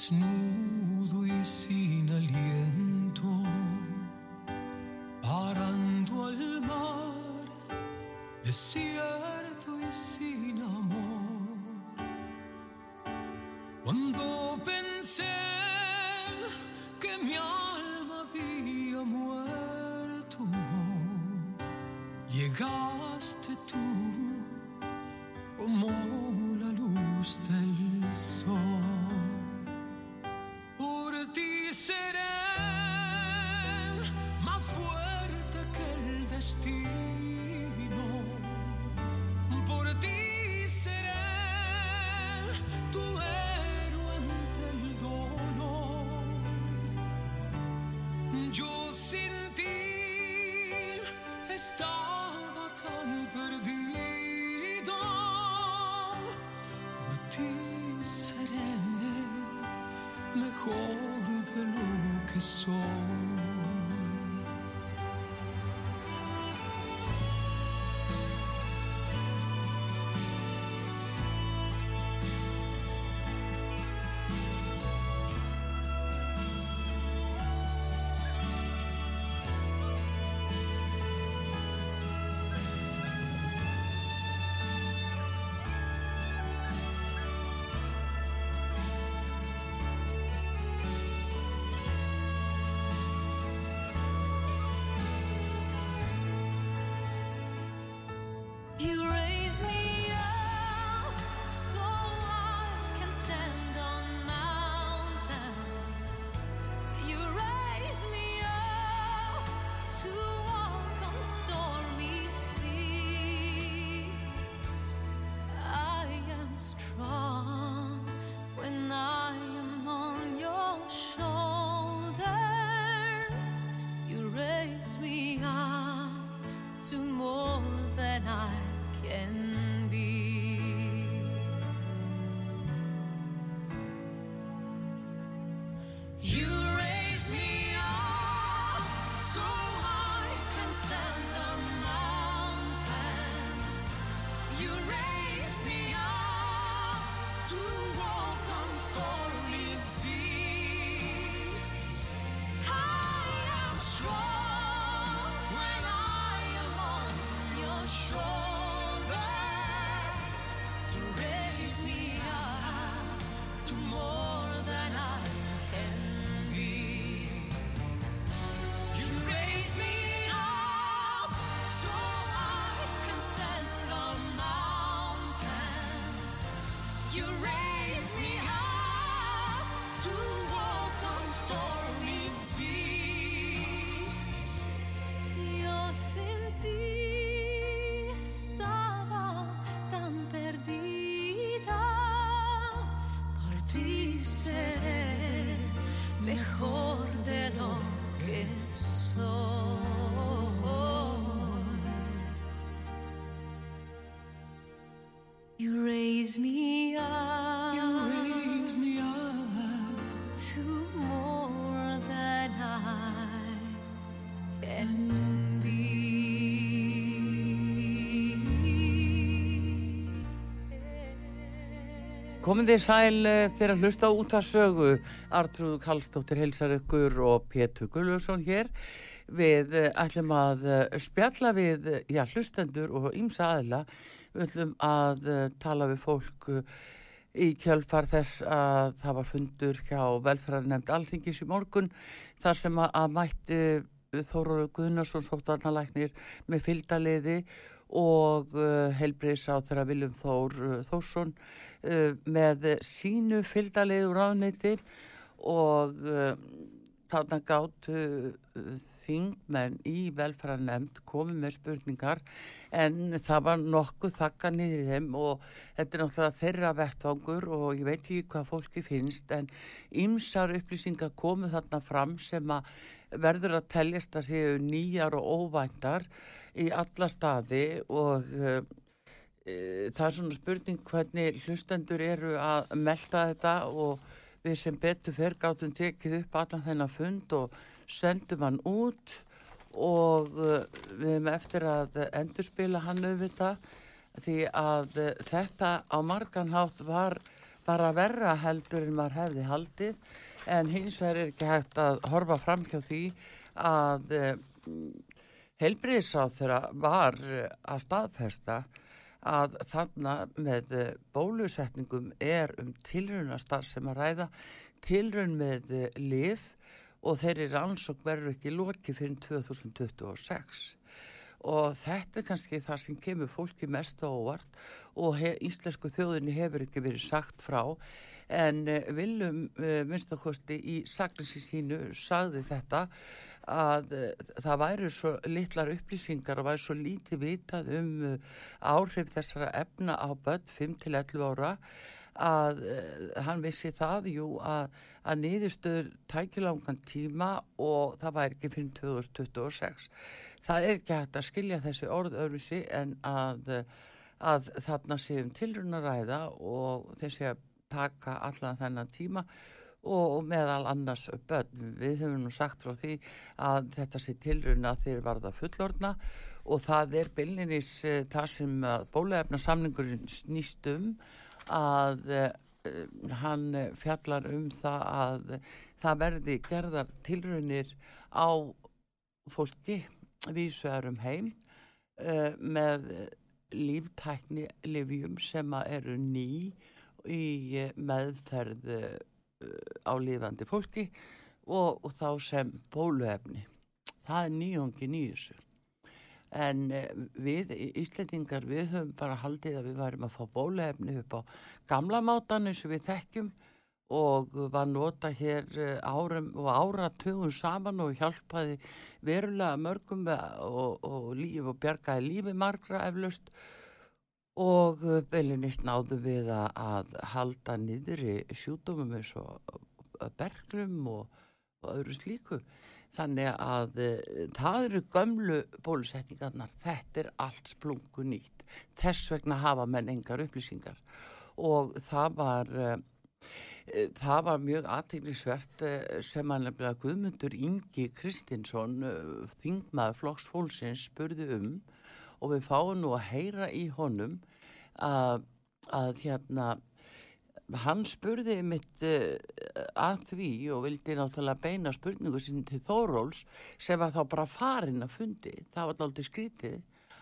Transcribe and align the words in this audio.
Desnudo 0.00 1.26
y 1.26 1.44
sin 1.44 2.08
aliento, 2.08 3.28
parando 5.20 6.24
al 6.24 6.60
mar, 6.62 7.44
desierto 8.42 9.78
y 9.78 9.92
sin 9.92 10.62
amor. 10.62 11.98
Cuando 13.84 14.58
pensé 14.64 15.36
que 16.98 17.18
mi 17.22 17.34
alma 17.34 18.26
había 18.26 19.02
muerto, 19.02 20.38
llegaste 22.30 23.54
tú 23.70 23.99
pessoa. 62.40 62.79
Komið 222.50 222.72
þið 222.72 222.80
sæl 222.82 223.26
eh, 223.30 223.52
fyrir 223.54 223.76
að 223.76 223.82
hlusta 223.84 224.08
út 224.10 224.32
að 224.34 224.46
sögu. 224.48 224.86
Artrúð 225.38 225.76
Kallstóttir 225.84 226.40
helsar 226.42 226.72
ykkur 226.74 227.14
og 227.22 227.44
Pétur 227.46 227.86
Gullarsson 227.94 228.42
hér. 228.42 228.66
Við 229.38 229.76
eh, 229.78 229.86
ætlum 229.94 230.34
að 230.34 230.66
eh, 230.66 230.96
spjalla 230.98 231.52
við 231.54 231.86
já, 232.10 232.24
hlustendur 232.32 232.90
og 232.90 233.06
ímsa 233.14 233.52
aðla 233.52 233.84
Við 234.34 234.42
ætlum 234.48 234.74
að 234.82 235.30
tala 235.62 235.90
við 235.92 236.02
fólk 236.02 236.50
í 237.38 237.52
kjölfar 237.54 238.10
þess 238.10 238.42
að 238.42 238.98
það 239.04 239.18
var 239.20 239.30
fundur 239.30 239.82
hjá 239.86 240.02
velferðarnemnd 240.26 240.90
Alþingis 240.96 241.44
í 241.46 241.50
morgun 241.50 241.90
þar 242.42 242.62
sem 242.64 242.82
að, 242.82 243.14
mætti 243.14 243.60
Þóróru 244.10 244.72
Gunnarsson 244.74 245.22
sóttarnalæknir 245.22 246.10
með 246.50 246.66
fylgdaliði 246.66 247.42
og 247.96 248.54
helbriðs 248.98 249.48
á 249.50 249.58
þeirra 249.66 249.86
Viljum 249.88 250.12
Þór 250.20 250.58
Þórsson 250.86 251.32
með 252.30 252.66
sínu 252.86 253.40
fylgdalið 253.48 254.06
úr 254.10 254.20
áðniti 254.28 254.76
og 255.50 255.96
þarna 257.10 257.40
gáttu 257.46 257.96
uh, 257.96 258.70
þingmenn 259.02 259.78
í 259.88 260.10
velfæranemnd 260.14 261.00
komið 261.08 261.40
með 261.42 261.56
spurningar 261.56 262.22
en 262.70 263.16
það 263.18 263.44
var 263.48 263.64
nokkuð 263.64 264.16
þakka 264.18 264.52
niður 264.54 264.84
í 264.84 264.88
þeim 264.90 265.10
og 265.18 265.44
þetta 265.78 265.98
er 265.98 266.04
náttúrulega 266.04 266.38
þeirra 266.40 266.72
vettvangur 266.78 267.48
og 267.56 267.68
ég 267.80 267.88
veit 267.88 268.00
ekki 268.00 268.22
hvað 268.30 268.48
fólki 268.52 268.84
finnst 268.86 269.34
en 269.34 269.50
ymsar 270.04 270.54
upplýsingar 270.58 271.14
komu 271.18 271.50
þarna 271.50 271.82
fram 271.82 272.16
sem 272.22 272.54
að 272.54 272.70
verður 273.10 273.58
að 273.58 273.70
teljast 273.74 274.14
að 274.14 274.28
séu 274.28 274.58
nýjar 274.62 275.16
og 275.18 275.48
óvæntar 275.48 276.06
í 276.58 276.68
alla 276.74 277.08
staði 277.10 277.64
og 277.88 278.30
uh, 278.34 278.60
uh, 278.60 279.86
það 279.94 280.06
er 280.06 280.14
svona 280.16 280.38
spurning 280.38 280.80
hvernig 280.86 281.42
hlustendur 281.44 282.02
eru 282.02 282.36
að 282.40 282.72
melda 282.78 283.26
þetta 283.32 283.56
og 283.70 284.06
við 284.44 284.56
sem 284.56 284.78
betur 284.80 285.16
fer 285.16 285.36
gáttum 285.40 285.74
tekið 285.76 286.22
upp 286.22 286.38
allan 286.42 286.64
þennan 286.64 286.94
fund 286.94 287.34
og 287.36 287.58
sendum 287.90 288.46
hann 288.46 288.62
út 288.68 289.18
og 289.74 290.32
uh, 290.38 290.64
við 290.96 291.12
hefum 291.14 291.30
eftir 291.34 291.68
að 291.68 292.00
endurspila 292.08 292.82
hann 292.86 293.04
auðvitað 293.04 293.70
því 294.24 294.38
að 294.50 294.98
uh, 294.98 295.12
þetta 295.28 295.74
á 295.86 295.98
margan 296.02 296.54
hátt 296.54 296.82
var 296.86 297.20
bara 297.66 297.92
verra 297.94 298.34
heldur 298.40 298.82
en 298.86 298.96
maður 298.96 299.18
hefði 299.20 299.46
haldið 299.46 300.14
en 300.50 300.70
hins 300.72 300.96
vegar 300.98 301.20
er 301.20 301.30
ekki 301.30 301.46
hægt 301.50 301.78
að 301.78 302.00
horfa 302.10 302.38
fram 302.40 302.64
hjá 302.66 302.80
því 302.80 303.02
að 303.60 304.14
helbriðsáð 305.60 306.36
þeirra 306.38 306.60
var 306.72 307.18
uh, 307.20 307.48
að 307.68 307.84
staðfesta 307.84 308.62
að 309.26 309.58
þarna 309.68 310.14
með 310.40 310.72
eh, 310.72 310.90
bólusetningum 311.12 312.12
er 312.20 312.54
um 312.60 312.72
tilrunastar 312.86 313.66
sem 313.68 313.88
að 313.90 313.98
ræða 314.00 314.26
tilrun 314.84 315.36
með 315.40 315.72
eh, 315.76 315.88
lif 316.00 316.54
og 317.04 317.20
þeirri 317.20 317.48
rannsók 317.52 318.00
verður 318.04 318.34
ekki 318.34 318.52
loki 318.54 318.94
fyrir 318.96 319.18
2026 319.26 320.62
og 321.50 321.76
þetta 321.80 322.20
er 322.20 322.28
kannski 322.28 322.60
það 322.64 322.80
sem 322.82 322.96
kemur 323.00 323.30
fólki 323.32 323.68
mest 323.68 324.02
á 324.04 324.08
óvart 324.08 324.58
og 325.00 325.16
he, 325.20 325.34
íslensku 325.40 325.88
þjóðinni 325.92 326.36
hefur 326.36 326.66
ekki 326.66 326.82
verið 326.84 327.06
sagt 327.06 327.40
frá. 327.40 327.62
En 328.28 328.66
Viljum 328.94 329.46
uh, 329.56 329.80
minnstakosti 329.88 330.58
í 330.60 330.74
saklinsi 330.86 331.40
sínu 331.40 331.78
sagði 331.96 332.44
þetta 332.46 332.82
að 333.50 333.94
uh, 333.96 334.34
það 334.40 334.60
væri 334.64 334.90
svo 334.94 335.14
litlar 335.28 335.72
upplýsingar 335.74 336.40
og 336.42 336.48
væri 336.50 336.64
svo 336.64 336.76
lítið 336.78 337.22
vitað 337.24 337.72
um 337.78 337.92
áhrif 338.60 339.14
þessara 339.14 339.50
efna 339.62 339.96
á 339.98 340.08
börn 340.14 340.46
5-11 340.58 341.26
ára 341.30 341.56
að 342.20 342.58
hann 343.24 343.42
vissi 343.44 343.70
það 343.72 344.08
jú 344.10 344.24
að, 344.44 344.72
að 345.06 345.20
niðurstöður 345.22 345.92
tækilangan 346.10 346.80
tíma 346.84 347.28
og 347.62 347.94
það 348.00 348.16
væri 348.18 348.36
ekki 348.36 348.50
fyrir 348.54 348.72
2026 348.80 349.86
það 350.46 350.66
er 350.66 350.74
ekki 350.78 350.98
hægt 350.98 351.20
að 351.20 351.28
skilja 351.28 351.60
þessi 351.64 351.88
orð 351.92 352.18
öðruvísi 352.18 352.60
en 352.76 352.96
að, 353.06 353.54
að 354.18 354.50
þarna 354.66 354.98
séum 355.00 355.30
tilrunaræða 355.36 356.20
og 356.40 356.90
þessi 357.00 357.30
að 357.30 357.46
taka 357.70 358.18
allan 358.26 358.58
þennan 358.58 358.92
tíma 358.92 359.24
og 359.24 359.59
meðal 359.82 360.66
annars 360.70 361.08
börn. 361.28 361.74
Við 361.80 362.02
höfum 362.02 362.24
nú 362.24 362.32
sagt 362.34 362.62
frá 362.64 362.74
því 362.76 362.98
að 363.40 363.70
þetta 363.78 364.02
sé 364.02 364.14
tilruna 364.20 364.74
þegar 364.76 365.06
varða 365.06 365.32
fullorna 365.32 365.94
og 366.44 366.62
það 366.64 366.94
er 367.00 367.10
byllinis 367.16 367.70
uh, 367.84 368.02
það 368.10 368.30
sem 368.34 368.54
bólefna 368.92 369.40
samningurinn 369.40 370.08
snýst 370.08 370.66
um 370.72 370.92
að 371.50 372.06
uh, 372.12 372.30
hann 373.22 373.46
fjallar 373.80 374.26
um 374.28 374.50
það 374.52 374.82
að 374.90 375.38
það 375.80 376.00
verði 376.04 376.40
gerðar 376.44 376.90
tilrunir 377.06 377.72
á 378.12 378.28
fólki 379.32 379.78
vísvegar 380.28 380.90
um 380.90 380.98
heim 381.00 381.32
uh, 382.00 382.36
með 382.36 382.90
líftækni 383.54 384.46
livjum 384.64 385.18
sem 385.18 385.54
eru 385.66 385.96
ný 385.98 386.52
í 387.08 387.22
eh, 387.58 387.72
meðferð 387.76 388.68
eh, 388.74 388.98
á 389.86 389.92
lifandi 390.00 390.46
fólki 390.48 390.86
og, 391.46 391.80
og 391.84 391.92
þá 391.96 392.08
sem 392.22 392.50
bóluefni. 392.72 393.44
Það 394.06 394.26
er 394.26 394.34
nýjungin 394.36 394.96
í 394.96 395.04
þessu. 395.12 395.36
En 396.30 396.66
eh, 396.70 396.90
við 397.18 397.54
Íslendingar 397.80 398.46
við 398.46 398.68
höfum 398.70 398.92
bara 398.98 399.18
haldið 399.18 399.60
að 399.60 399.70
við 399.70 399.78
varum 399.82 400.06
að 400.06 400.16
fá 400.16 400.24
bóluefni 400.34 400.98
upp 401.00 401.16
á 401.18 401.20
gamla 401.72 402.02
mátan 402.04 402.50
eins 402.50 402.64
og 402.66 402.74
við 402.74 402.84
þekkjum 402.86 403.32
og 403.90 404.36
var 404.52 404.68
nota 404.70 405.10
hér 405.10 405.48
árum 405.82 406.28
og 406.38 406.46
áratugum 406.46 407.32
saman 407.34 407.82
og 407.82 407.96
hjálpaði 407.98 408.60
verulega 409.02 409.56
mörgum 409.58 410.04
og, 410.06 410.78
og 410.86 411.08
líf 411.18 411.48
og 411.50 411.58
bjargaði 411.58 412.06
lífi 412.06 412.36
margra 412.38 412.84
eflaust 412.86 413.32
og 414.40 414.84
uh, 414.86 415.00
beilinist 415.12 415.64
náðu 415.66 415.98
við 416.00 416.30
að, 416.32 416.94
halda 417.12 417.56
niðri 417.60 418.20
sjúdómum 418.32 418.96
eins 418.96 419.12
og 419.20 419.60
berglum 420.16 420.86
og, 420.88 421.22
og 421.64 421.72
öðru 421.74 421.96
slíku. 421.96 422.40
Þannig 422.96 423.28
að 423.34 423.80
uh, 423.84 424.22
það 424.36 424.68
eru 424.68 424.82
gömlu 424.94 425.40
bólusetningarnar, 425.66 426.54
þetta 426.62 427.04
er 427.04 427.10
allt 427.26 427.52
splungu 427.52 428.06
nýtt. 428.06 428.46
Þess 428.80 429.12
vegna 429.12 429.38
hafa 429.44 429.66
menn 429.68 429.92
engar 429.92 430.22
upplýsingar 430.24 430.78
og 431.40 431.76
það 431.86 432.16
var, 432.18 432.48
það 433.96 434.24
var 434.26 434.40
mjög 434.42 434.66
aðteglisvert 434.74 435.62
sem 436.04 436.34
að 436.34 436.42
nefnilega 436.44 436.80
Guðmundur 436.82 437.36
Ingi 437.38 437.86
Kristinsson, 437.96 438.74
þingmaður 439.40 439.96
Flóks 440.02 440.26
Fólksins, 440.28 440.82
spurði 440.90 441.30
um 441.38 441.54
og 442.20 442.34
við 442.34 442.46
fáum 442.46 442.80
nú 442.80 442.94
að 442.96 443.06
heyra 443.10 443.50
í 443.52 443.66
honum 443.76 444.18
að, 444.76 445.24
að 445.72 446.02
hérna 446.04 446.50
hann 447.64 447.82
spurði 447.88 448.40
mitt 448.46 448.82
uh, 448.86 449.16
að 449.74 450.04
því 450.12 450.32
og 450.54 450.64
vildi 450.66 450.96
náttúrulega 450.98 451.42
beina 451.42 451.72
spurningu 451.74 452.20
sinni 452.22 452.44
til 452.46 452.60
Þóróls 452.66 453.24
sem 453.58 453.80
var 453.80 453.94
þá 453.94 454.04
bara 454.12 454.26
farin 454.30 454.84
að 454.84 454.94
fundi. 454.98 455.34
Það 455.54 455.70
var 455.70 455.78
náttúrulega 455.78 456.10
skrítið 456.10 456.60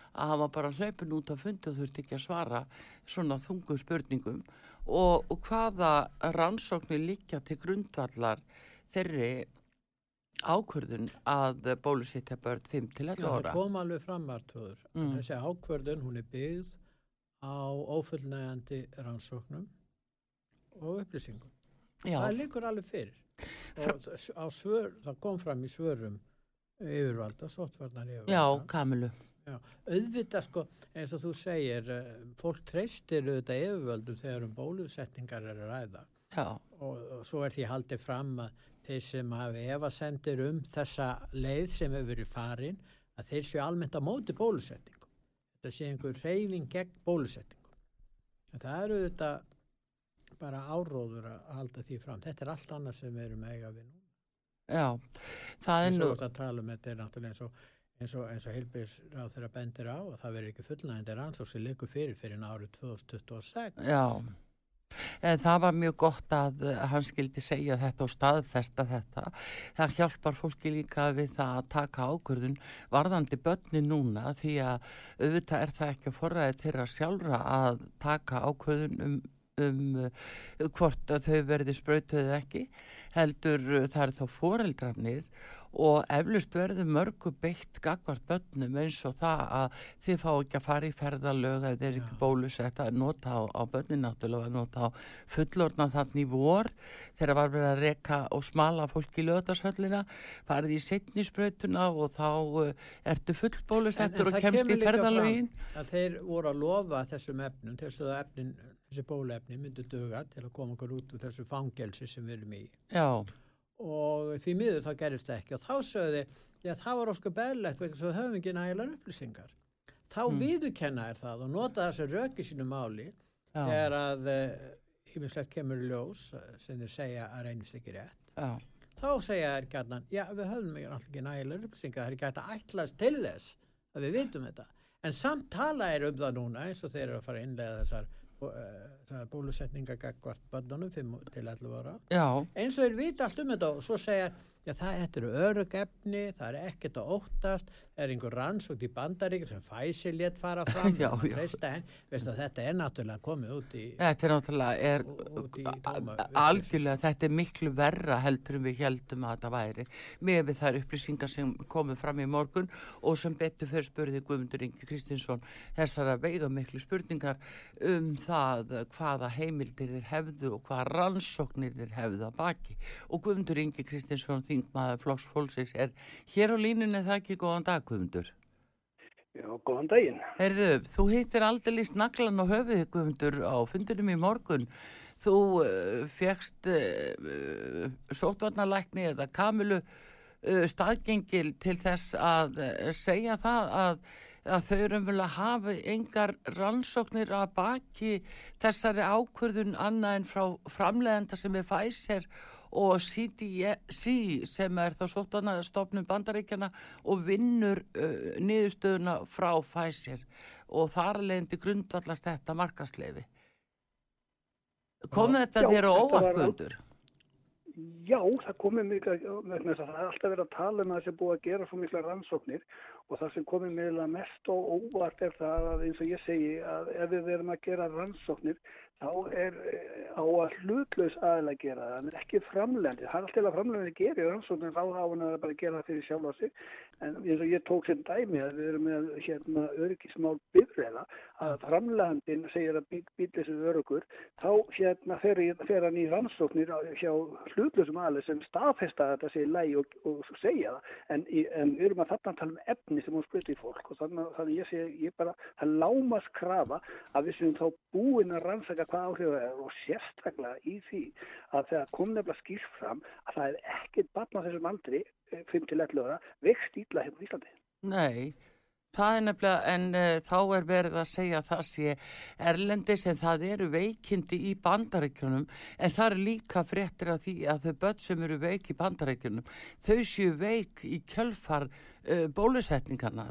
að 0.09 0.31
hann 0.31 0.41
var 0.41 0.51
bara 0.55 0.73
hlaupin 0.73 1.13
út 1.19 1.29
að 1.29 1.43
fundi 1.43 1.69
og 1.69 1.77
þurfti 1.77 2.03
ekki 2.03 2.17
að 2.17 2.25
svara 2.25 2.63
svona 3.05 3.37
þungum 3.41 3.79
spurningum. 3.79 4.41
Og, 4.89 5.29
og 5.29 5.37
hvaða 5.45 6.09
rannsóknir 6.33 7.03
líka 7.03 7.43
til 7.45 7.59
grundvallar 7.61 8.41
þeirri 8.93 9.45
ákvörðun 10.43 11.09
að 11.27 11.73
bólusittja 11.83 12.37
börn 12.39 12.61
5-11 12.71 13.23
ára. 13.25 13.49
Það 13.49 13.57
kom 13.57 13.79
alveg 13.79 14.03
framartöður. 14.05 14.83
Mm. 14.95 15.09
Þessi 15.17 15.39
ákvörðun 15.39 16.05
hún 16.05 16.19
er 16.21 16.27
byggð 16.31 16.75
á 17.43 17.55
ófullnægandi 17.97 18.81
rannsóknum 18.97 19.65
og 20.79 21.01
upplýsingum. 21.03 21.51
Já. 22.07 22.19
Það 22.23 22.37
likur 22.37 22.67
alveg 22.69 22.87
fyrir. 22.87 23.17
Svör, 23.79 24.91
það 25.03 25.19
kom 25.23 25.39
fram 25.39 25.63
í 25.63 25.71
svörum 25.71 26.19
yfirvalda, 26.79 27.49
sottvarnar 27.51 28.07
yfirvalda. 28.07 28.35
Já, 28.35 28.65
kamilu. 28.71 29.09
Já, 29.49 29.55
auðvitað 29.89 30.45
sko, 30.45 30.63
eins 30.93 31.13
og 31.15 31.23
þú 31.23 31.33
segir, 31.35 31.91
eh, 31.91 32.09
fólk 32.39 32.59
treystir 32.69 33.23
auðvitað 33.25 33.63
yfirvöldum 33.65 34.19
þegar 34.19 34.45
um 34.45 34.55
bólusetningar 34.55 35.47
er 35.51 35.61
að 35.63 35.71
ræða. 35.73 36.03
Já. 36.35 36.45
Og, 36.79 37.05
og 37.17 37.23
svo 37.25 37.43
er 37.45 37.55
því 37.55 37.69
haldið 37.71 38.03
fram 38.03 38.35
að 38.43 38.67
þeir 38.89 39.05
sem 39.05 39.35
hafi 39.37 39.65
evasendir 39.75 40.41
um 40.47 40.63
þessa 40.73 41.09
leið 41.35 41.67
sem 41.69 41.93
hefur 41.93 42.09
verið 42.09 42.33
farin 42.33 42.81
að 43.19 43.29
þeir 43.29 43.47
séu 43.49 43.61
almennt 43.63 43.97
á 43.99 44.01
móti 44.01 44.35
bólusetningum. 44.35 45.13
Þetta 45.59 45.75
sé 45.75 45.89
einhver 45.89 46.21
reyfing 46.23 46.67
gegn 46.73 46.99
bólusetningum. 47.05 47.79
En 48.53 48.63
það 48.63 48.85
eru 48.87 48.99
þetta 49.05 49.31
bara 50.39 50.61
áróður 50.71 51.27
að 51.29 51.49
halda 51.57 51.83
því 51.85 51.97
fram. 52.03 52.21
Þetta 52.23 52.45
er 52.45 52.53
allt 52.53 52.77
annað 52.77 52.99
sem 53.01 53.17
við 53.17 53.27
erum 53.27 53.43
eiga 53.49 53.73
við 53.75 53.89
nú. 53.89 53.97
Já, 54.69 54.87
það 55.65 55.85
er 55.85 55.91
nú... 55.91 55.99
Eins 55.99 56.05
og 56.07 56.25
að 56.25 56.37
tala 56.39 56.63
um 56.63 56.73
þetta 56.73 56.91
er 56.91 56.99
náttúrulega 56.99 57.33
eins 57.33 57.43
og 57.45 57.67
eins 57.99 58.13
og, 58.15 58.29
og 58.31 58.53
heilbíðsráð 58.55 59.33
þeirra 59.33 59.49
bendir 59.55 59.89
á 59.91 59.99
og 59.99 60.13
það 60.21 60.35
verður 60.37 60.51
ekki 60.53 60.67
fullnægendir 60.69 61.19
ansóks 61.19 61.55
sem 61.55 61.65
likur 61.65 61.91
fyrir 61.91 62.15
fyrir 62.15 62.45
árið 62.45 62.77
2026. 62.79 63.81
Já. 63.83 64.05
Eh, 65.21 65.35
það 65.39 65.61
var 65.65 65.75
mjög 65.75 65.95
gott 66.03 66.35
að 66.35 66.63
hann 66.91 67.05
skildi 67.05 67.43
segja 67.43 67.77
þetta 67.79 68.05
og 68.05 68.13
staðfesta 68.13 68.85
þetta. 68.89 69.25
Það 69.77 69.95
hjálpar 69.99 70.37
fólki 70.39 70.73
líka 70.73 71.09
við 71.17 71.33
það 71.37 71.57
að 71.61 71.71
taka 71.75 72.07
ákvörðun 72.13 72.59
varðandi 72.93 73.41
börni 73.47 73.83
núna 73.85 74.33
því 74.39 74.55
að 74.65 74.87
auðvitað 75.19 75.65
er 75.65 75.75
það 75.79 75.93
ekki 75.95 76.11
að 76.11 76.19
forræði 76.21 76.61
þeirra 76.63 76.87
sjálfra 76.95 77.41
að 77.57 77.83
taka 78.05 78.43
ákvörðun 78.49 79.03
um, 79.07 79.19
um 79.59 80.71
hvort 80.77 81.11
að 81.11 81.27
þau 81.27 81.41
verði 81.51 81.75
spröytuð 81.75 82.33
ekki 82.39 82.65
heldur 83.15 83.63
það 83.89 84.03
er 84.05 84.15
þá 84.19 84.25
foreldrarnir 84.31 85.23
og 85.77 86.01
eflust 86.09 86.55
verður 86.57 86.87
mörgu 86.89 87.31
beitt 87.41 87.77
gagvart 87.83 88.23
börnum 88.27 88.77
eins 88.81 88.97
og 89.05 89.15
það 89.19 89.43
að 89.59 89.75
þið 90.05 90.21
fá 90.23 90.29
ekki 90.31 90.57
að 90.57 90.65
fara 90.65 90.89
í 90.89 90.95
ferðalög 90.97 91.67
ef 91.69 91.77
þeir 91.81 91.99
ekki 91.99 92.17
bólusett 92.19 92.81
að 92.81 92.97
nota 92.97 93.35
á, 93.37 93.41
á 93.53 93.61
börnin 93.69 94.03
náttúrulega 94.05 94.49
að 94.49 94.57
nota 94.57 94.87
á 94.87 94.87
fullorna 95.29 95.89
þannig 95.93 96.23
í 96.23 96.29
vor. 96.31 96.71
Þegar 97.19 97.37
var 97.37 97.53
verið 97.53 97.69
að 97.69 97.83
reka 97.83 98.19
og 98.33 98.45
smala 98.47 98.87
fólk 98.89 99.19
í 99.21 99.27
löðarsöllina 99.27 100.01
farið 100.49 100.75
í 100.75 100.79
setnisbrautuna 100.87 101.89
og 101.93 102.15
þá 102.17 102.29
uh, 102.31 102.73
ertu 103.13 103.37
full 103.37 103.53
bólusettur 103.69 104.31
og 104.31 104.39
kemst 104.41 104.73
í 104.73 104.79
ferðalögin? 104.81 105.51
að 105.77 105.93
þeir 105.93 106.17
voru 106.25 106.51
að 106.51 106.63
lofa 106.63 107.03
þessum 107.13 107.43
efnum 107.45 107.77
þess 107.79 108.01
að 108.03 108.15
efnin, 108.17 108.55
þessi 108.89 109.05
bólefni 109.09 109.59
myndi 109.59 109.85
döga 109.89 110.23
til 110.31 110.43
að 110.45 110.55
koma 110.55 110.75
okkur 110.75 110.97
út 110.97 111.13
úr 111.13 111.23
þessu 111.27 111.45
fangelsi 111.49 112.09
sem 112.09 112.25
við 112.25 112.39
erum 112.39 112.57
í. 112.57 112.63
Já, 112.89 113.07
og 113.79 114.35
því 114.43 114.55
miður 114.59 114.85
þá 114.85 114.91
gerist 114.99 115.29
það 115.29 115.41
ekki. 115.41 115.55
Og 115.55 115.63
þá 115.63 115.75
sögðu 115.89 116.25
þið 116.59 116.73
að 116.73 116.81
það 116.83 116.99
var 116.99 117.11
ósku 117.13 117.31
beðlegt 117.37 117.83
vegna 117.83 117.99
svo 117.99 118.11
höfum 118.15 118.37
ekki 118.39 118.55
nægilegar 118.55 118.95
upplýsingar. 118.97 119.53
Þá 120.09 120.21
mm. 120.25 120.39
viðurkenna 120.43 121.07
er 121.11 121.19
það 121.19 121.45
og 121.45 121.53
nota 121.53 121.87
þessu 121.87 122.09
röki 122.09 122.45
sínu 122.45 122.65
máli 122.67 123.07
Já. 123.09 123.61
þegar 123.61 123.95
að 123.99 124.29
hímislegt 125.13 125.53
kemur 125.53 125.79
í 125.81 125.87
ljós 125.89 126.27
eh, 126.37 126.51
sem 126.61 126.81
þeir 126.81 126.93
segja 126.93 127.29
að 127.35 127.47
reynist 127.47 127.77
ekki 127.79 127.95
rétt. 127.95 128.33
Já, 128.35 128.49
þá 128.99 129.09
segja 129.25 129.53
þær 129.55 129.69
gætnan, 129.73 130.05
já 130.13 130.23
við 130.33 130.51
höfum 130.53 130.77
ekki 130.97 131.23
nægilegar 131.25 131.65
upplýsingar, 131.69 132.01
það 132.01 132.09
er 132.09 132.17
ekki 132.17 132.27
hægt 132.27 132.43
að 132.43 132.53
ætlast 132.57 132.99
til 132.99 133.15
þess 133.23 133.55
að 133.95 134.05
við 134.05 134.17
vitum 134.19 134.47
þetta. 134.49 134.67
En 135.07 135.15
samt 135.15 135.47
tala 135.53 135.93
er 135.95 136.05
um 136.09 136.17
það 136.19 136.35
núna 136.35 136.65
eins 136.67 136.83
og 136.83 136.91
þeir 136.93 137.05
eru 137.07 137.19
að 137.21 137.27
fara 137.29 137.39
að 137.39 137.47
innlega 137.47 137.83
þessar 137.83 138.09
uh, 138.09 138.18
bólusetninga 139.31 139.95
gagvart 139.99 140.41
bönnunum 140.51 140.91
5 140.91 141.15
til 141.33 141.47
11 141.47 141.75
ára. 141.79 141.95
Já, 142.13 142.45
eins 142.55 142.77
og 142.77 142.85
þeir 142.85 142.97
vita 142.99 143.25
allt 143.25 143.39
um 143.43 143.53
þetta 143.53 143.71
og 143.75 143.83
svo 143.83 143.97
segja 143.97 144.29
já 144.67 144.73
það 144.75 144.97
þetta 145.01 145.19
eru 145.21 145.29
örugefni, 145.47 146.23
það 146.37 146.49
er 146.49 146.67
ekkert 146.69 146.99
að 147.01 147.13
óttast, 147.15 147.71
það 147.95 148.03
er 148.03 148.13
einhver 148.13 148.35
rannsókt 148.39 148.83
í 148.85 148.89
bandarík 148.95 149.45
sem 149.49 149.63
Pfizer 149.69 150.15
létt 150.15 150.39
fara 150.39 150.65
fram 150.69 150.95
Já, 150.99 151.09
og 151.11 151.23
treysta 151.25 151.71
henn, 151.75 151.87
veist 152.11 152.29
að 152.31 152.41
þetta 152.43 152.65
er 152.65 152.77
náttúrulega 152.79 153.23
komið 153.25 153.55
út 153.57 153.75
í 153.79 153.85
þetta 153.99 154.27
er 154.27 154.33
náttúrulega 154.35 154.91
er, 154.91 155.05
í 155.49 155.65
tóma 155.85 156.17
algjörlega, 156.43 157.01
þetta 157.05 157.29
er 157.29 157.35
miklu 157.39 157.73
verra 157.79 158.19
heldur 158.23 158.59
en 158.59 158.67
við 158.67 158.83
heldum 158.83 159.25
að 159.27 159.35
þetta 159.35 159.53
væri 159.55 159.87
með 160.29 160.43
við 160.49 160.61
þær 160.61 160.79
upplýsingar 160.83 161.33
sem 161.33 161.53
komu 161.71 161.97
fram 161.99 162.23
í 162.23 162.29
morgun 162.29 162.69
og 163.01 163.19
sem 163.19 163.35
betur 163.39 163.71
fyrir 163.71 163.87
spurði 163.87 164.23
Guðmundur 164.27 164.67
Ingi 164.67 164.87
Kristinsson 164.87 165.43
þessara 165.77 166.17
veiða 166.21 166.49
miklu 166.51 166.79
spurningar 166.81 167.39
um 167.85 168.13
það 168.19 168.75
hvaða 168.95 169.31
heimildir 169.33 169.91
þeir 169.95 170.07
hefðu 170.09 170.53
og 170.57 170.63
hvaða 170.67 170.87
rannsóknir 170.89 171.75
þeir 171.77 171.95
hefðu 171.95 172.27
að 172.27 172.37
baki. 172.39 172.77
Og 173.09 173.23
Guðmundur 173.25 173.61
Ingi 173.61 173.85
Kristinsson 173.87 174.43
þingmaður 174.59 175.01
Flokks 175.05 175.29
Fólksins 175.31 175.73
er 175.75 175.95
hér 176.35 176.53
á 176.53 176.57
línunni 176.59 177.05
það 177.05 177.17
ekki 177.21 177.39
góðan 177.39 177.67
dag 177.67 177.87
Guðmundur 177.87 178.29
Já, 179.37 179.45
góðan 179.63 179.87
daginn. 179.87 180.21
Herðu, 180.39 180.69
þú 180.89 181.03
hittir 181.13 181.43
aldrei 181.45 181.83
naglan 181.95 182.41
og 182.41 182.49
höfuðið 182.49 182.87
Guðmundur 182.91 183.35
á 183.45 183.57
fundinum 183.69 184.09
í 184.09 184.15
morgun. 184.19 184.65
Þú 185.21 185.35
uh, 185.61 186.07
fegst 186.09 186.67
uh, 186.67 187.13
uh, 187.19 187.85
sótvarnalækni 188.09 189.05
eða 189.11 189.29
kamilu 189.31 189.77
uh, 189.79 190.65
staðgengil 190.71 191.53
til 191.61 191.77
þess 191.79 192.15
að 192.17 192.59
segja 192.97 193.37
það 193.39 193.73
að, 193.83 194.03
að 194.57 194.67
þau 194.69 194.77
eru 194.79 195.01
vel 195.11 195.19
að 195.19 195.35
hafa 195.37 195.75
engar 195.93 196.35
rannsóknir 196.57 197.35
að 197.35 197.53
baki 197.59 198.13
þessari 198.63 199.05
ákvörðun 199.05 199.77
annað 199.77 200.19
en 200.19 200.29
frá 200.33 200.43
framleiðenda 200.73 201.39
sem 201.39 201.59
er 201.59 201.69
Pfizer 201.69 202.25
og 202.71 202.99
CDC 203.01 204.45
sem 204.49 204.77
er 204.83 204.97
þá 204.99 205.05
sótvarnastofnum 205.15 206.05
bandaríkjana 206.09 206.69
og 207.05 207.23
vinnur 207.27 207.81
uh, 207.97 208.35
niðurstöðuna 208.43 209.19
frá 209.29 209.51
Pfizer 209.65 210.25
og 210.69 210.91
þar 210.93 211.23
leðindi 211.23 211.57
grundvallast 211.63 212.27
þetta 212.27 212.53
markasleifi. 212.57 213.25
Kom 215.09 215.33
þetta 215.37 215.63
Já, 215.63 215.69
þér 215.71 215.87
á 215.89 215.93
þetta 215.93 215.95
var 215.95 216.05
óvart, 216.05 216.29
al- 216.29 216.37
Guðmundur? 216.37 216.77
Já, 218.09 218.19
það 218.43 218.55
komið 218.59 218.87
mikið, 218.89 219.21
það 219.23 219.81
er 219.93 220.07
alltaf 220.09 220.31
verið 220.33 220.41
að 220.43 220.55
tala 220.55 220.83
um 220.83 220.89
að 220.91 220.97
það 220.97 221.05
sé 221.05 221.11
búið 221.19 221.35
að 221.35 221.43
gera 221.45 221.67
svo 221.69 221.77
mikla 221.79 222.01
rannsóknir 222.03 222.63
og 223.07 223.19
það 223.21 223.29
sem 223.35 223.45
komið 223.47 223.75
meðlega 223.77 224.07
mest 224.15 224.49
og 224.51 224.71
óvart 224.75 225.21
er 225.23 225.35
það 225.37 225.67
að 225.69 225.85
eins 225.87 226.01
og 226.03 226.09
ég 226.11 226.23
segi 226.25 226.49
að 226.73 226.89
ef 226.97 227.13
við 227.13 227.29
erum 227.35 227.53
að 227.53 227.61
gera 227.69 227.87
rannsóknir 227.93 228.57
þá 228.99 229.11
er 229.31 229.55
eh, 229.71 230.11
á 230.19 230.23
að 230.23 230.55
hlutlaus 230.63 231.15
aðeins 231.23 231.53
að 231.53 231.61
gera 231.63 231.87
það, 231.87 231.97
en 231.99 232.19
ekki 232.19 232.43
framlendi. 232.49 233.07
Það 233.07 233.15
er 233.19 233.27
alltaf 233.27 233.49
að 233.49 233.57
framlendi 233.57 233.95
gerir 233.95 234.29
rannsóknir 234.29 234.75
þá 234.75 234.83
á 234.83 234.95
hann 234.99 235.25
að 235.25 235.39
bara 235.45 235.59
gera 235.61 235.79
það 235.79 235.89
fyrir 235.89 236.07
sjálf 236.07 236.27
á 236.27 236.33
sig. 236.39 236.53
En 236.99 237.15
eins 237.23 237.39
og 237.39 237.47
ég 237.47 237.63
tók 237.63 237.85
sem 237.87 238.01
dæmi 238.03 238.41
að 238.43 238.57
við 238.57 238.69
erum 238.73 238.87
með 238.89 239.05
hérna 239.23 239.61
öryggismál 239.79 240.33
bifræða 240.51 241.05
að 241.45 241.53
framlegandin 241.61 242.41
segir 242.51 242.75
að 242.75 242.89
bíl 242.91 243.29
þessu 243.37 243.55
örugur, 243.71 244.03
þá 244.43 244.49
hérna 244.75 245.15
fer, 245.21 245.39
fer 245.69 245.85
hann 245.87 245.99
í 245.99 246.09
rannsóknir 246.11 246.73
hjá 246.99 247.13
hlutlausum 247.53 248.01
aðeins 248.03 248.27
sem 248.27 248.41
staðfesta 248.49 249.05
að 249.05 249.13
þetta 249.13 249.31
sé 249.31 249.45
í 249.45 249.53
lægi 249.53 249.77
og, 249.79 249.95
og 250.11 250.27
segja 250.41 250.75
það. 250.75 250.91
En, 251.15 251.23
en 251.61 251.73
við 251.77 251.85
erum 251.87 252.03
að 252.03 252.11
þarna 252.11 252.35
tala 252.41 252.57
um 252.57 252.73
efni 252.75 253.05
sem 253.05 253.15
hún 253.15 253.27
spruti 253.29 253.55
í 253.55 253.61
fólk 253.61 253.93
og 253.93 254.01
þannig, 254.03 254.35
þannig 254.35 254.59
ég 254.59 254.71
segi, 254.73 255.07
ég 255.07 255.15
bara, 255.23 255.37
það 255.61 255.75
lámas 255.85 256.29
krafa 256.35 256.81
að 257.15 257.29
við 257.29 257.39
séum 257.39 257.55
þá 257.61 257.65
búin 257.95 258.35
að 258.35 258.43
rannsaka 258.49 258.88
hvað 258.91 259.07
áhrif 259.09 259.37
er 259.39 259.63
og 259.63 259.71
sérstaklega 259.83 260.57
í 260.65 260.75
því 260.89 261.01
að 261.57 261.71
þegar 261.71 261.95
kom 261.95 262.13
nefnilega 262.13 262.41
skýrt 262.43 262.75
fram 262.79 263.01
að 263.29 263.39
það 263.39 263.47
er 263.47 263.73
ekkert 263.77 264.13
barn 264.17 264.39
á 264.39 264.45
þessum 264.45 264.69
aldri, 264.73 265.01
eh, 265.31 265.43
5-11 265.53 266.05
ára, 266.05 266.19
vext 266.45 266.79
ítla 266.83 267.05
hérna 267.05 267.21
í 267.21 267.27
Íslandi. 267.27 267.53
Nei, 267.89 268.33
það 268.97 269.17
er 269.17 269.25
nefnilega, 269.25 269.73
en 269.73 269.85
uh, 269.95 270.21
þá 270.29 270.39
er 270.57 270.69
verið 270.69 270.97
að 270.99 271.09
segja 271.13 271.41
að 271.41 271.49
það 271.49 271.65
sé 271.69 271.97
erlendis 272.51 273.05
en 273.09 273.19
það 273.19 273.45
eru 273.49 273.69
veikindi 273.75 274.39
í 274.49 274.55
bandarækjunum 274.63 275.45
en 275.45 275.93
það 275.97 276.07
er 276.07 276.23
líka 276.29 276.65
fréttir 276.67 277.13
af 277.13 277.21
því 277.25 277.35
að 277.53 277.67
þau 277.67 277.75
börn 277.83 278.01
sem 278.05 278.25
eru 278.27 278.39
veik 278.41 278.71
í 278.71 278.79
bandarækjunum, 278.79 279.53
þau 279.85 279.99
séu 280.03 280.33
veik 280.39 280.83
í 280.83 281.03
kjölfar 281.13 281.69
uh, 281.69 282.25
bólusetningarna. 282.33 283.29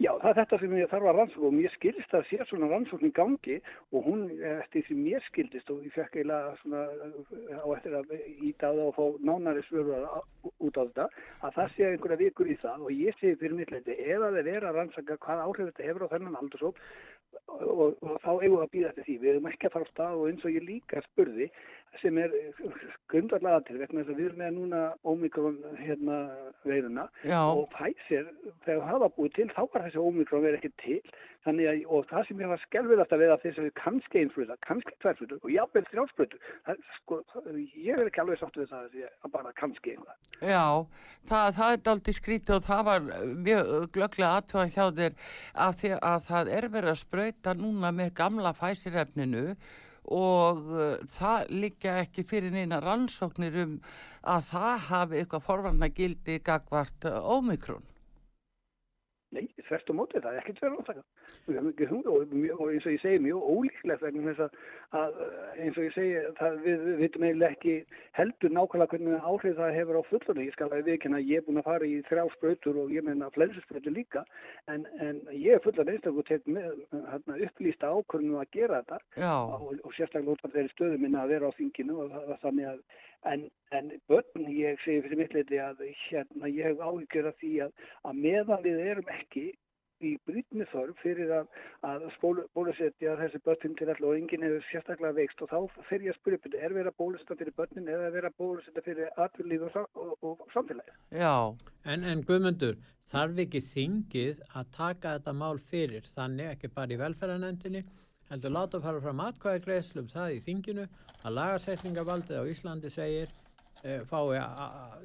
Já, 0.00 0.14
það 0.16 0.30
er 0.30 0.36
þetta 0.38 0.58
sem 0.62 0.74
ég 0.78 0.88
þarf 0.88 1.08
að 1.10 1.18
rannsóka 1.18 1.48
og 1.50 1.52
mér 1.52 1.72
skildist 1.74 2.14
að 2.16 2.22
sé 2.30 2.44
svona 2.48 2.70
rannsókn 2.70 3.10
í 3.10 3.12
gangi 3.18 3.56
og 3.92 4.06
hún, 4.06 4.22
eftir 4.48 4.86
því 4.86 4.96
mér 4.96 5.26
skildist 5.26 5.72
og 5.74 5.82
ég 5.84 5.92
fekk 5.92 6.16
eiginlega 6.16 6.54
svona 6.62 6.84
eh, 6.88 7.58
á 7.60 7.68
eftir 7.74 7.96
að 7.98 8.14
íta 8.48 8.70
á 8.70 8.72
það 8.72 8.80
og 8.86 8.94
fá 8.96 9.18
nánari 9.28 9.64
svörur 9.66 10.06
út 10.56 10.80
á 10.80 10.82
þetta, 10.88 11.06
að 11.44 11.58
það 11.58 11.74
sé 11.74 11.90
einhverja 11.90 12.20
vikur 12.22 12.48
í 12.48 12.56
það 12.62 12.86
og 12.86 12.96
ég 12.96 13.20
segi 13.20 13.40
fyrir 13.42 13.58
mitt 13.58 13.74
leiti 13.74 13.98
ef 14.00 14.24
að 14.24 14.40
þeir 14.40 14.50
eru 14.54 14.70
að 14.70 14.80
rannsaka 14.80 15.18
hvað 15.26 15.44
áhrif 15.44 15.68
þetta 15.68 15.88
hefur 15.90 16.06
á 16.08 16.12
þennan 16.14 16.40
aldursóp 16.40 16.80
og, 17.50 18.00
og 18.00 18.16
þá 18.24 18.30
eigum 18.40 18.56
við 18.56 18.64
að 18.64 18.72
býða 18.72 18.90
eftir 18.90 19.06
því. 19.06 19.18
Við 19.20 19.32
erum 19.34 19.48
ekki 19.50 19.68
að 19.68 19.74
fara 19.76 19.88
á 19.88 19.92
stað 19.92 20.16
og 20.16 20.30
eins 20.30 20.48
og 20.48 20.56
ég 20.56 20.66
líka 20.66 21.04
spurði 21.10 21.50
sem 22.00 22.18
er 22.22 22.30
grundarlega 23.10 23.60
til 23.66 23.78
vegna 23.80 24.04
þess 24.04 24.12
að 24.12 24.20
við 24.20 24.28
erum 24.28 24.38
með 24.40 24.52
núna 24.56 24.82
ómikron 25.10 25.56
hérna 25.80 26.18
veiruna. 26.64 27.08
Já, 27.26 27.40
og 27.50 27.66
Pfizer, 27.74 28.28
þegar 28.66 28.86
það 28.86 29.02
var 29.04 29.12
búið 29.16 29.34
til 29.38 29.48
þá 29.50 29.60
var 29.74 29.84
þessi 29.88 30.04
ómikrón 30.04 30.44
verið 30.46 30.60
ekki 30.60 30.72
til. 30.84 31.00
Þannig 31.40 31.68
að, 31.70 31.78
og 31.88 32.02
það 32.10 32.26
sem 32.28 32.40
ég 32.44 32.50
var 32.52 32.60
skelvilegt 32.66 33.12
að 33.16 33.22
veða 33.24 33.36
þess 33.40 33.58
að 33.60 33.66
við 33.66 33.74
kannski 33.80 34.18
einfluta, 34.20 34.56
kannski 34.66 34.96
tværflutu 35.00 35.38
og 35.40 35.52
jáfnvel 35.54 35.82
þrjálfsflutu 35.88 36.40
sko, 36.98 37.20
það- 37.32 37.46
ég 37.80 37.94
er 37.96 38.10
ekki 38.10 38.20
alveg 38.20 38.38
sáttu 38.42 38.66
það 38.68 38.82
að 38.90 38.98
ég- 39.00 39.14
að 39.24 39.32
bara 39.32 39.52
kannski 39.56 39.94
einhvað 39.94 40.50
já, 40.52 40.66
það, 41.32 41.48
það 41.56 41.72
er 41.72 41.80
daldið 41.88 42.18
skrítið 42.20 42.56
og 42.58 42.66
það 42.68 42.84
var 42.90 43.00
mjög 43.48 43.72
glögglega 43.96 44.34
aðtöða 44.36 44.66
hjá 44.76 44.84
þér 45.00 45.16
því 45.80 45.94
að 46.12 46.20
það 46.28 46.52
er 46.58 46.68
verið 46.76 46.92
að 46.92 47.00
sprauta 47.06 47.54
núna 47.56 47.90
með 47.96 48.12
gamla 48.20 48.52
fæsirefninu 48.60 49.46
og 50.04 50.70
uh, 50.72 50.96
það 51.12 51.50
liggja 51.64 51.96
ekki 52.04 52.24
fyrir 52.26 52.54
neina 52.54 52.80
rannsóknir 52.80 53.58
um 53.64 53.76
að 54.22 54.48
það 54.50 54.86
hafi 54.88 55.20
eitthvað 55.20 55.46
forvarna 55.46 55.88
gildi 55.96 56.38
gagvart 56.44 57.08
uh, 57.08 57.20
ómikrón. 57.36 57.84
Nei, 59.30 59.46
þvert 59.68 59.90
á 59.90 59.94
móti, 59.94 60.20
það 60.20 60.32
er 60.34 60.40
ekkert 60.42 60.62
verið. 60.64 60.78
Og, 60.80 60.88
mjög- 60.88 61.04
og 61.04 61.19
eins 62.74 62.86
og 62.86 62.92
ég 62.92 63.00
segi, 63.02 63.20
mjög 63.24 63.46
ólíklegt 63.54 64.04
vegna 64.04 64.26
þess 64.28 64.44
að, 64.44 64.58
að 65.00 65.18
eins 65.64 65.78
og 65.78 65.86
ég 65.86 65.94
segi, 65.96 66.22
það, 66.38 66.58
við, 66.66 66.84
vitum 67.00 67.26
eiginlega 67.26 67.56
ekki 67.56 67.74
heldur 68.18 68.54
nákvæmlega 68.54 68.94
hvernig 68.94 69.26
áhrif 69.30 69.58
það 69.58 69.76
hefur 69.78 69.98
á 70.00 70.02
fullorði. 70.10 70.46
Ég 70.46 70.56
skal 70.56 70.70
að 70.70 70.88
viðkynna 70.90 71.20
að 71.20 71.30
ég 71.32 71.42
er 71.42 71.46
búin 71.48 71.62
að 71.62 71.68
fara 71.70 71.90
í 71.90 71.98
þrjá 72.08 72.24
sprautur 72.36 72.80
og 72.84 72.94
ég 72.94 73.06
meina 73.06 73.30
flensusprautur 73.34 73.96
líka, 73.96 74.24
en, 74.70 74.86
en 75.02 75.20
ég 75.34 75.56
er 75.56 75.64
fullan 75.64 75.92
einstaklega 75.94 76.24
og 76.24 76.30
tek 76.30 76.50
með 76.50 76.72
hérna, 76.92 77.38
upplýsta 77.48 77.94
ákvörnum 77.94 78.40
að 78.42 78.50
gera 78.58 78.82
þetta. 78.82 79.00
Og, 79.60 79.78
og 79.84 79.96
sérstaklega 79.96 80.36
út 80.36 80.44
af 80.46 80.56
þeirri 80.56 80.74
stöðu 80.74 81.00
minna 81.02 81.24
að 81.24 81.36
vera 81.36 81.50
á 81.50 81.58
þinginu 81.58 82.02
og 82.04 82.12
það 82.14 82.36
þannig 82.44 82.70
að 82.74 82.84
en, 83.30 83.48
en 83.76 83.90
börn, 84.08 84.46
ég 84.48 84.78
segi 84.84 85.02
fyrir 85.04 85.20
mitt 85.20 85.34
leiti 85.36 85.58
að 85.60 85.82
hérna, 86.06 86.48
ég 86.48 86.70
hef 86.70 86.84
áhyggjur 86.84 87.28
af 87.30 87.42
því 87.42 87.50
að, 87.66 87.74
að 88.08 88.22
meðan 88.24 88.64
við 88.64 88.80
erum 88.86 89.12
ekki 89.16 89.50
í 90.00 90.14
brýtni 90.28 90.66
þörf 90.72 91.00
fyrir 91.04 91.32
að, 91.40 91.50
að 91.86 92.06
bólusetja 92.56 93.16
þessi 93.20 93.42
börnin 93.44 93.76
til 93.78 93.88
allir 93.88 94.08
og 94.10 94.16
enginn 94.18 94.46
hefur 94.46 94.68
sérstaklega 94.70 95.18
veikst 95.18 95.42
og 95.44 95.52
þá 95.52 95.82
fer 95.90 96.06
ég 96.06 96.14
að 96.14 96.20
spyrja 96.20 96.40
upp 96.40 96.48
er 96.54 96.76
verið 96.76 96.92
að 96.92 97.00
bólusetja 97.02 97.38
fyrir 97.40 97.58
börnin 97.58 97.90
eða 97.90 98.08
er 98.08 98.16
verið 98.16 98.30
að 98.32 98.38
bólusetja 98.44 98.86
fyrir 98.86 99.20
atvinnlíf 99.26 99.66
og, 99.68 99.90
og, 99.94 100.16
og 100.30 100.46
samfélagi. 100.54 100.96
Já, 101.12 101.34
En, 101.88 102.02
en 102.04 102.20
Guðmundur, 102.28 102.76
þarf 103.08 103.38
ekki 103.40 103.60
þingið 103.64 104.42
að 104.58 104.72
taka 104.76 105.14
þetta 105.16 105.32
mál 105.32 105.60
fyrir 105.70 106.08
þannig 106.12 106.50
ekki 106.52 106.70
bara 106.74 106.92
í 106.92 106.98
velferðanendinni 107.00 107.82
heldur 108.30 108.52
láta 108.54 108.80
fara 108.84 109.00
fram 109.02 109.22
atkvæði 109.24 109.62
greiðslu 109.64 110.04
um 110.04 110.10
það 110.12 110.34
í 110.36 110.42
þinginu 110.44 110.84
að 111.24 111.36
lagasetningavaldið 111.38 112.42
á 112.44 112.50
Íslandi 112.52 112.92
segir 112.92 113.32
e, 113.82 113.96
fái 114.10 114.42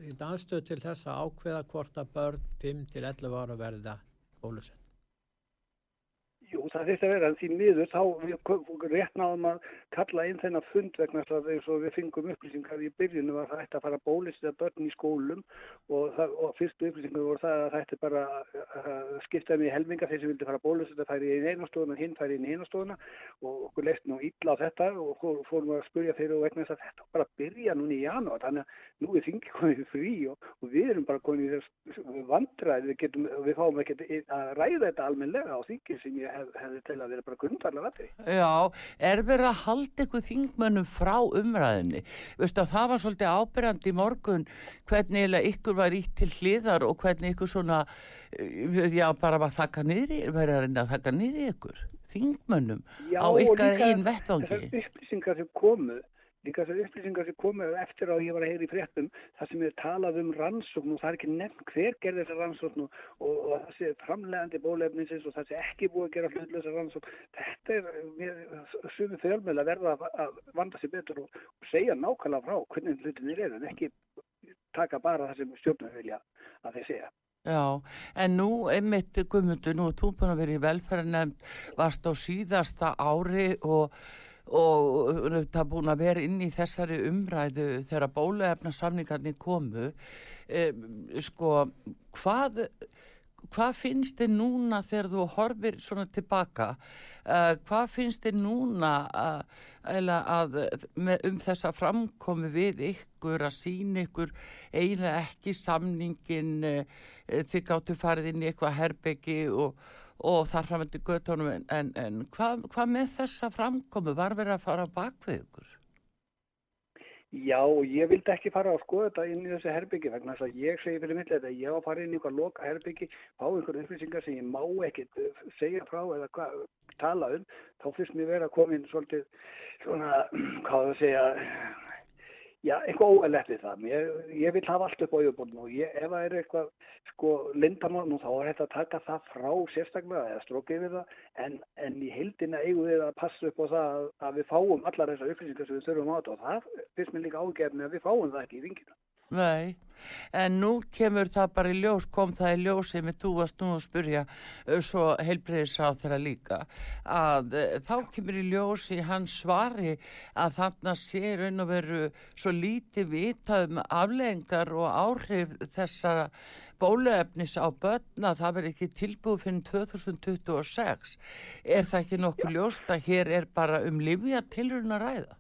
í 0.04 0.14
danstöð 0.20 0.66
til 0.68 0.82
þess 0.84 1.08
að 1.08 1.22
ákveða 1.24 1.64
hvort 1.72 2.02
að 2.04 2.12
börn 2.18 2.50
5 2.66 2.88
til 2.92 3.08
11 3.14 3.40
ára 3.40 3.60
verða 3.64 4.00
bólusett. 4.44 4.85
Jú, 6.56 6.62
það 6.72 6.90
þurfti 6.90 7.06
að 7.06 7.12
vera 7.12 7.30
en 7.30 7.36
því 7.40 7.48
miður 7.60 7.90
þá 7.92 8.02
við 8.22 8.92
rétt 8.94 9.18
náðum 9.20 9.48
að 9.50 9.66
kalla 9.96 10.24
inn 10.30 10.38
þennan 10.40 10.64
fund 10.70 11.00
vegna 11.02 11.24
þess 11.26 11.36
að 11.36 11.50
eins 11.52 11.66
og 11.74 11.82
við 11.84 11.96
fengum 11.98 12.30
upplýsingar 12.32 12.84
í 12.86 12.92
byrjunu 13.02 13.36
var 13.36 13.50
það 13.50 13.64
ætti 13.66 13.80
að 13.80 13.84
fara 13.86 14.00
að 14.00 14.06
bólisita 14.08 14.54
börn 14.62 14.86
í 14.86 14.92
skólum 14.94 15.42
og, 15.90 16.14
það, 16.16 16.36
og 16.40 16.54
fyrstu 16.60 16.90
upplýsingar 16.90 17.26
voru 17.28 17.42
það 17.44 17.64
að 17.66 17.68
það 17.74 17.82
ætti 17.82 18.00
bara 18.06 18.24
að 18.86 19.12
skipta 19.26 19.56
þeim 19.56 19.66
í 19.66 19.74
helminga 19.74 20.10
þeir 20.12 20.22
sem 20.22 20.32
vildi 20.32 20.48
fara 20.48 20.62
að 20.62 20.68
bólisita 20.70 21.08
færi 21.10 21.34
í 21.34 21.42
eina 21.44 21.70
stofuna, 21.72 22.00
hinn 22.00 22.16
færi 22.20 22.40
í 22.40 22.54
eina 22.54 22.70
stofuna 22.70 22.98
og 23.42 23.68
okkur 23.70 23.90
leist 23.90 24.08
nú 24.08 24.22
illa 24.24 24.56
á 24.56 24.62
þetta 24.64 24.90
og 24.96 25.12
fór- 25.24 25.44
fórum 25.50 25.76
að 25.76 25.84
spurja 25.90 26.16
þeir 26.16 26.38
og 26.38 26.46
vegna 26.46 26.64
þess 26.64 26.78
að 26.78 26.86
þetta 26.86 27.10
bara 27.18 27.30
byrja 27.42 27.76
núna 27.76 27.98
í 27.98 28.02
janúar 28.06 28.44
þannig 28.46 28.64
að 28.64 29.04
nú 29.04 29.20
er 29.20 29.28
þingi 29.28 29.56
komið 29.60 29.84
frí 29.92 30.16
og, 30.32 30.50
og 30.62 30.72
við 30.72 30.94
erum 30.96 31.10
bara 31.10 31.24
komið 31.26 31.46
í 31.46 31.52
þess 31.58 32.02
vandræði 32.32 32.92
við, 32.94 32.98
getum, 33.04 33.30
við 33.44 33.60
fáum 33.60 33.84
ekki 33.84 33.98
að 34.00 34.54
ræða 34.60 34.84
þetta 34.86 35.10
almennilega 35.10 35.60
á 35.60 35.68
þingi 35.68 36.00
sem 36.02 36.20
ég 36.22 36.36
hef, 36.36 36.45
hefði 36.60 36.82
til 36.88 36.98
að 37.00 37.14
vera 37.14 37.26
bara 37.26 37.40
grundarlega 37.42 37.86
vatri. 37.86 38.08
já, 38.26 38.72
er 39.12 39.22
verið 39.28 39.50
að 39.50 39.62
halda 39.64 40.06
ykkur 40.06 40.26
þingmönnum 40.26 40.88
frá 40.90 41.16
umræðinni? 41.42 42.04
Veistu 42.42 42.64
að 42.64 42.74
það 42.76 42.90
var 42.92 43.04
svolítið 43.04 43.40
ábyrjandi 43.40 43.92
í 43.92 43.98
morgun 44.02 44.48
hvernig 44.90 45.38
ykkur 45.52 45.78
var 45.82 45.98
ítt 45.98 46.16
til 46.20 46.30
hliðar 46.40 46.86
og 46.88 46.98
hvernig 47.04 47.36
ykkur 47.36 47.52
svona, 47.52 47.86
eh, 48.38 48.90
já, 48.94 49.08
bara 49.20 49.42
var 49.42 49.54
þakka 49.56 49.84
niðri, 49.84 50.24
verið 50.32 50.56
að 50.56 50.66
reyna 50.66 50.86
að 50.86 50.92
þakka 50.96 51.16
niðri 51.20 51.48
ykkur, 51.54 51.86
þingmönnum, 52.16 52.84
Já, 53.12 53.20
á 53.22 53.28
og 53.28 53.40
ykkar 53.44 53.72
líka 53.74 53.90
einn 53.92 54.06
vettvangi. 54.06 54.50
Þessar 54.52 54.92
upplýsingar 54.92 55.42
sem 55.42 55.50
komu, 55.54 56.00
líka 56.46 56.66
þessar 56.66 56.86
upplýsingar 56.86 57.28
sem 57.28 57.38
komu 57.42 57.68
eftir 57.82 58.12
á 58.14 58.16
ég 58.22 58.36
var 58.36 58.46
að 58.46 58.52
heyra 58.54 58.66
í 58.68 58.70
fréttum, 58.72 59.10
það 59.40 59.52
sem 59.52 59.66
er 59.66 59.76
talað 59.82 60.20
um 60.22 60.32
rannsókn 60.38 60.96
og 60.96 61.02
það 61.02 61.10
er 61.10 61.18
ekki 61.20 61.32
nefn 61.32 61.68
hver 61.72 61.98
gerði 62.06 62.24
þessar 62.24 62.42
rannsókn 62.44 62.86
og, 62.86 63.00
og, 63.20 63.36
og 63.36 63.66
það 63.66 63.74
sé 63.80 63.92
framlegandi 64.06 64.62
bólefninsins 64.64 65.28
og 65.28 65.36
það 65.38 65.52
sé 65.52 65.60
ekki 65.64 65.92
búið 65.94 66.08
að 66.08 66.16
gera 66.16 66.32
hlutlösa 66.36 66.76
rannsókn. 66.76 67.20
Þetta 67.40 67.78
er, 67.80 67.92
sumi 68.98 69.22
fjölmjöla 69.24 69.68
verða 69.68 69.98
að, 70.14 70.40
vanda 70.58 70.82
sér 70.82 70.94
betur 70.96 71.26
og, 71.26 71.44
og 71.62 71.70
segja 71.72 71.98
nákvæmlega 72.00 72.48
frá 72.48 72.62
hvernig 72.76 73.04
hlutinir 73.04 73.46
eru 73.48 73.60
en 73.60 73.70
ekki 73.72 73.92
taka 74.76 75.00
bara 75.04 75.30
það 75.32 75.44
sem 75.44 75.56
stjórnum 75.62 75.96
vilja 75.96 76.20
að 76.66 76.80
þeir 76.80 76.90
segja. 76.90 77.14
Já, 77.46 77.78
en 78.18 78.38
nú 78.40 78.50
einmitt 78.74 79.20
Guðmundur, 79.30 79.76
nú 79.78 79.92
er 79.92 79.98
þú 80.00 80.08
búin 80.18 80.32
að 80.34 80.40
vera 80.42 80.54
í 80.56 80.62
velferðarnefnd, 80.64 81.50
varst 81.78 82.08
á 82.10 82.12
síðasta 82.18 82.96
ári 82.98 83.52
og, 83.62 83.94
og 84.54 85.40
það 85.54 85.70
búin 85.72 85.90
að 85.90 86.04
vera 86.04 86.22
inn 86.22 86.38
í 86.46 86.52
þessari 86.54 87.00
umræðu 87.10 87.70
þegar 87.88 88.14
bóluefna 88.14 88.74
samningarnir 88.76 89.38
komu. 89.42 89.90
E, 90.46 90.68
sko, 91.26 91.66
hvað, 92.20 92.68
hvað 93.50 93.74
finnst 93.80 94.20
þið 94.22 94.36
núna 94.38 94.84
þegar 94.86 95.12
þú 95.16 95.28
horfir 95.36 95.80
svona 95.82 96.06
tilbaka? 96.14 96.76
Uh, 97.26 97.56
hvað 97.66 97.88
finnst 97.90 98.22
þið 98.22 98.36
núna 98.38 98.90
uh, 99.10 99.62
eiginlega 99.82 100.36
að, 100.36 100.58
með, 100.94 101.24
um 101.26 101.40
þessa 101.42 101.72
framkomi 101.74 102.52
við 102.54 102.84
ykkur 102.92 103.48
að 103.48 103.56
sína 103.56 104.04
ykkur 104.06 104.30
eiginlega 104.70 105.24
ekki 105.24 105.56
samningin 105.58 106.52
uh, 106.70 107.00
þið 107.26 107.64
gáttu 107.66 107.96
farið 107.98 108.30
inn 108.30 108.46
í 108.46 108.52
eitthvað 108.52 108.78
herbyggi 108.78 109.40
og, 109.50 109.74
og 110.20 110.46
þar 110.52 110.70
framöndi 110.70 111.02
göttunum 111.06 111.50
en, 111.52 111.66
en, 111.72 111.92
en 112.00 112.22
hvað, 112.36 112.68
hvað 112.74 112.94
með 112.98 113.10
þessa 113.18 113.50
framkomi 113.54 114.16
var 114.16 114.38
verið 114.38 114.58
að 114.58 114.68
fara 114.68 114.88
bak 114.96 115.18
við 115.28 115.42
ykkur? 115.44 115.74
Já, 117.36 117.60
ég 117.84 118.08
vildi 118.08 118.32
ekki 118.32 118.52
fara 118.54 118.72
að 118.72 118.84
skoða 118.86 119.10
þetta 119.10 119.24
inn 119.34 119.44
í 119.44 119.50
þessu 119.52 119.72
herbyggi 119.74 120.12
vegna 120.14 120.36
þess 120.38 120.46
að 120.46 120.60
ég 120.62 120.78
segi 120.80 121.02
fyrir 121.04 121.18
mitt 121.18 121.32
þetta, 121.34 121.52
ég 121.52 121.74
á 121.74 121.76
að 121.76 121.84
fara 121.84 122.04
inn 122.06 122.14
í 122.14 122.16
eitthvað 122.16 122.38
loka 122.38 122.64
herbyggi, 122.64 123.08
fá 123.36 123.46
einhverju 123.50 123.82
upplýsingar 123.84 124.24
sem 124.24 124.38
ég 124.38 124.48
má 124.54 124.62
ekkit 124.88 125.20
uh, 125.20 125.42
segja 125.60 125.84
frá 125.90 126.00
eða 126.16 126.30
hva, 126.38 126.48
tala 127.02 127.34
um, 127.36 127.44
þá 127.84 127.88
fyrst 127.98 128.16
mér 128.16 128.30
vera 128.30 128.48
að 128.48 128.54
koma 128.56 128.78
inn 128.78 128.88
svolítið 128.88 129.26
svona, 129.84 130.14
hvað 130.70 130.88
það 130.88 131.02
segja, 131.02 131.26
já, 132.66 132.76
eitthvað 132.88 133.20
óæðlegt 133.20 133.52
við 133.52 133.62
það. 133.64 133.86
Ég, 133.90 134.10
ég 134.42 134.56
vil 134.56 134.64
hafa 134.68 134.88
allt 134.90 135.04
upp 135.06 135.14
á 135.16 135.18
yfirbórnum 135.22 135.64
og 135.66 135.72
ég, 135.74 135.94
ef 136.00 136.12
það 136.12 136.26
er 136.26 136.36
eitthvað 136.40 136.70
sko 137.12 137.34
lindamál 137.54 138.06
nú 138.10 138.20
þá 138.24 138.30
er 138.34 138.50
þetta 138.50 138.66
að 138.66 138.74
taka 138.76 139.02
það 139.06 139.30
frá 139.34 139.50
sérstaklega 139.76 140.34
eða 140.34 140.44
strókið 140.46 140.86
við 140.86 140.98
það 140.98 141.16
en, 141.46 141.58
en 141.88 141.98
í 142.02 142.12
heildina 142.16 142.64
eigum 142.66 142.90
við 142.90 143.06
að 143.06 143.18
passa 143.22 143.52
upp 143.52 143.62
á 143.62 143.66
það 143.66 143.90
að, 143.96 144.08
að 144.28 144.40
við 144.40 144.50
fáum 144.52 144.90
allar 144.92 145.14
þessar 145.14 145.34
upplýsingar 145.36 145.70
sem 145.70 145.80
við 145.80 145.90
þurfum 145.90 146.14
á 146.14 146.18
þetta 146.18 146.36
og 146.36 146.46
það 146.46 146.70
finnst 146.98 147.16
mér 147.16 147.26
líka 147.28 147.44
ágefni 147.46 147.86
að 147.86 147.98
við 147.98 148.06
fáum 148.08 148.32
það 148.34 148.42
ekki 148.44 148.60
í 148.60 148.66
vingina. 148.66 148.98
Nei, 149.34 149.74
en 150.38 150.60
nú 150.62 150.84
kemur 150.94 151.26
það 151.34 151.54
bara 151.56 151.70
í 151.74 151.78
ljós, 151.80 152.06
kom 152.14 152.34
það 152.38 152.52
í 152.54 152.58
ljós 152.62 152.92
sem 152.94 153.08
þú 153.10 153.30
varst 153.40 153.64
nú 153.64 153.70
að 153.74 153.80
spurja 153.88 154.20
uh, 154.22 154.82
svo 154.86 155.06
heilbreyðisráð 155.18 155.96
þeirra 156.04 156.20
líka 156.22 156.60
að 157.10 157.56
uh, 157.58 157.64
þá 157.88 157.96
kemur 158.14 158.38
í 158.38 158.44
ljós 158.52 158.84
í 158.94 159.00
hans 159.08 159.40
svari 159.42 159.96
að 160.38 160.60
þarna 160.60 160.94
sé 161.02 161.32
raun 161.40 161.64
og 161.64 161.72
veru 161.72 162.02
svo 162.36 162.54
lítið 162.54 163.10
vitað 163.16 163.66
um 163.72 163.82
afleðingar 163.82 164.74
og 164.78 164.86
áhrif 164.92 165.56
þessara 165.74 166.28
bóluefnis 166.78 167.56
á 167.58 167.66
börna, 167.74 168.36
það 168.38 168.60
verður 168.60 168.74
ekki 168.76 168.92
tilbúið 169.00 169.42
fyrir 169.48 169.64
2026. 169.72 171.18
Er 171.64 171.90
það 171.90 172.04
ekki 172.04 172.22
nokkuð 172.22 172.54
ljóst 172.60 172.94
að 172.94 173.10
hér 173.10 173.34
er 173.40 173.50
bara 173.50 173.82
um 173.88 174.04
livja 174.04 174.44
tilruna 174.54 175.02
ræða? 175.02 175.40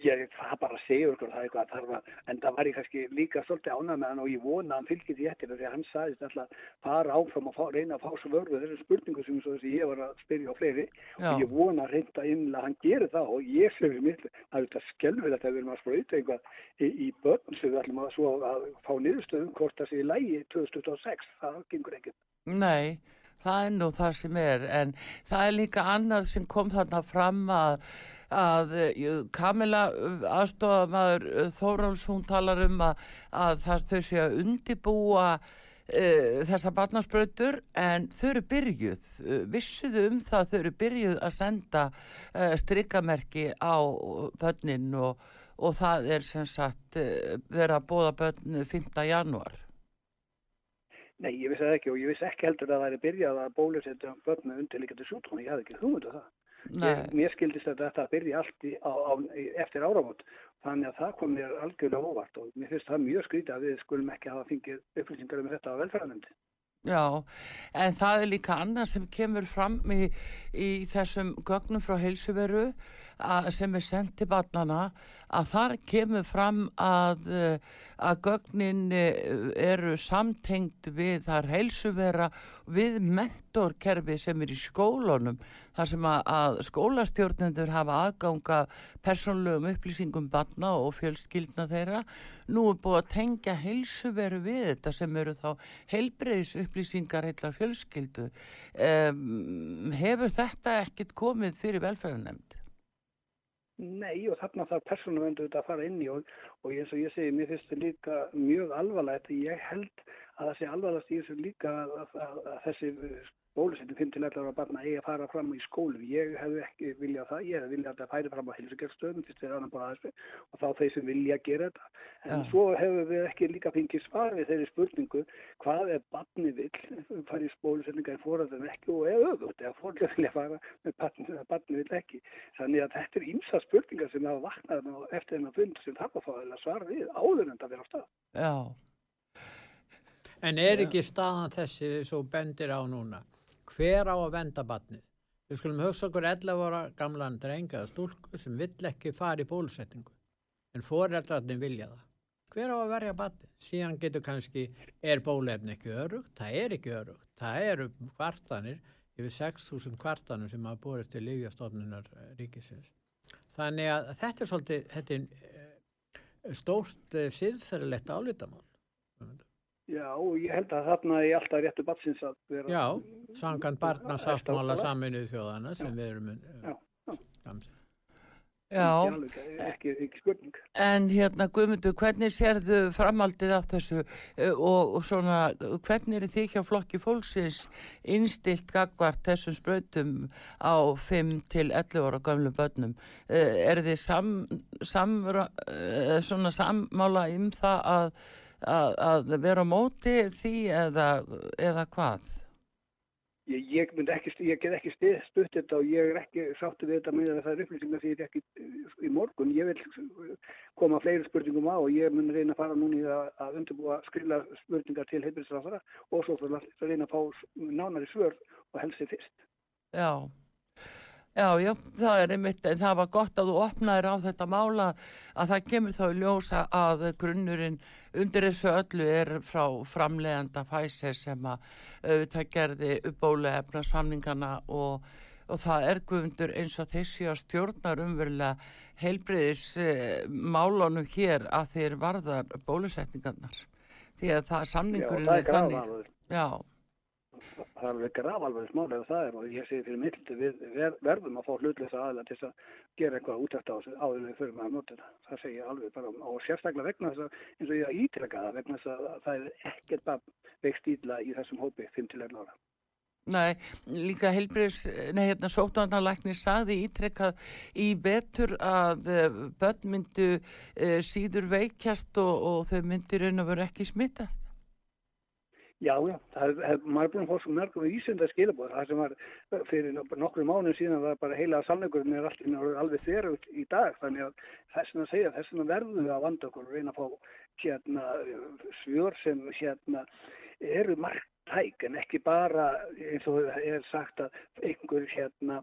Ég, 0.00 0.22
það 0.32 0.52
bara 0.62 0.78
segjur 0.86 1.14
okkur 1.14 1.32
það 1.34 1.44
eitthvað 1.44 1.72
þarf 1.74 1.90
að, 1.96 2.10
en 2.32 2.38
það 2.40 2.54
var 2.56 2.68
ég 2.70 2.76
kannski 2.78 3.02
líka 3.16 3.42
svolítið 3.44 3.74
ánað 3.76 3.98
með 4.00 4.08
hann 4.10 4.22
og 4.22 4.30
ég 4.30 4.44
vona 4.44 4.70
að 4.70 4.78
hann 4.78 4.88
fylgir 4.88 5.16
því 5.18 5.26
eftir 5.30 5.50
því 5.50 5.66
að 5.66 5.74
hann 5.74 5.86
sagðist 5.90 6.24
alltaf 6.28 6.62
fara 6.86 7.16
áfram 7.18 7.50
og 7.50 7.56
fá, 7.56 7.64
reyna 7.74 7.98
að 7.98 8.04
fá 8.06 8.10
svo 8.22 8.32
vörðu 8.34 8.60
þessum 8.62 8.80
spurningu 8.84 9.24
sem 9.26 9.40
ég 9.74 9.90
var 9.90 10.02
að 10.06 10.22
spyrja 10.24 10.54
á 10.54 10.58
fleiri 10.60 10.86
Já. 10.88 11.28
og 11.32 11.44
ég 11.44 11.52
vona 11.52 11.84
að 11.84 11.94
reynda 11.96 12.26
innlega 12.30 12.60
að 12.60 12.66
hann 12.66 12.78
gerir 12.86 13.12
það 13.12 13.32
og 13.34 13.52
ég 13.60 13.76
sem 13.76 13.94
við 13.94 14.06
mitt, 14.08 14.26
það 14.50 14.58
er 14.60 14.66
þetta 14.66 14.84
skelfið 14.88 15.36
að 15.36 15.46
við 15.50 15.60
erum 15.60 15.72
að 15.74 15.82
sprauta 15.82 16.18
eitthvað 16.18 16.40
í, 16.80 16.88
í 16.88 17.08
börn 17.24 17.60
sem 17.60 17.72
við 17.74 17.80
ætlum 17.82 18.02
að, 18.04 18.20
að 18.50 18.68
fá 18.86 18.92
niðurstöðum 19.04 19.54
hvort 19.58 19.80
það 19.80 19.90
sé 19.90 20.00
í 20.00 20.08
lægi 20.08 20.42
2026, 20.54 21.32
það 21.42 21.58
gengur 21.74 21.98
ekkert. 22.00 22.18
Nei, 22.48 22.86
það 23.44 23.66
er 28.30 28.36
er 28.36 28.80
er 28.80 28.94
líka 28.94 29.10
að, 29.10 29.22
eh, 29.22 29.24
Kamila 29.32 29.90
aðstofamaður 30.22 31.50
Þóráls 31.50 32.06
hún 32.08 32.24
talar 32.24 32.62
um 32.64 32.80
að, 32.80 32.96
að 33.32 33.64
þau 33.64 34.00
sé 34.00 34.20
að 34.20 34.38
undibúa 34.44 35.38
uh, 35.40 36.44
þessa 36.46 36.70
barnasprautur 36.70 37.60
en 37.74 38.08
þau 38.08 38.28
eru 38.30 38.42
byrjuð, 38.42 39.00
vissuðu 39.46 40.06
um 40.10 40.20
það 40.20 40.50
þau 40.50 40.58
eru 40.58 40.70
byrjuð 40.70 41.18
að 41.20 41.32
senda 41.32 41.90
uh, 41.90 42.54
strikkamerki 42.56 43.52
á 43.58 43.76
börnin 44.38 44.94
og, 44.94 45.18
og 45.58 45.74
það 45.74 46.12
er 46.14 46.20
sem 46.22 46.46
sagt 46.46 46.96
vera 47.50 47.80
að 47.80 47.86
bóða 47.86 48.12
börn 48.12 48.64
5. 48.64 49.04
janúar. 49.06 49.52
Nei, 51.20 51.34
ég 51.36 51.50
vissi 51.52 51.66
það 51.66 51.74
ekki 51.76 51.90
og 51.92 51.98
ég 52.00 52.08
vissi 52.08 52.24
ekki 52.24 52.46
heldur 52.46 52.70
að 52.70 52.78
það 52.78 52.84
væri 52.86 53.00
byrjað 53.02 53.40
að 53.42 53.56
bólusetja 53.58 54.14
börn 54.24 54.46
með 54.48 54.62
undirlíkjandi 54.62 55.04
sjúkdóma, 55.04 55.42
ég 55.42 55.50
hafði 55.52 55.66
ekki 55.66 55.80
hugmynd 55.82 56.06
af 56.08 56.14
það. 56.14 56.39
Ég, 56.68 57.02
mér 57.16 57.32
skildist 57.34 57.68
að 57.70 57.82
þetta 57.86 58.06
byrja 58.12 58.42
allt 58.42 58.68
í, 58.68 58.74
á, 58.84 58.92
á, 58.92 59.12
eftir 59.64 59.86
áramót. 59.86 60.22
Þannig 60.64 60.90
að 60.90 61.00
það 61.00 61.16
kom 61.18 61.34
mér 61.38 61.56
algjörlega 61.64 62.12
óvart 62.12 62.38
og 62.40 62.50
mér 62.60 62.72
finnst 62.74 62.90
það 62.90 63.04
mjög 63.06 63.26
skrítið 63.26 63.54
að 63.54 63.66
við 63.66 63.82
skulum 63.84 64.12
ekki 64.12 64.32
hafa 64.32 64.48
fengið 64.50 65.02
upplýsingar 65.02 65.42
um 65.42 65.50
þetta 65.54 65.72
á 65.72 65.80
velferðarnefndi. 65.80 66.34
Já, 66.88 67.04
en 67.76 67.96
það 67.96 68.22
er 68.22 68.30
líka 68.30 68.56
annað 68.56 68.86
sem 68.88 69.06
kemur 69.12 69.48
fram 69.48 69.80
í, 69.92 70.08
í 70.56 70.68
þessum 70.88 71.34
gögnum 71.48 71.82
frá 71.84 71.98
heilsuveru 72.00 72.70
sem 73.52 73.74
er 73.74 73.84
sendt 73.84 74.16
til 74.18 74.28
barnana 74.30 74.90
að 75.30 75.50
þar 75.52 75.76
kemur 75.86 76.26
fram 76.26 76.60
að, 76.80 77.22
eh, 77.30 77.58
að 78.00 78.20
gögnin 78.26 78.92
eh, 78.92 79.52
eru 79.54 79.96
samtengt 80.00 80.90
við 80.90 81.26
þar 81.28 81.48
heilsuvera 81.52 82.30
við 82.66 82.98
mentorkerfi 83.00 84.18
sem 84.18 84.42
er 84.42 84.50
í 84.50 84.58
skólunum 84.58 85.38
þar 85.76 85.90
sem 85.92 86.06
að, 86.10 86.20
að 86.26 86.60
skólastjórnendur 86.66 87.70
hafa 87.70 87.98
aðganga 88.08 88.60
persónlegum 89.06 89.70
upplýsingum 89.70 90.28
barna 90.32 90.74
og 90.82 90.96
fjölskyldna 90.98 91.68
þeirra 91.70 92.02
nú 92.50 92.66
er 92.72 92.80
búið 92.82 93.00
að 93.00 93.10
tengja 93.14 93.56
heilsuveru 93.62 94.42
við 94.42 94.62
þetta 94.72 94.94
sem 94.96 95.20
eru 95.22 95.36
þá 95.38 95.50
heilbreyðis 95.94 96.56
upplýsingar 96.64 97.28
heillar 97.30 97.54
fjölskyldu 97.54 98.30
um, 98.30 99.92
hefur 99.94 100.38
þetta 100.40 100.80
ekkit 100.82 101.14
komið 101.14 101.60
fyrir 101.62 101.86
velferðarnemnd? 101.86 102.59
Nei 103.80 104.28
og 104.28 104.36
þarna 104.40 104.66
þarf 104.70 104.86
persónuvendu 104.90 105.46
þetta 105.46 105.60
að 105.62 105.68
fara 105.70 105.84
inn 105.88 106.00
í 106.04 106.08
og, 106.12 106.32
og 106.62 106.74
eins 106.74 106.92
og 106.92 107.00
ég 107.00 107.14
segi, 107.14 107.32
mér 107.32 107.48
finnst 107.48 107.70
þetta 107.70 107.84
líka 107.84 108.16
mjög 108.36 108.74
alvarlegt. 108.76 109.30
Ég 109.32 109.62
held 109.70 110.04
að 110.36 110.50
það 110.50 110.56
sé 110.58 110.68
alvarlegast 110.68 111.12
í 111.14 111.20
þessu 111.20 111.38
líka 111.40 111.72
að, 111.84 111.94
að, 112.26 112.40
að 112.52 112.58
þessi 112.66 112.90
bólusetning 113.58 113.98
5-11 113.98 114.38
ára 114.40 114.52
barna 114.54 114.82
eigi 114.84 114.96
að 115.00 115.06
fara 115.06 115.26
fram 115.32 115.50
í 115.54 115.60
skólum. 115.64 116.02
Ég 116.06 116.36
hef 116.38 116.56
ekki 116.66 116.92
viljað 117.00 117.30
það, 117.30 117.46
ég 117.48 117.64
hef 117.64 117.70
viljað 117.72 117.90
að 117.90 118.00
það 118.00 118.10
færi 118.14 118.32
fram 118.34 118.50
á 118.50 118.58
helsugjörnstöðum 118.58 119.26
fyrst 119.26 119.40
þegar 119.42 119.54
annar 119.56 119.72
bara 119.74 119.88
aðeins 119.90 120.26
og 120.50 120.60
þá 120.62 120.66
þeir 120.80 120.92
sem 120.94 121.06
vilja 121.10 121.38
gera 121.48 121.68
þetta. 121.70 121.88
En 122.30 122.44
Já. 122.44 122.48
svo 122.50 122.64
hefur 122.78 123.08
við 123.10 123.24
ekki 123.30 123.48
líka 123.50 123.72
fengið 123.74 124.04
svar 124.06 124.36
við 124.38 124.50
þeirri 124.50 124.68
spurningu 124.70 125.22
hvað 125.64 125.94
er 125.96 126.04
barni 126.14 126.52
vill 126.58 126.70
fara 127.30 127.46
í 127.46 127.50
bólusetninga 127.64 128.18
í 128.18 128.22
fóræðum 128.24 128.68
ekki 128.70 128.94
og 128.94 129.08
eða 129.14 129.32
öfugt 129.34 129.64
eða 129.64 129.74
fórlega 129.80 130.12
vilja 130.16 130.34
fara 130.36 130.60
með 130.84 130.98
barni, 131.02 131.40
barni 131.50 131.80
vill 131.80 131.96
ekki. 132.00 132.22
Þannig 132.60 132.84
að 132.86 132.94
þetta 132.98 133.20
er 133.22 133.30
ímsa 133.34 133.62
spurningar 133.66 134.12
sem 134.14 134.30
hafa 134.30 134.46
vaknað 134.46 134.92
eftir 135.10 135.38
þennan 135.38 135.58
fund 135.58 135.82
sem 135.84 135.98
þarf 135.98 136.20
að 136.20 136.28
fá 136.28 136.32
að 136.38 136.62
svara 136.62 136.92
við 136.92 137.10
áður 137.16 137.48
en 137.48 137.58
það 137.58 137.74
vera 137.74 137.82
á 137.82 137.90
stað. 137.90 138.06
Já, 138.36 138.54
En 140.40 140.56
er 140.56 140.80
ekki 140.86 141.02
staðan 141.04 141.52
þessi 141.52 142.00
svo 142.08 142.22
bendir 142.24 142.72
á 142.72 142.80
núna? 142.88 143.20
Hver 143.74 144.10
á 144.10 144.16
að 144.16 144.34
venda 144.34 144.64
barnið? 144.66 145.02
Við 145.50 145.58
skulum 145.58 145.82
hugsa 145.82 146.06
okkur 146.06 146.26
11 146.30 146.62
ára 146.66 146.80
gamlan 146.98 147.38
drenga 147.42 147.80
eða 147.80 147.90
stúlku 147.90 148.38
sem 148.38 148.58
vill 148.58 148.86
ekki 148.90 149.12
fara 149.16 149.42
í 149.42 149.48
bólusetningu. 149.50 150.12
En 150.74 150.86
foreldrarnir 150.86 151.58
vilja 151.58 151.88
það. 151.90 152.06
Hver 152.54 152.70
á 152.70 152.76
að 152.76 152.92
verja 152.94 153.16
barnið? 153.18 153.50
Síðan 153.62 153.98
getur 154.02 154.24
kannski, 154.26 154.64
er 155.02 155.22
bólefni 155.26 155.74
ekki 155.74 155.90
örugt? 155.94 156.32
Það 156.38 156.56
er 156.62 156.76
ekki 156.76 156.94
örugt. 156.94 157.26
Það 157.38 157.66
eru 157.72 157.88
kvartanir, 158.16 158.80
yfir 159.18 159.34
6.000 159.36 159.98
kvartanir 160.00 160.50
sem 160.50 160.66
hafa 160.70 160.82
borist 160.86 161.12
til 161.14 161.26
Lífjastofnunar 161.26 162.08
ríkisins. 162.38 162.90
Þannig 163.58 163.90
að 163.92 164.10
þetta 164.20 164.44
er 164.44 164.50
svolítið, 164.50 164.84
þetta 164.94 165.16
er 165.16 165.50
eh, 165.50 166.54
stórt 166.56 167.16
uh, 167.18 167.26
siðferðilegt 167.34 168.10
álítamál. 168.10 168.62
Já, 169.90 170.06
og 170.14 170.36
ég 170.38 170.52
held 170.54 170.70
að 170.76 170.86
þarna 170.92 171.18
er 171.24 171.34
alltaf 171.40 171.64
réttu 171.64 171.84
batsins 171.88 172.22
að 172.22 172.38
vera... 172.52 172.70
Já, 172.70 172.84
sangan 173.40 173.78
barnasáttmála 173.80 174.78
saminuð 174.78 175.28
þjóðana 175.32 175.74
sem 175.78 175.92
við 175.98 176.08
erum 176.12 176.32
Já, 176.62 176.72
uh, 177.10 177.20
samsett. 177.42 177.76
já. 178.70 178.86
Ekki, 178.86 179.14
alveg, 179.16 179.38
ekki, 179.66 179.92
ekki 180.06 180.20
spurning. 180.22 180.58
En 180.86 181.08
hérna 181.10 181.48
Guðmundur, 181.50 181.96
hvernig 181.98 182.30
sérðu 182.30 182.78
framaldið 182.94 183.54
af 183.56 183.66
þessu 183.72 183.98
eh, 184.04 184.52
og, 184.52 184.94
og 185.00 185.06
svona, 185.08 185.38
hvernig 185.88 186.20
er 186.20 186.28
þið 186.36 186.46
hjá 186.54 186.62
flokki 186.68 187.00
fólksins 187.02 187.64
innstilt 188.06 188.70
gagvart 188.70 189.24
þessum 189.26 189.56
sprautum 189.58 190.12
á 190.62 190.78
5 191.10 191.32
til 191.50 191.72
11 191.74 192.06
ára 192.06 192.22
gamlu 192.30 192.54
börnum? 192.54 192.94
Eh, 193.26 193.58
Er 193.72 193.82
þið 193.82 193.98
sam, 194.04 194.30
sam, 194.86 195.18
svona 196.22 196.54
sammála 196.54 197.26
um 197.34 197.50
það 197.58 197.82
að, 197.96 198.12
að, 198.66 198.98
að 199.12 199.32
vera 199.46 199.64
á 199.64 199.72
móti 199.72 200.16
því 200.40 200.56
eða, 200.84 201.08
eða 201.58 201.86
hvað? 201.94 202.28
Ég, 203.50 203.64
ég 203.72 203.92
myndi 203.96 204.12
ekki, 204.14 204.30
ég 204.46 204.60
get 204.62 204.74
ekki 204.76 204.92
stutt 205.26 205.56
þetta 205.56 205.80
og 205.80 205.88
ég 205.90 206.12
er 206.12 206.18
ekki 206.20 206.44
sáttu 206.60 206.86
við 206.86 207.00
þetta 207.00 207.14
með 207.16 207.48
er 207.50 207.62
upplýsingar 207.64 208.02
því 208.02 208.12
ég 208.12 208.20
er 208.20 208.28
ekki 208.28 208.42
í 209.02 209.10
morgun. 209.10 209.54
Ég 209.56 209.66
vil 209.66 210.36
koma 210.78 211.00
fleiri 211.02 211.26
spurningum 211.26 211.66
á 211.66 211.74
og 211.74 211.90
ég 211.90 212.14
mun 212.14 212.30
reyna 212.30 212.54
að 212.54 212.60
fara 212.60 212.76
núni 212.78 213.00
að, 213.02 213.32
að 213.42 213.58
undirbúa 213.60 213.98
skrila 214.06 214.42
spurningar 214.62 215.08
til 215.10 215.22
heilbjörnsrafara 215.24 215.80
og 216.10 216.26
svo 216.26 216.36
fyrir 216.38 216.60
að 216.60 216.92
reyna 216.92 217.08
að 217.08 217.16
fá 217.16 217.42
nánari 217.80 218.10
svör 218.12 218.36
og 218.36 218.82
helst 218.84 219.02
þið 219.02 219.14
fyrst. 219.16 219.34
Já, 219.98 220.12
já, 221.34 221.48
já, 221.64 221.72
það 221.98 222.22
er 222.22 222.34
einmitt, 222.36 222.62
en 222.70 222.82
það 222.84 223.00
var 223.02 223.14
gott 223.18 223.40
að 223.42 223.50
þú 223.50 223.62
opnaðir 223.64 224.12
á 224.12 224.16
þetta 224.28 224.50
mála 224.54 224.92
að 225.34 225.56
það 225.56 225.66
kemur 225.72 225.98
þá 225.98 226.04
í 226.06 226.20
ljósa 226.20 226.62
að 226.70 227.08
grunnurinn 227.18 227.80
undir 228.18 228.46
þessu 228.48 228.70
öllu 228.72 229.06
er 229.06 229.32
frá 229.46 229.64
framleganda 229.86 230.64
Pfizer 230.68 231.16
sem 231.16 231.46
að 231.46 231.66
auðvitað 232.02 232.52
gerði 232.54 232.92
bóluefna 233.20 233.82
samningana 233.86 234.52
og, 234.68 235.04
og 235.48 235.60
það 235.62 235.88
er 235.90 236.02
guðundur 236.08 236.54
eins 236.58 236.78
og 236.82 236.90
þessi 236.90 237.28
að 237.30 237.40
stjórnar 237.44 238.02
umverulega 238.06 238.56
heilbriðis 239.00 239.66
málunum 240.28 241.06
hér 241.14 241.46
að 241.54 241.70
þeir 241.76 241.96
varðar 242.00 242.50
bólusetningarnar. 242.66 243.62
Því 244.20 244.34
að 244.36 244.50
það 244.50 244.66
samningurinn 244.74 245.32
er 245.32 245.46
þannig. 245.46 246.10
Já, 246.30 246.46
Það 247.56 247.82
er 247.82 247.90
alveg 247.90 248.14
grafalveg 248.18 248.70
smál 248.70 248.94
ef 248.96 249.06
það 249.10 249.26
er 249.26 249.38
og 249.40 249.54
ég 249.56 249.68
segi 249.68 249.86
fyrir 249.88 250.02
mitt 250.04 250.32
við 250.42 250.64
ver, 250.76 250.96
verðum 251.06 251.40
að 251.40 251.46
fá 251.48 251.52
hlutleysa 251.56 252.02
aðeins 252.06 252.30
til 252.30 252.48
að 252.48 252.64
gera 253.00 253.20
eitthvað 253.20 253.44
útæft 253.44 253.70
á 253.70 253.74
þessu 253.76 253.94
áður 253.98 254.24
við 254.26 254.40
fyrir 254.40 254.56
maður 254.56 254.70
að 254.70 254.76
nota 254.78 254.96
þetta. 254.96 255.12
Það 255.28 255.42
segi 255.44 255.60
ég 255.60 255.70
alveg 255.74 255.94
bara 255.98 256.32
og 256.32 256.42
sérstaklega 256.46 256.88
vegna 256.90 257.12
þess 257.14 257.26
að 257.26 257.38
eins 257.60 257.70
og 257.70 257.78
ég 257.78 257.86
að 257.90 258.02
ítreka 258.04 258.44
það 258.46 258.58
vegna 258.60 258.80
þess 258.80 258.92
að 258.96 259.22
það 259.28 259.38
er 259.38 259.70
ekkert 259.74 260.04
bara 260.10 260.50
veikst 260.66 260.92
ídla 260.94 261.22
í 261.22 261.38
þessum 261.38 261.64
hópi 261.64 261.88
5-11 261.96 262.42
ára. 262.44 262.60
Nei, 263.30 263.54
líka 263.86 264.32
heilbriðs, 264.32 264.84
nei 265.14 265.26
hérna 265.28 265.50
sóttanarlæknir 265.52 266.38
sagði 266.38 266.80
ítrekkað 266.86 267.36
í 267.78 267.92
betur 267.94 268.56
að 268.58 269.06
uh, 269.06 269.40
börn 269.60 269.92
myndu 269.92 270.30
uh, 270.38 270.98
síður 271.04 271.50
veikjast 271.52 272.16
og, 272.22 272.32
og 272.50 272.62
þau 272.72 272.80
myndir 272.90 273.26
raun 273.26 273.44
og 273.44 273.52
veru 273.52 273.66
ekki 273.68 273.86
smittast. 273.86 274.49
Já, 275.80 275.94
já, 276.04 276.16
það 276.34 276.58
er, 276.68 276.80
maður 276.84 277.06
er 277.06 277.12
búin 277.12 277.22
að 277.24 277.30
fá 277.30 277.36
svo 277.40 277.52
mörgum 277.56 277.84
ísenda 277.88 278.26
skilabóð. 278.28 278.72
Það 278.74 278.90
sem 278.90 278.98
var 279.00 279.14
fyrir 279.70 279.94
nokkru 280.20 280.44
mánu 280.44 280.74
síðan 280.76 281.00
var 281.06 281.16
bara 281.22 281.38
heila 281.38 281.62
sannleikurinn 281.64 282.18
er 282.18 282.28
allt 282.28 282.42
alveg 282.82 283.06
þeirra 283.06 283.30
í 283.56 283.64
dag. 283.72 283.96
Þannig 284.02 284.26
að 284.26 284.42
þess 284.74 284.98
að 284.98 285.08
segja, 285.14 285.32
þess 285.38 285.54
að 285.56 285.72
verðum 285.72 286.02
við 286.02 286.12
að 286.12 286.26
vanda 286.26 286.50
okkur 286.50 286.66
og 286.68 286.76
reyna 286.76 286.92
að 286.92 287.00
fá 287.00 287.32
hérna 287.64 288.04
svör 288.82 289.16
sem 289.22 289.40
hérna 289.56 290.04
eru 290.60 290.96
margtæk 291.00 291.88
en 291.88 291.96
ekki 292.02 292.20
bara 292.28 292.68
eins 293.00 293.26
og 293.30 293.48
er 293.48 293.80
sagt 293.88 294.20
að 294.20 294.36
einhver 294.60 295.08
hérna 295.14 295.62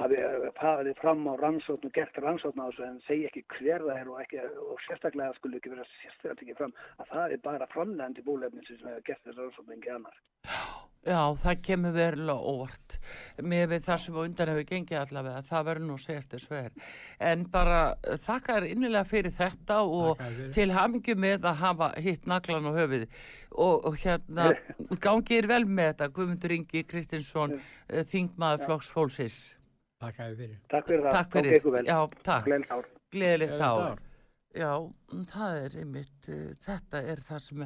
hafi 0.00 0.20
farið 0.58 1.00
fram 1.00 1.26
á 1.30 1.34
rannsókn 1.40 1.88
og 1.88 1.96
gert 1.96 2.18
rannsókn 2.22 2.62
á 2.62 2.66
þessu 2.68 2.86
en 2.88 3.00
segja 3.08 3.30
ekki 3.30 3.44
hver 3.56 3.86
það 3.86 4.00
er 4.00 4.12
og, 4.12 4.20
ekki, 4.24 4.40
og 4.64 4.82
sérstaklega 4.86 5.36
skulle 5.38 5.60
ekki 5.60 5.74
vera 5.74 5.86
sérstaklega 5.92 6.40
tekið 6.40 6.60
fram 6.62 6.74
að 6.98 7.12
það 7.12 7.36
er 7.36 7.44
bara 7.50 7.70
framlegandi 7.74 8.26
bólefni 8.26 8.66
sem 8.68 8.88
hefur 8.88 9.06
gert 9.10 9.28
þessu 9.28 9.40
rannsókn 9.42 9.70
en 9.72 9.78
ekki 9.78 9.94
annar. 9.98 10.20
Já, 11.04 11.36
það 11.36 11.58
kemur 11.66 11.92
verulega 11.92 12.52
óvart 12.54 12.94
með 13.44 13.64
við 13.74 13.82
það 13.84 13.98
sem 14.00 14.18
undan 14.22 14.50
hefur 14.52 14.66
gengið 14.70 15.00
allavega, 15.02 15.42
það 15.44 15.66
verður 15.68 15.88
nú 15.90 15.96
þess 16.00 16.48
verð. 16.48 16.86
En 17.20 17.42
bara 17.52 17.80
eh, 18.00 18.16
þakka 18.24 18.56
þér 18.56 18.66
innilega 18.70 19.04
fyrir 19.10 19.34
þetta 19.36 19.80
og 19.84 20.22
fyrir. 20.22 20.52
til 20.56 20.70
hamingju 20.72 21.16
með 21.20 21.50
að 21.50 21.60
hafa 21.60 21.90
hitt 22.00 22.24
naglan 22.30 22.70
á 22.70 22.72
höfuði 22.78 23.10
og, 23.52 23.84
og 23.84 23.98
hérna 24.00 24.54
gangið 25.04 25.42
er 25.42 25.50
vel 25.52 25.66
með 25.68 25.90
þetta, 25.92 26.10
Guðmundur 26.16 26.56
Ingi 26.56 26.84
Kristinsson, 26.88 27.58
eh, 27.90 28.08
þingmaður 28.08 28.64
flokks 28.64 28.90
fólksins. 28.94 29.38
Takk 30.02 30.16
fyrir. 30.20 30.56
Takk 30.72 30.88
fyrir 30.90 31.04
það. 31.06 31.16
Takk 31.18 31.36
fyrir. 31.38 31.68
vel. 31.76 31.84
Já, 31.88 31.98
takk. 32.26 32.48
Gleðilegt 32.48 32.74
ár. 32.74 32.88
Gleðilegt 33.14 33.60
ár. 33.60 34.02
Já, 34.54 34.72
það 35.30 35.60
er 35.60 35.78
einmitt, 35.82 36.26
uh, 36.30 36.50
þetta 36.62 37.04
er 37.12 37.22
það 37.26 37.40
sem 37.44 37.64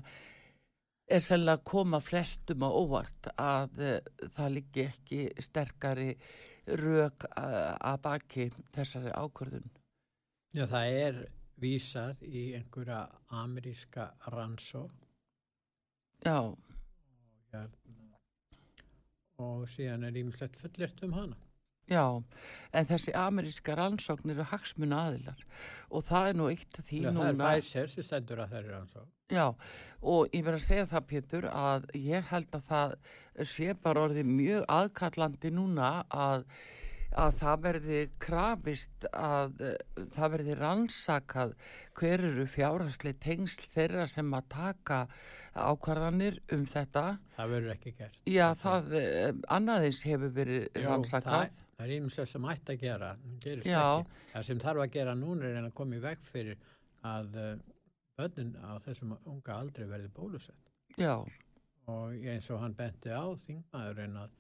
er 1.09 1.25
sérlega 1.25 1.59
að 1.59 1.65
koma 1.69 2.01
flestum 2.01 2.65
á 2.65 2.71
óvart 2.73 3.29
að 3.35 3.83
uh, 3.85 4.29
það 4.37 4.55
liggi 4.55 4.85
ekki 4.87 5.21
sterkari 5.45 6.13
rök 6.81 7.27
uh, 7.29 7.75
að 7.77 8.01
baki 8.07 8.49
þessari 8.77 9.13
ákvörðun. 9.13 9.69
Já, 10.57 10.65
það 10.65 10.95
er 11.03 11.21
vísað 11.61 12.25
í 12.25 12.47
einhverja 12.57 13.03
ameríska 13.35 14.13
rannsó 14.33 14.87
Já, 16.25 16.41
hérna, 17.53 18.17
og 19.39 19.69
síðan 19.71 20.09
er 20.09 20.17
ímislegt 20.19 20.57
fullert 20.59 21.05
um 21.07 21.15
hana. 21.15 21.37
Já, 21.91 22.05
en 22.73 22.89
þessi 22.89 23.15
ameríska 23.17 23.77
rannsókn 23.79 24.35
eru 24.35 24.47
hagsmuna 24.53 25.05
aðilar 25.09 25.45
og 25.91 26.05
það 26.09 26.31
er 26.33 26.41
nú 26.41 26.49
eitt 26.53 26.81
af 26.81 26.89
því 26.89 27.03
Já, 27.03 27.11
það 27.11 27.29
er 27.29 27.39
núna. 27.39 27.53
Pfizer 27.59 27.93
sem 27.93 28.09
stendur 28.09 28.43
að 28.45 28.57
þeirri 28.57 28.75
rannsó. 28.75 29.05
Já, 29.29 29.47
og 30.01 30.33
ég 30.33 30.45
verð 30.47 30.61
að 30.61 30.67
segja 30.67 30.89
það 30.89 31.07
Pétur 31.13 31.47
að 31.53 31.87
ég 32.01 32.33
held 32.33 32.59
að 32.59 32.67
það 32.71 32.99
sé 33.53 33.75
bara 33.83 34.09
orðið 34.09 34.35
mjög 34.39 34.69
aðkallandi 34.79 35.55
núna 35.55 35.93
að 36.09 36.47
að 37.17 37.37
það 37.39 37.61
verði 37.65 38.01
krafist 38.21 39.07
að 39.17 39.63
uh, 39.65 39.77
það 40.15 40.33
verði 40.35 40.57
rannsakað 40.59 41.55
hver 41.99 42.25
eru 42.31 42.45
fjárhansli 42.51 43.15
tengsl 43.23 43.65
þeirra 43.73 44.05
sem 44.11 44.35
að 44.37 44.51
taka 44.53 44.99
ákvarðanir 45.59 46.39
um 46.55 46.67
þetta. 46.69 47.07
það 47.37 47.55
verður 47.55 47.73
ekki 47.75 47.95
gert. 47.99 48.21
Já, 48.29 48.47
það 48.61 48.93
uh, 49.01 49.31
annaðins 49.57 50.03
hefur 50.07 50.35
verið 50.37 50.69
rannsakað. 50.85 51.49
það, 51.49 51.65
það 51.79 51.87
er 51.87 51.93
ímslega 52.01 52.27
sem 52.27 52.47
ætti 52.51 52.75
að 52.75 52.81
gera. 52.83 53.11
Það 54.33 54.47
sem 54.49 54.63
þarf 54.63 54.83
að 54.85 54.93
gera 54.97 55.13
núna 55.19 55.47
er 55.53 55.59
að 55.63 55.75
koma 55.79 55.99
í 55.99 56.01
veg 56.03 56.25
fyrir 56.27 56.57
að 57.07 57.37
uh, 57.39 57.53
börnin 58.19 58.55
á 58.59 58.73
þessum 58.83 59.13
unga 59.31 59.59
aldrei 59.61 59.87
verði 59.87 60.11
bólusett. 60.17 60.73
Já, 60.99 61.15
Og 61.89 62.13
eins 62.29 62.51
og 62.53 62.59
hann 62.61 62.75
benti 62.77 63.09
á 63.09 63.25
þingmaðurinn 63.47 64.17
að 64.21 64.35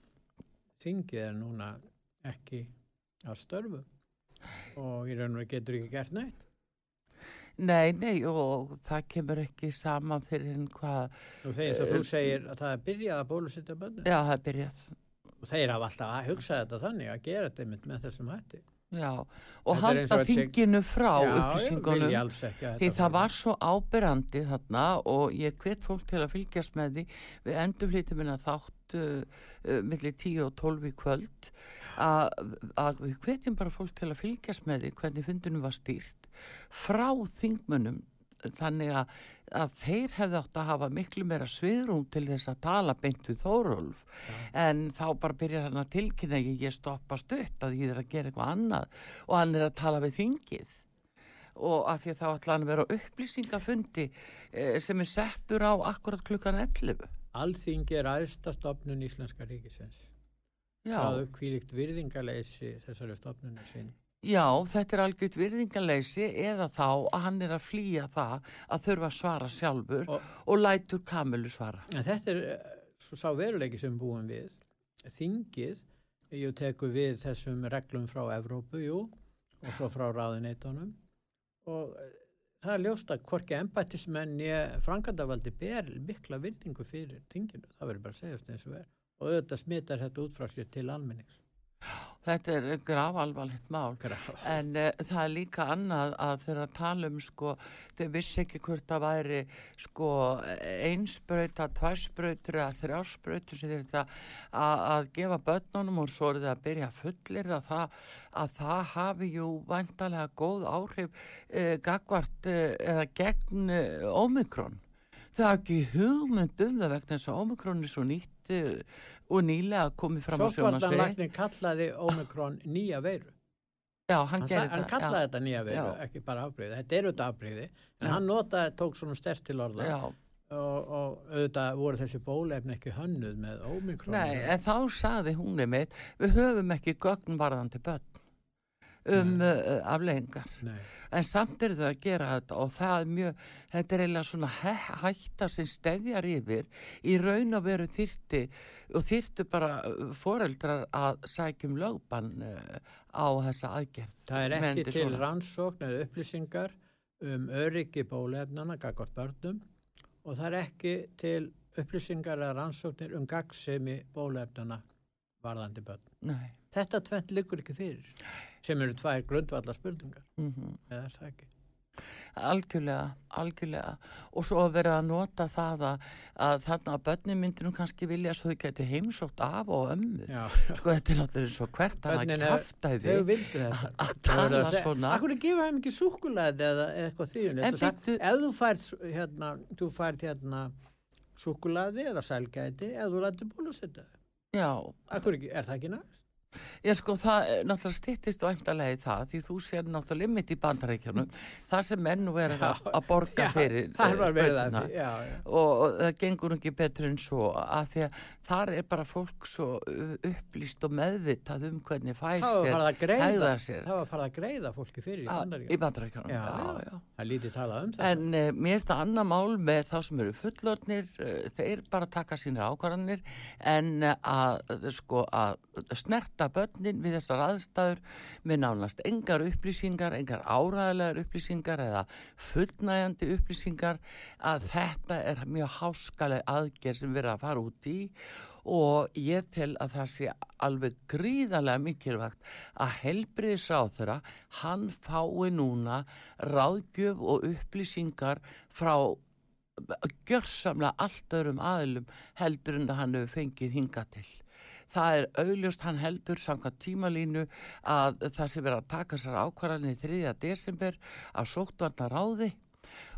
þingið 0.82 1.22
er 1.22 1.32
núna 1.38 1.68
ekki 2.28 2.58
að 3.24 3.38
störfu 3.40 3.78
og 4.82 5.08
í 5.08 5.14
raun 5.16 5.32
og 5.32 5.38
veru 5.40 5.48
getur 5.54 5.78
ekki 5.78 5.88
gert 5.94 6.12
neitt. 6.12 6.42
nei, 7.56 7.92
nei 7.96 8.20
og 8.28 8.74
það 8.86 9.06
kemur 9.14 9.40
ekki 9.46 9.70
saman 9.72 10.20
fyrir 10.28 10.52
en 10.58 10.68
hvað, 10.68 11.08
Og 11.48 11.54
þegar 11.56 11.70
eins 11.70 11.80
og 11.80 11.88
Eh, 11.88 11.94
þú 11.96 12.02
segir 12.10 12.44
að 12.52 12.60
það 12.60 12.72
er 12.76 12.84
byrjað 12.90 13.22
að 13.22 13.28
bólusetja 13.32 13.74
börnin. 13.80 14.04
já, 14.04 14.18
það 14.28 14.34
er 14.36 14.44
byrjað. 14.50 14.84
Og 15.38 15.50
þeir 15.52 15.70
hafa 15.74 15.88
alltaf 15.90 16.16
að 16.16 16.32
hugsa 16.32 16.58
þetta 16.62 16.82
þannig 16.82 17.12
að 17.12 17.22
gera 17.28 17.48
þetta 17.50 17.64
einmitt 17.64 17.86
með 17.86 18.04
þessum 18.08 18.34
hætti. 18.34 18.60
Já, 18.88 19.10
og 19.68 19.80
halda 19.82 20.16
að 20.16 20.30
þinginu 20.30 20.78
frá 20.80 21.10
Já, 21.10 21.26
já, 21.28 21.32
upplýsingunum. 21.36 22.12
alls 22.16 22.38
ekki 22.48 22.64
að 22.70 22.78
Því 22.80 22.88
það 22.96 23.10
var 23.18 23.34
svo 23.34 23.54
ábyrrandi 23.60 24.40
þarna 24.48 24.84
og 25.12 25.34
ég 25.36 25.58
hvet 25.60 25.84
fólk 25.84 26.06
til 26.08 26.22
að 26.24 26.32
fylgjast 26.32 26.78
með 26.78 26.94
því 26.96 27.04
við 27.44 27.58
endurflýtum 27.66 28.22
minna 28.22 28.38
þátt 28.46 28.96
uh, 28.96 29.20
uh, 29.68 29.82
millir 29.84 30.16
10 30.16 30.40
og 30.46 30.54
12 30.56 30.88
í 30.88 30.94
kvöld 31.04 31.50
að, 32.00 32.32
að 32.80 33.04
við 33.04 33.20
hvetjum 33.26 33.58
bara 33.60 33.74
fólk 33.76 33.92
til 33.98 34.08
að 34.08 34.22
fylgjast 34.22 34.64
með 34.70 34.86
því 34.86 34.94
hvernig 35.02 35.28
fundunum 35.28 35.68
var 35.68 35.76
stýrt 35.76 36.32
frá 36.72 37.10
þingmunum 37.42 38.00
þannig 38.58 38.92
að, 39.00 39.12
að 39.60 39.76
þeir 39.82 40.16
hefði 40.16 40.40
átt 40.40 40.60
að 40.60 40.68
hafa 40.70 40.88
miklu 40.98 41.26
meira 41.28 41.48
sviðrúm 41.50 42.06
til 42.12 42.24
þess 42.28 42.50
að 42.52 42.60
tala 42.68 42.96
beint 43.02 43.28
við 43.30 43.40
Þórólf. 43.42 44.02
En 44.54 44.88
þá 44.94 45.06
bara 45.22 45.38
byrjar 45.42 45.68
hann 45.68 45.82
að 45.82 45.92
tilkynna 45.96 46.42
ég, 46.42 46.58
ég 46.62 46.74
stoppa 46.74 47.18
stutt 47.20 47.66
að 47.66 47.78
ég 47.80 47.94
er 47.94 48.02
að 48.02 48.10
gera 48.12 48.32
eitthvað 48.32 48.52
annað. 48.54 48.98
Og 49.28 49.38
hann 49.40 49.54
er 49.58 49.68
að 49.68 49.78
tala 49.82 50.02
við 50.04 50.18
þingið. 50.22 50.74
Og 51.58 51.88
að 51.90 52.02
því 52.04 52.10
að 52.12 52.18
þá 52.20 52.26
ætla 52.30 52.54
hann 52.54 52.66
að 52.66 52.72
vera 52.72 52.88
upplýsingafundi 52.94 54.04
eh, 54.08 54.76
sem 54.82 55.00
er 55.02 55.08
settur 55.10 55.64
á 55.66 55.74
akkurat 55.90 56.22
klukkan 56.22 56.60
11 56.62 57.08
Alþingi 57.38 57.98
er 57.98 58.08
aðsta 58.08 58.52
stopnun 58.54 59.02
Íslenska 59.04 59.46
ríkisins. 59.46 59.98
já, 60.86 60.96
Það 60.96 61.20
er 61.20 61.26
kvílikt 61.34 61.72
virðingaleysi 61.76 62.70
þessari 62.86 63.16
stopnunu 63.18 63.66
sín. 63.68 63.92
Já, 64.26 64.44
þetta 64.72 64.96
er 64.96 65.02
algjört 65.04 65.36
virðingaleysi 65.38 66.24
eða 66.48 66.66
þá 66.74 66.86
að 67.14 67.22
hann 67.26 67.42
er 67.46 67.54
að 67.54 67.66
flýja 67.68 68.08
það 68.14 68.48
að 68.68 68.84
þurfa 68.88 69.08
að 69.10 69.16
svara 69.18 69.48
sjálfur 69.54 70.08
og, 70.10 70.30
Og- 70.46 70.58
lætur 70.62 71.02
kamilu 71.06 71.48
svara 71.52 71.84
En 71.94 72.02
þetta 72.06 72.34
er 72.34 72.42
eh, 72.56 72.72
svo 72.98 73.16
sá 73.20 73.28
veruleiki 73.38 73.78
sem 73.78 73.94
búum 73.98 74.26
við. 74.28 74.48
Þingið, 75.08 75.78
jú, 76.34 76.50
tekur 76.52 76.90
við 76.92 77.20
þessum 77.22 77.62
reglum 77.70 78.08
frá 78.10 78.24
Evrópu, 78.34 78.80
jú, 78.82 79.04
og 79.62 79.76
svo 79.78 79.88
frá 79.88 80.08
ráðuneytunum. 80.12 80.90
Og 81.70 81.94
eh, 82.02 82.10
það 82.64 82.74
er 82.74 82.82
ljóst 82.84 83.12
að 83.14 83.22
hvorki 83.30 83.54
embættismenn 83.56 84.34
ég 84.42 84.74
frangandavaldi 84.84 85.52
ber 85.60 85.88
mikla 86.08 86.40
virðingu 86.42 86.84
fyrir 86.84 87.22
þinginu. 87.32 87.70
Það 87.78 87.92
verður 87.92 88.02
bara 88.08 88.16
að 88.18 88.22
segjast 88.24 88.50
eins 88.50 88.66
og 88.66 88.74
er. 88.82 88.88
Og 89.22 89.30
auðvitað 89.30 89.62
smittar 89.62 90.02
þetta 90.02 90.24
út 90.26 90.36
frá 90.36 90.46
sér 90.50 90.68
til 90.74 90.90
almennings. 90.90 91.38
Þetta 92.28 92.54
er 92.58 92.80
graf 92.84 93.16
alvarlegt 93.20 93.70
mál 93.72 93.96
Graf. 94.00 94.28
En 94.48 94.74
uh, 94.76 94.90
það 95.00 95.20
er 95.22 95.32
líka 95.32 95.66
annað 95.72 96.14
að 96.24 96.42
þeirra 96.44 96.66
tala 96.76 97.10
um 97.10 97.20
sko, 97.22 97.54
þau 97.98 98.06
vissi 98.14 98.42
ekki 98.42 98.60
hvort 98.64 98.86
það 98.88 99.04
væri 99.04 99.40
sko 99.80 100.10
einsbrauta, 100.88 101.68
tværsbrautur 101.78 102.60
eða 102.60 102.78
þrjásbrautur 102.82 103.60
sem 103.60 103.74
þetta 103.74 104.04
að, 104.52 105.10
gefa 105.16 105.40
börnunum 105.48 106.02
og 106.04 106.10
svo 106.12 106.32
er 106.32 106.42
það 106.42 106.52
að 106.54 106.64
byrja 106.66 106.90
fullir 106.98 107.52
að 107.58 107.70
það, 107.70 108.00
að 108.42 108.58
það 108.58 108.82
hafi 108.94 109.30
jú 109.36 109.52
vantalega 109.68 110.34
góð 110.42 110.66
áhrif 110.72 111.14
uh, 111.14 111.74
gagvart 111.84 112.50
uh, 112.50 112.60
eða 112.92 113.08
gegn 113.22 113.72
Omikron. 114.08 114.78
Það 115.38 115.46
er 115.46 115.60
ekki 115.60 115.78
hugmynd 115.92 116.62
um 116.64 116.80
það 116.80 116.92
vegna 116.96 117.14
þess 117.14 117.30
að 117.30 117.40
Omikron 117.44 117.82
er 117.86 117.92
svo 117.92 118.02
nýtt 118.06 118.52
og 119.28 119.42
nýlega 119.44 119.90
komið 120.00 120.24
fram 120.26 120.40
á 120.40 120.46
sjómasvið. 120.48 120.84
Sóttvartanlæknir 120.84 121.32
kallaði 121.36 121.88
Omikron 122.08 122.60
nýja 122.64 123.02
veiru. 123.04 123.34
Já, 124.08 124.22
hann, 124.24 124.46
Hann, 124.48 124.70
hann 124.72 124.86
kallaði 124.88 125.26
þetta 125.26 125.40
nýja 125.44 125.64
veiru, 125.66 125.88
Já. 125.90 126.06
ekki 126.06 126.22
bara 126.24 126.46
afbreyði. 126.48 126.78
Þetta 126.78 126.96
er 126.96 127.08
auðvitað 127.08 127.34
afbreyði, 127.34 127.66
en 128.00 128.06
Já. 128.08 128.12
hann 128.14 128.28
notaði, 128.30 128.70
tók 128.80 128.96
svona 128.96 129.16
stert 129.18 129.44
til 129.44 129.58
orða 129.60 129.88
Já, 129.88 129.98
og, 130.06 130.88
og 130.88 131.18
auðvitað 131.28 131.82
voru 131.82 132.00
þessi 132.00 132.20
bólefni 132.24 132.76
ekki 132.78 132.94
hönnuð 132.96 133.36
með 133.42 133.66
Omikron. 133.68 134.16
Nei, 134.16 134.38
en 134.54 134.64
þá 134.64 134.74
sagði 134.96 135.36
hún 135.36 135.60
einmitt, 135.60 135.92
við 136.22 136.38
höfum 136.40 136.72
ekki 136.78 136.96
gögnvarðandi 137.04 137.82
börn 137.84 138.24
um 139.06 139.36
Nei. 139.38 139.48
uh, 139.48 139.80
afleggingar. 139.94 140.48
Nei. 140.66 140.78
En 141.08 141.24
samt 141.24 141.62
er 141.64 141.72
þau 141.76 141.86
að 141.88 142.00
gera 142.04 142.32
þetta 142.34 142.56
og 142.60 142.72
það 142.74 142.94
er 143.02 143.12
mjög, 143.18 143.44
þetta 143.72 143.94
er 143.94 144.02
eiginlega 144.04 144.28
svona 144.28 144.50
hæ, 144.58 144.72
hætta 145.02 145.48
sem 145.48 145.68
stefjar 145.68 146.28
yfir 146.28 146.66
í 147.08 147.14
raun 147.22 147.56
og 147.56 147.64
veru 147.64 147.86
þyrti 147.88 148.42
og 148.98 149.06
þyrtu 149.06 149.46
bara 149.48 149.70
uh, 149.88 150.10
foreldrar 150.16 150.84
að 150.96 151.22
sækjum 151.32 151.78
lögbann 151.80 152.34
uh, 152.44 152.76
á 153.12 153.28
þessa 153.48 153.72
aðgerð. 153.78 154.12
Það 154.28 154.44
er 154.44 154.56
ekki 154.58 154.66
Mendi 154.66 154.96
til 154.98 155.16
rannsókn 155.16 155.88
eða 155.88 156.04
upplýsingar 156.04 156.76
um 157.28 157.48
öryggi 157.50 158.04
bólefnana 158.06 158.76
gagvart 158.78 159.16
börnum 159.16 159.62
og 160.28 160.36
það 160.36 160.46
er 160.50 160.58
ekki 160.60 160.94
til 161.18 161.48
upplýsingar 161.78 162.38
eða 162.38 162.54
rannsóknir 162.60 163.16
um 163.16 163.26
gagsemi 163.26 164.02
bólefnana 164.14 164.82
varðandi 165.42 165.82
börn. 165.86 166.04
Nei. 166.28 166.52
Þetta 166.74 167.00
tvent 167.06 167.32
liggur 167.32 167.62
ekki 167.62 167.74
fyrir 167.76 168.12
sem 168.62 168.82
eru 168.82 168.96
tvær 168.98 169.22
grundvallar 169.28 169.76
spurningar 169.78 170.24
Mm 170.40 170.74
eða 170.90 171.04
er 171.04 171.14
það 171.18 171.30
ekki? 171.32 171.48
Algjörlega, 172.38 173.14
algjörlega. 173.40 173.94
Og 174.38 174.44
svo 174.46 174.60
að 174.62 174.74
vera 174.76 174.92
að 174.98 175.06
nota 175.08 175.48
það 175.50 175.84
að, 175.88 176.04
að 176.46 176.60
þarna 176.66 176.92
að 176.94 177.04
börnin 177.08 177.40
myndir 177.40 177.66
nú 177.66 177.72
kannski 177.74 178.06
vilja 178.06 178.34
svo 178.38 178.52
þau 178.52 178.58
geti 178.62 178.86
heimsótt 178.86 179.42
af 179.42 179.72
og 179.74 179.92
ömmu. 179.94 180.28
Já, 180.30 180.44
sko 180.78 180.92
þetta 180.92 181.14
er 181.14 181.18
náttúrulega 181.18 181.54
svo 181.56 181.68
hvert 181.78 182.06
hann 182.06 182.34
að 182.36 182.44
kæfta 182.44 182.92
því 182.94 183.16
að 183.66 184.12
tala 184.28 184.60
svona. 184.76 185.14
Akkur 185.16 185.34
gefa 185.42 185.66
þeim 185.66 185.80
ekki 185.80 185.94
súkulaði 185.96 186.68
eða 186.68 186.86
eitthvað 187.06 187.32
því. 187.32 187.46
Ef 188.18 188.38
þú 188.44 188.52
fært 188.60 188.86
hérna, 189.16 189.50
þú 189.80 189.90
fært 189.98 190.26
hérna 190.28 190.62
súkulaði 191.38 192.06
eða 192.12 192.22
sælgæti 192.26 192.92
eða 192.94 193.10
þú 193.14 193.24
lætur 193.26 193.50
bólusetta. 193.56 194.06
já, 194.54 194.70
Akkur 195.14 195.36
ekki, 195.38 195.50
er 195.50 195.66
það 195.66 195.76
ekki 195.80 195.92
næst? 195.96 196.14
Ég 196.86 196.96
sko 196.96 197.14
það 197.18 197.50
er 197.52 197.66
náttúrulega 197.68 197.98
styttist 197.98 198.44
og 198.44 198.52
eintalegi 198.52 199.00
það 199.02 199.24
því 199.32 199.40
þú 199.48 199.56
sér 199.64 199.90
náttúrulega 199.92 200.32
mitt 200.32 200.52
í 200.54 200.58
bandarækjunum 200.62 201.28
það 201.70 201.84
sem 201.88 202.02
menn 202.02 202.30
er 202.38 202.54
að, 202.56 202.62
Já, 202.62 202.92
að 202.94 203.06
borga 203.08 203.48
Já, 203.48 203.52
fyrir 203.54 203.90
það 203.96 204.22
eh, 204.28 204.48
að 204.62 204.90
já, 204.94 205.10
já. 205.28 205.36
og, 205.44 205.70
og 205.84 205.96
það 205.98 206.12
gengur 206.22 206.54
ekki 206.56 206.72
betur 206.78 207.08
en 207.10 207.18
svo 207.20 207.50
að 207.58 207.92
því 207.92 208.04
að 208.06 208.22
þar 208.48 208.72
er 208.78 208.86
bara 208.88 209.04
fólk 209.04 209.48
svo 209.48 209.66
uh, 209.76 210.14
upplýst 210.24 210.86
og 210.88 210.94
meðvitað 210.96 211.66
um 211.68 211.80
hvernig 211.84 212.16
Það 212.18 212.40
fæsir 212.40 212.78
að 212.78 213.02
hegða 213.18 213.52
sér 213.60 213.84
það 213.84 213.98
var 214.00 214.10
farið 214.12 214.24
að 214.28 214.36
greiða 214.38 214.72
fólki 214.78 215.04
fyrir 215.04 215.24
í 215.24 215.28
Ah, 215.28 215.44
í 215.44 215.76
bandarækjunum 215.80 216.32
Já, 216.32 216.40
já, 216.48 216.64
já. 216.64 216.88
já. 216.88 217.00
Það 217.18 217.28
lítið 217.32 217.52
talað 217.58 217.84
um 217.84 217.92
þetta. 217.92 218.08
En 218.14 218.24
uh, 218.38 218.48
mér 218.54 218.74
finnst 218.78 218.88
það 218.88 219.02
annar 219.04 219.26
mál 219.28 219.56
með 219.68 219.82
þá 219.90 219.96
sem 220.08 220.22
eru 220.24 220.34
fullornir, 220.38 221.08
uh, 221.18 221.34
þeir 221.58 221.82
bara 221.92 222.08
taka 222.14 222.38
sínir 222.40 222.64
ákvarðanir 222.64 223.22
en 223.74 223.90
uh, 224.06 224.14
að, 224.22 224.76
sko, 224.96 225.24
að 225.28 225.58
snerta 226.38 226.48
börnin 226.54 227.00
við 227.02 227.16
þessar 227.18 227.40
aðstæður 227.48 228.00
með 228.46 228.60
nánast 228.62 229.00
engar 229.04 229.42
upplýsingar, 229.42 230.14
engar 230.14 230.44
áræðilegar 230.46 231.18
upplýsingar 231.24 231.82
eða 231.82 232.04
fullnægjandi 232.36 233.30
upplýsingar 233.34 233.98
að 234.38 234.68
þetta 234.70 235.18
er 235.32 235.42
mjög 235.46 235.74
háskaleg 235.80 236.44
aðgerð 236.46 237.00
sem 237.00 237.14
verið 237.16 237.32
að 237.32 237.42
fara 237.42 237.64
út 237.64 237.90
í 237.90 237.98
og 238.68 239.18
ég 239.18 239.46
tel 239.50 239.74
að 239.80 239.94
það 239.96 240.10
sé 240.12 240.32
alveg 240.62 240.96
gríðarlega 241.08 241.82
mikilvægt 241.82 242.50
að 242.78 242.96
helbriðisráð 243.02 243.94
þeirra 243.98 244.18
hann 244.62 244.90
fái 244.92 245.50
núna 245.50 246.02
ráðgjöf 246.38 247.18
og 247.18 247.48
upplýsingar 247.48 248.42
frá 248.70 248.94
gjörsamlega 250.26 250.94
allt 250.98 251.34
öðrum 251.38 251.62
aðilum 251.62 252.12
heldur 252.38 252.78
en 252.78 252.90
að 252.90 253.00
hann 253.00 253.18
hefur 253.18 253.34
fengið 253.40 253.74
hinga 253.78 254.04
til. 254.12 254.28
Það 254.92 255.18
er 255.18 255.26
augljóst 255.44 255.84
hann 255.84 256.00
heldur 256.00 256.40
samkvæmt 256.40 256.78
tímalínu 256.84 257.44
að 257.96 258.22
það 258.28 258.52
sé 258.52 258.62
verið 258.62 258.78
að 258.78 258.88
taka 258.94 259.18
sér 259.20 259.42
ákvarðanir 259.42 260.00
3. 260.00 260.32
desember 260.40 260.96
af 261.34 261.50
sóttvarnar 261.50 262.14
ráði 262.14 262.54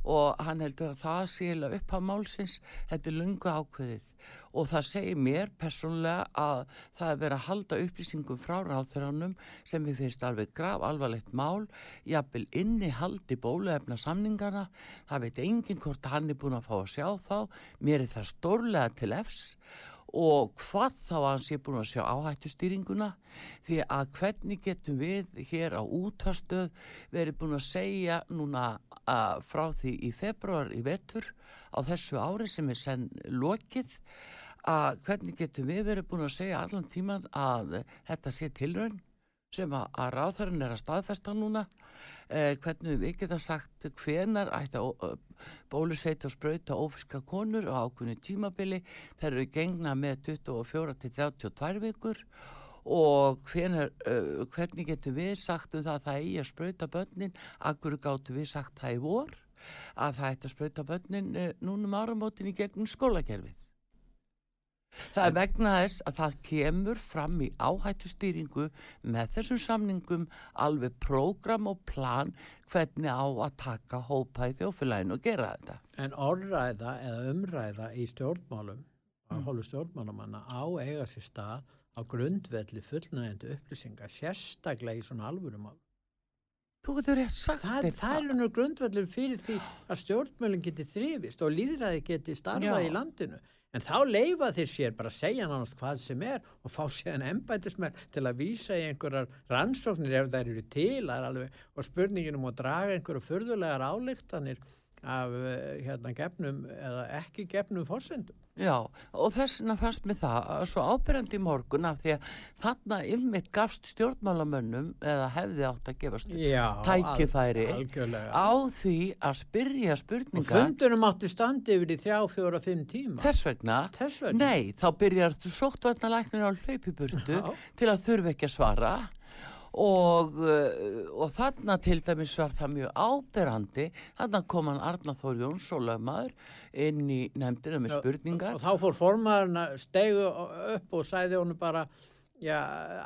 og 0.09 0.41
hann 0.41 0.63
heldur 0.65 0.95
að 0.95 1.03
það 1.03 1.27
síla 1.29 1.69
upp 1.77 1.93
á 1.93 1.99
málsins, 2.01 2.55
þetta 2.89 3.11
er 3.11 3.17
lungu 3.17 3.51
ákveðið. 3.53 4.13
Og 4.57 4.67
það 4.71 4.87
segir 4.89 5.19
mér 5.21 5.51
persónlega 5.61 6.25
að 6.41 6.63
það 6.99 7.11
er 7.11 7.21
verið 7.21 7.37
að 7.37 7.45
halda 7.47 7.79
upplýsingum 7.85 8.41
frá 8.41 8.57
ráþurannum 8.67 9.37
sem 9.69 9.85
við 9.87 10.01
finnst 10.01 10.25
alveg 10.27 10.55
grav 10.57 10.85
alvarlegt 10.87 11.31
mál, 11.37 11.69
jafnvel 12.09 12.47
inni 12.51 12.91
haldi 12.97 13.37
bóluefna 13.37 13.99
samningana, 14.01 14.67
það 15.09 15.27
veit 15.27 15.43
enginn 15.45 15.85
hvort 15.85 16.11
hann 16.11 16.33
er 16.33 16.41
búin 16.41 16.59
að 16.59 16.67
fá 16.67 16.75
að 16.81 16.91
sjá 16.97 17.07
þá, 17.29 17.39
mér 17.85 18.07
er 18.07 18.13
það 18.17 18.31
stórlega 18.33 18.97
til 19.03 19.13
efs 19.21 19.45
og 20.17 20.53
hvað 20.59 20.97
þá 21.07 21.15
að 21.19 21.27
hans 21.29 21.51
er 21.55 21.63
búin 21.65 21.81
að 21.81 21.89
sjá 21.93 22.03
áhættustýringuna? 22.05 23.09
Því 23.67 23.81
að 23.87 24.13
hvernig 24.19 24.63
getum 24.65 24.99
við 25.01 25.43
hér 25.51 25.77
á 25.79 25.83
útastöð 25.83 26.71
verið 27.15 27.39
búin 27.41 27.57
að 27.59 27.67
segja 27.69 28.21
núna 28.29 28.65
uh, 29.05 29.39
frá 29.47 29.71
því 29.73 29.97
í 30.09 30.13
februar 30.15 30.73
í 30.75 30.83
vetur 30.87 31.29
á 31.71 31.79
þessu 31.87 32.19
ári 32.21 32.49
sem 32.51 32.71
er 32.71 32.79
senn 32.79 33.09
lokið 33.31 33.99
að 34.69 34.99
hvernig 35.07 35.39
getum 35.39 35.71
við 35.71 35.87
verið 35.89 36.09
búin 36.11 36.27
að 36.27 36.37
segja 36.37 36.65
allan 36.65 36.91
tíman 36.91 37.31
að 37.33 37.81
þetta 38.09 38.35
sé 38.35 38.51
tilraun 38.57 38.99
sem 39.55 39.73
að, 39.75 39.89
að 39.99 40.13
ráðarinn 40.15 40.63
er 40.63 40.75
að 40.75 40.81
staðfesta 40.85 41.35
núna 41.35 41.65
eh, 42.31 42.55
hvernig 42.63 43.01
við 43.03 43.17
geta 43.25 43.39
sagt 43.43 43.89
hvenar 43.99 44.53
ætti 44.55 44.79
að 44.79 45.17
bólusveita 45.73 46.29
og 46.29 46.35
spröyta 46.37 46.79
ófiska 46.79 47.23
konur 47.27 47.67
á 47.67 47.83
ákunni 47.83 48.15
tímabili. 48.23 48.83
Þeir 49.19 49.33
eru 49.33 49.47
gengna 49.51 49.97
með 49.99 50.23
24 50.31 50.97
til 51.03 51.15
32 51.17 51.83
vikur. 51.83 52.23
Og 52.91 53.43
hvenar, 53.51 53.91
uh, 54.09 54.47
hvernig 54.55 54.87
getum 54.89 55.19
við 55.19 55.35
sagt 55.37 55.75
um 55.77 55.83
það 55.85 55.99
að 55.99 56.05
það 56.07 56.21
eigi 56.23 56.39
að 56.41 56.49
spröyta 56.49 56.89
börnin? 56.95 57.35
Akkur 57.71 57.99
gáttu 58.01 58.37
við 58.39 58.49
sagt 58.49 58.81
það 58.81 58.95
í 58.95 59.03
vor? 59.05 59.35
Að 60.01 60.21
það 60.21 60.37
ætti 60.37 60.49
að 60.49 60.55
spröyta 60.55 60.87
börnin 60.89 61.35
uh, 61.37 61.51
núnum 61.61 61.99
áramótin 62.01 62.49
í 62.49 62.57
gegnum 62.57 62.89
skólakerfið 62.89 63.70
Það 65.15 65.27
er 65.27 65.35
vegna 65.37 65.73
þess 65.81 66.03
að 66.11 66.17
það 66.21 66.35
kemur 66.49 66.99
fram 67.03 67.41
í 67.45 67.49
áhættustýringu 67.63 68.67
með 69.15 69.35
þessum 69.37 69.61
samningum 69.65 70.25
alveg 70.67 70.97
prógram 71.05 71.69
og 71.71 71.81
plan 71.89 72.33
hvernig 72.73 73.11
á 73.11 73.25
að 73.47 73.57
taka 73.65 74.01
hópa 74.11 74.51
í 74.51 74.57
þjófélaginu 74.59 75.17
og 75.17 75.23
gera 75.25 75.53
þetta. 75.57 75.77
En 76.05 76.13
orðræða 76.29 76.95
eða 77.07 77.35
umræða 77.35 77.93
í 77.97 78.07
stjórnmálum, 78.13 78.85
Mm. 79.31 79.45
hólu 79.47 79.63
stjórnmálumanna 79.63 80.41
á 80.51 80.63
eiga 80.83 81.05
sér 81.07 81.23
stað 81.23 81.63
á 81.95 82.01
grundvelli 82.03 82.81
fullnægjandi 82.83 83.53
upplýsingar, 83.55 84.11
sérstaklega 84.11 84.99
í 84.99 85.05
svona 85.07 85.29
alvörumál. 85.31 85.77
Þú 86.83 86.97
getur 86.97 87.15
rétt 87.21 87.31
sagt 87.37 87.63
Það, 87.63 87.85
þér 87.85 87.95
það 88.01 88.17
er 88.31 88.35
nú 88.41 88.49
grundvellur 88.51 89.07
fyrir 89.07 89.39
því 89.39 89.61
að 89.87 90.01
stjórnmálinn 90.03 90.63
geti 90.67 90.85
þrifist 90.85 91.43
og 91.47 91.53
líðræði 91.55 92.03
geti 92.09 92.35
starfað 92.35 92.83
Já. 92.83 92.89
í 92.89 92.91
landinu. 92.91 93.39
En 93.71 93.85
þá 93.85 94.03
leifa 94.03 94.51
þeir 94.55 94.71
sér 94.71 94.95
bara 94.99 95.13
að 95.13 95.19
segja 95.21 95.47
nánast 95.47 95.77
hvað 95.79 96.01
sem 96.03 96.23
er 96.27 96.41
og 96.67 96.73
fá 96.75 96.83
séðan 96.91 97.27
embætismenn 97.29 98.01
til 98.11 98.25
að 98.27 98.41
vísa 98.41 98.79
í 98.79 98.89
einhverjar 98.89 99.29
rannsóknir 99.53 100.17
ef 100.19 100.33
þær 100.33 100.51
eru 100.51 100.65
til 100.75 101.05
það 101.05 101.15
er 101.15 101.27
alveg, 101.29 101.61
og 101.77 101.87
spurningin 101.87 102.39
um 102.41 102.49
að 102.51 102.59
draga 102.65 102.97
einhverju 102.97 103.23
furðulegar 103.29 103.85
álíktanir 103.87 104.65
af 105.07 105.37
eh, 105.39 105.79
hérna 105.87 106.13
gefnum 106.17 106.65
eða 106.75 107.07
ekki 107.21 107.47
gefnum 107.51 107.87
fórsendum. 107.89 108.37
Já, 108.61 108.75
og 109.17 109.33
þess 109.33 109.61
vegna 109.63 109.77
fannst 109.81 110.05
mér 110.05 110.19
það 110.21 110.49
að 110.55 110.65
svo 110.69 110.83
ábyrjandi 110.95 111.39
í 111.39 111.43
morgun 111.47 111.87
af 111.89 112.01
því 112.03 112.13
að 112.17 112.27
þarna 112.61 112.99
ymmit 113.15 113.47
gafst 113.57 113.89
stjórnmálamönnum 113.95 114.91
eða 115.01 115.29
hefði 115.37 115.65
átt 115.71 115.89
að 115.93 115.99
gefast 116.03 116.35
Já, 116.37 116.67
Tækifæri 116.85 117.67
al- 117.71 118.19
á 118.37 118.51
því 118.83 118.97
að 119.17 119.39
spyrja 119.41 119.95
og 119.97 120.01
spurninga 120.03 120.51
fundunum 120.53 121.07
átti 121.09 121.31
standi 121.33 121.79
yfir 121.79 121.95
í 121.95 122.01
þrjá, 122.05 122.19
fjóra, 122.35 122.61
fimm 122.65 122.85
tíma. 122.91 123.17
þess 123.25 123.47
vegna? 123.49 123.79
Þess 123.97 124.21
vegna. 124.27 124.45
Nei, 124.51 124.73
þá 124.77 124.87
byrjar 125.01 125.39
sóttvarnalæknir 125.41 126.45
á 126.45 126.51
hlaupiburtu 126.53 127.41
til 127.81 127.89
að 127.89 128.05
þurfa 128.07 128.35
ekki 128.35 128.47
að 128.51 128.55
svara 128.59 128.93
og, 129.79 130.39
uh, 130.43 131.11
og 131.15 131.31
þarna 131.37 131.77
til 131.83 132.01
dæmis 132.07 132.33
var 132.39 132.55
það 132.59 132.73
mjög 132.77 133.03
áberandi. 133.07 133.87
Þarna 134.19 134.41
kom 134.51 134.71
hann 134.73 134.81
Arna 134.91 135.15
Þór 135.21 135.45
Jóns 135.45 135.69
og 135.77 135.85
lögmaður 135.87 136.33
inn 136.87 137.05
í 137.11 137.21
nefndina 137.39 137.83
með 137.83 137.99
spurningar. 137.99 138.57
og 138.57 138.65
þá 138.65 138.85
fór 138.85 138.99
formaðurinn 138.99 139.61
að 139.63 139.77
stegu 139.85 140.27
upp 140.77 140.99
og 140.99 141.07
sæði 141.07 141.39
honum 141.39 141.61
bara 141.61 141.87
já, 142.41 142.59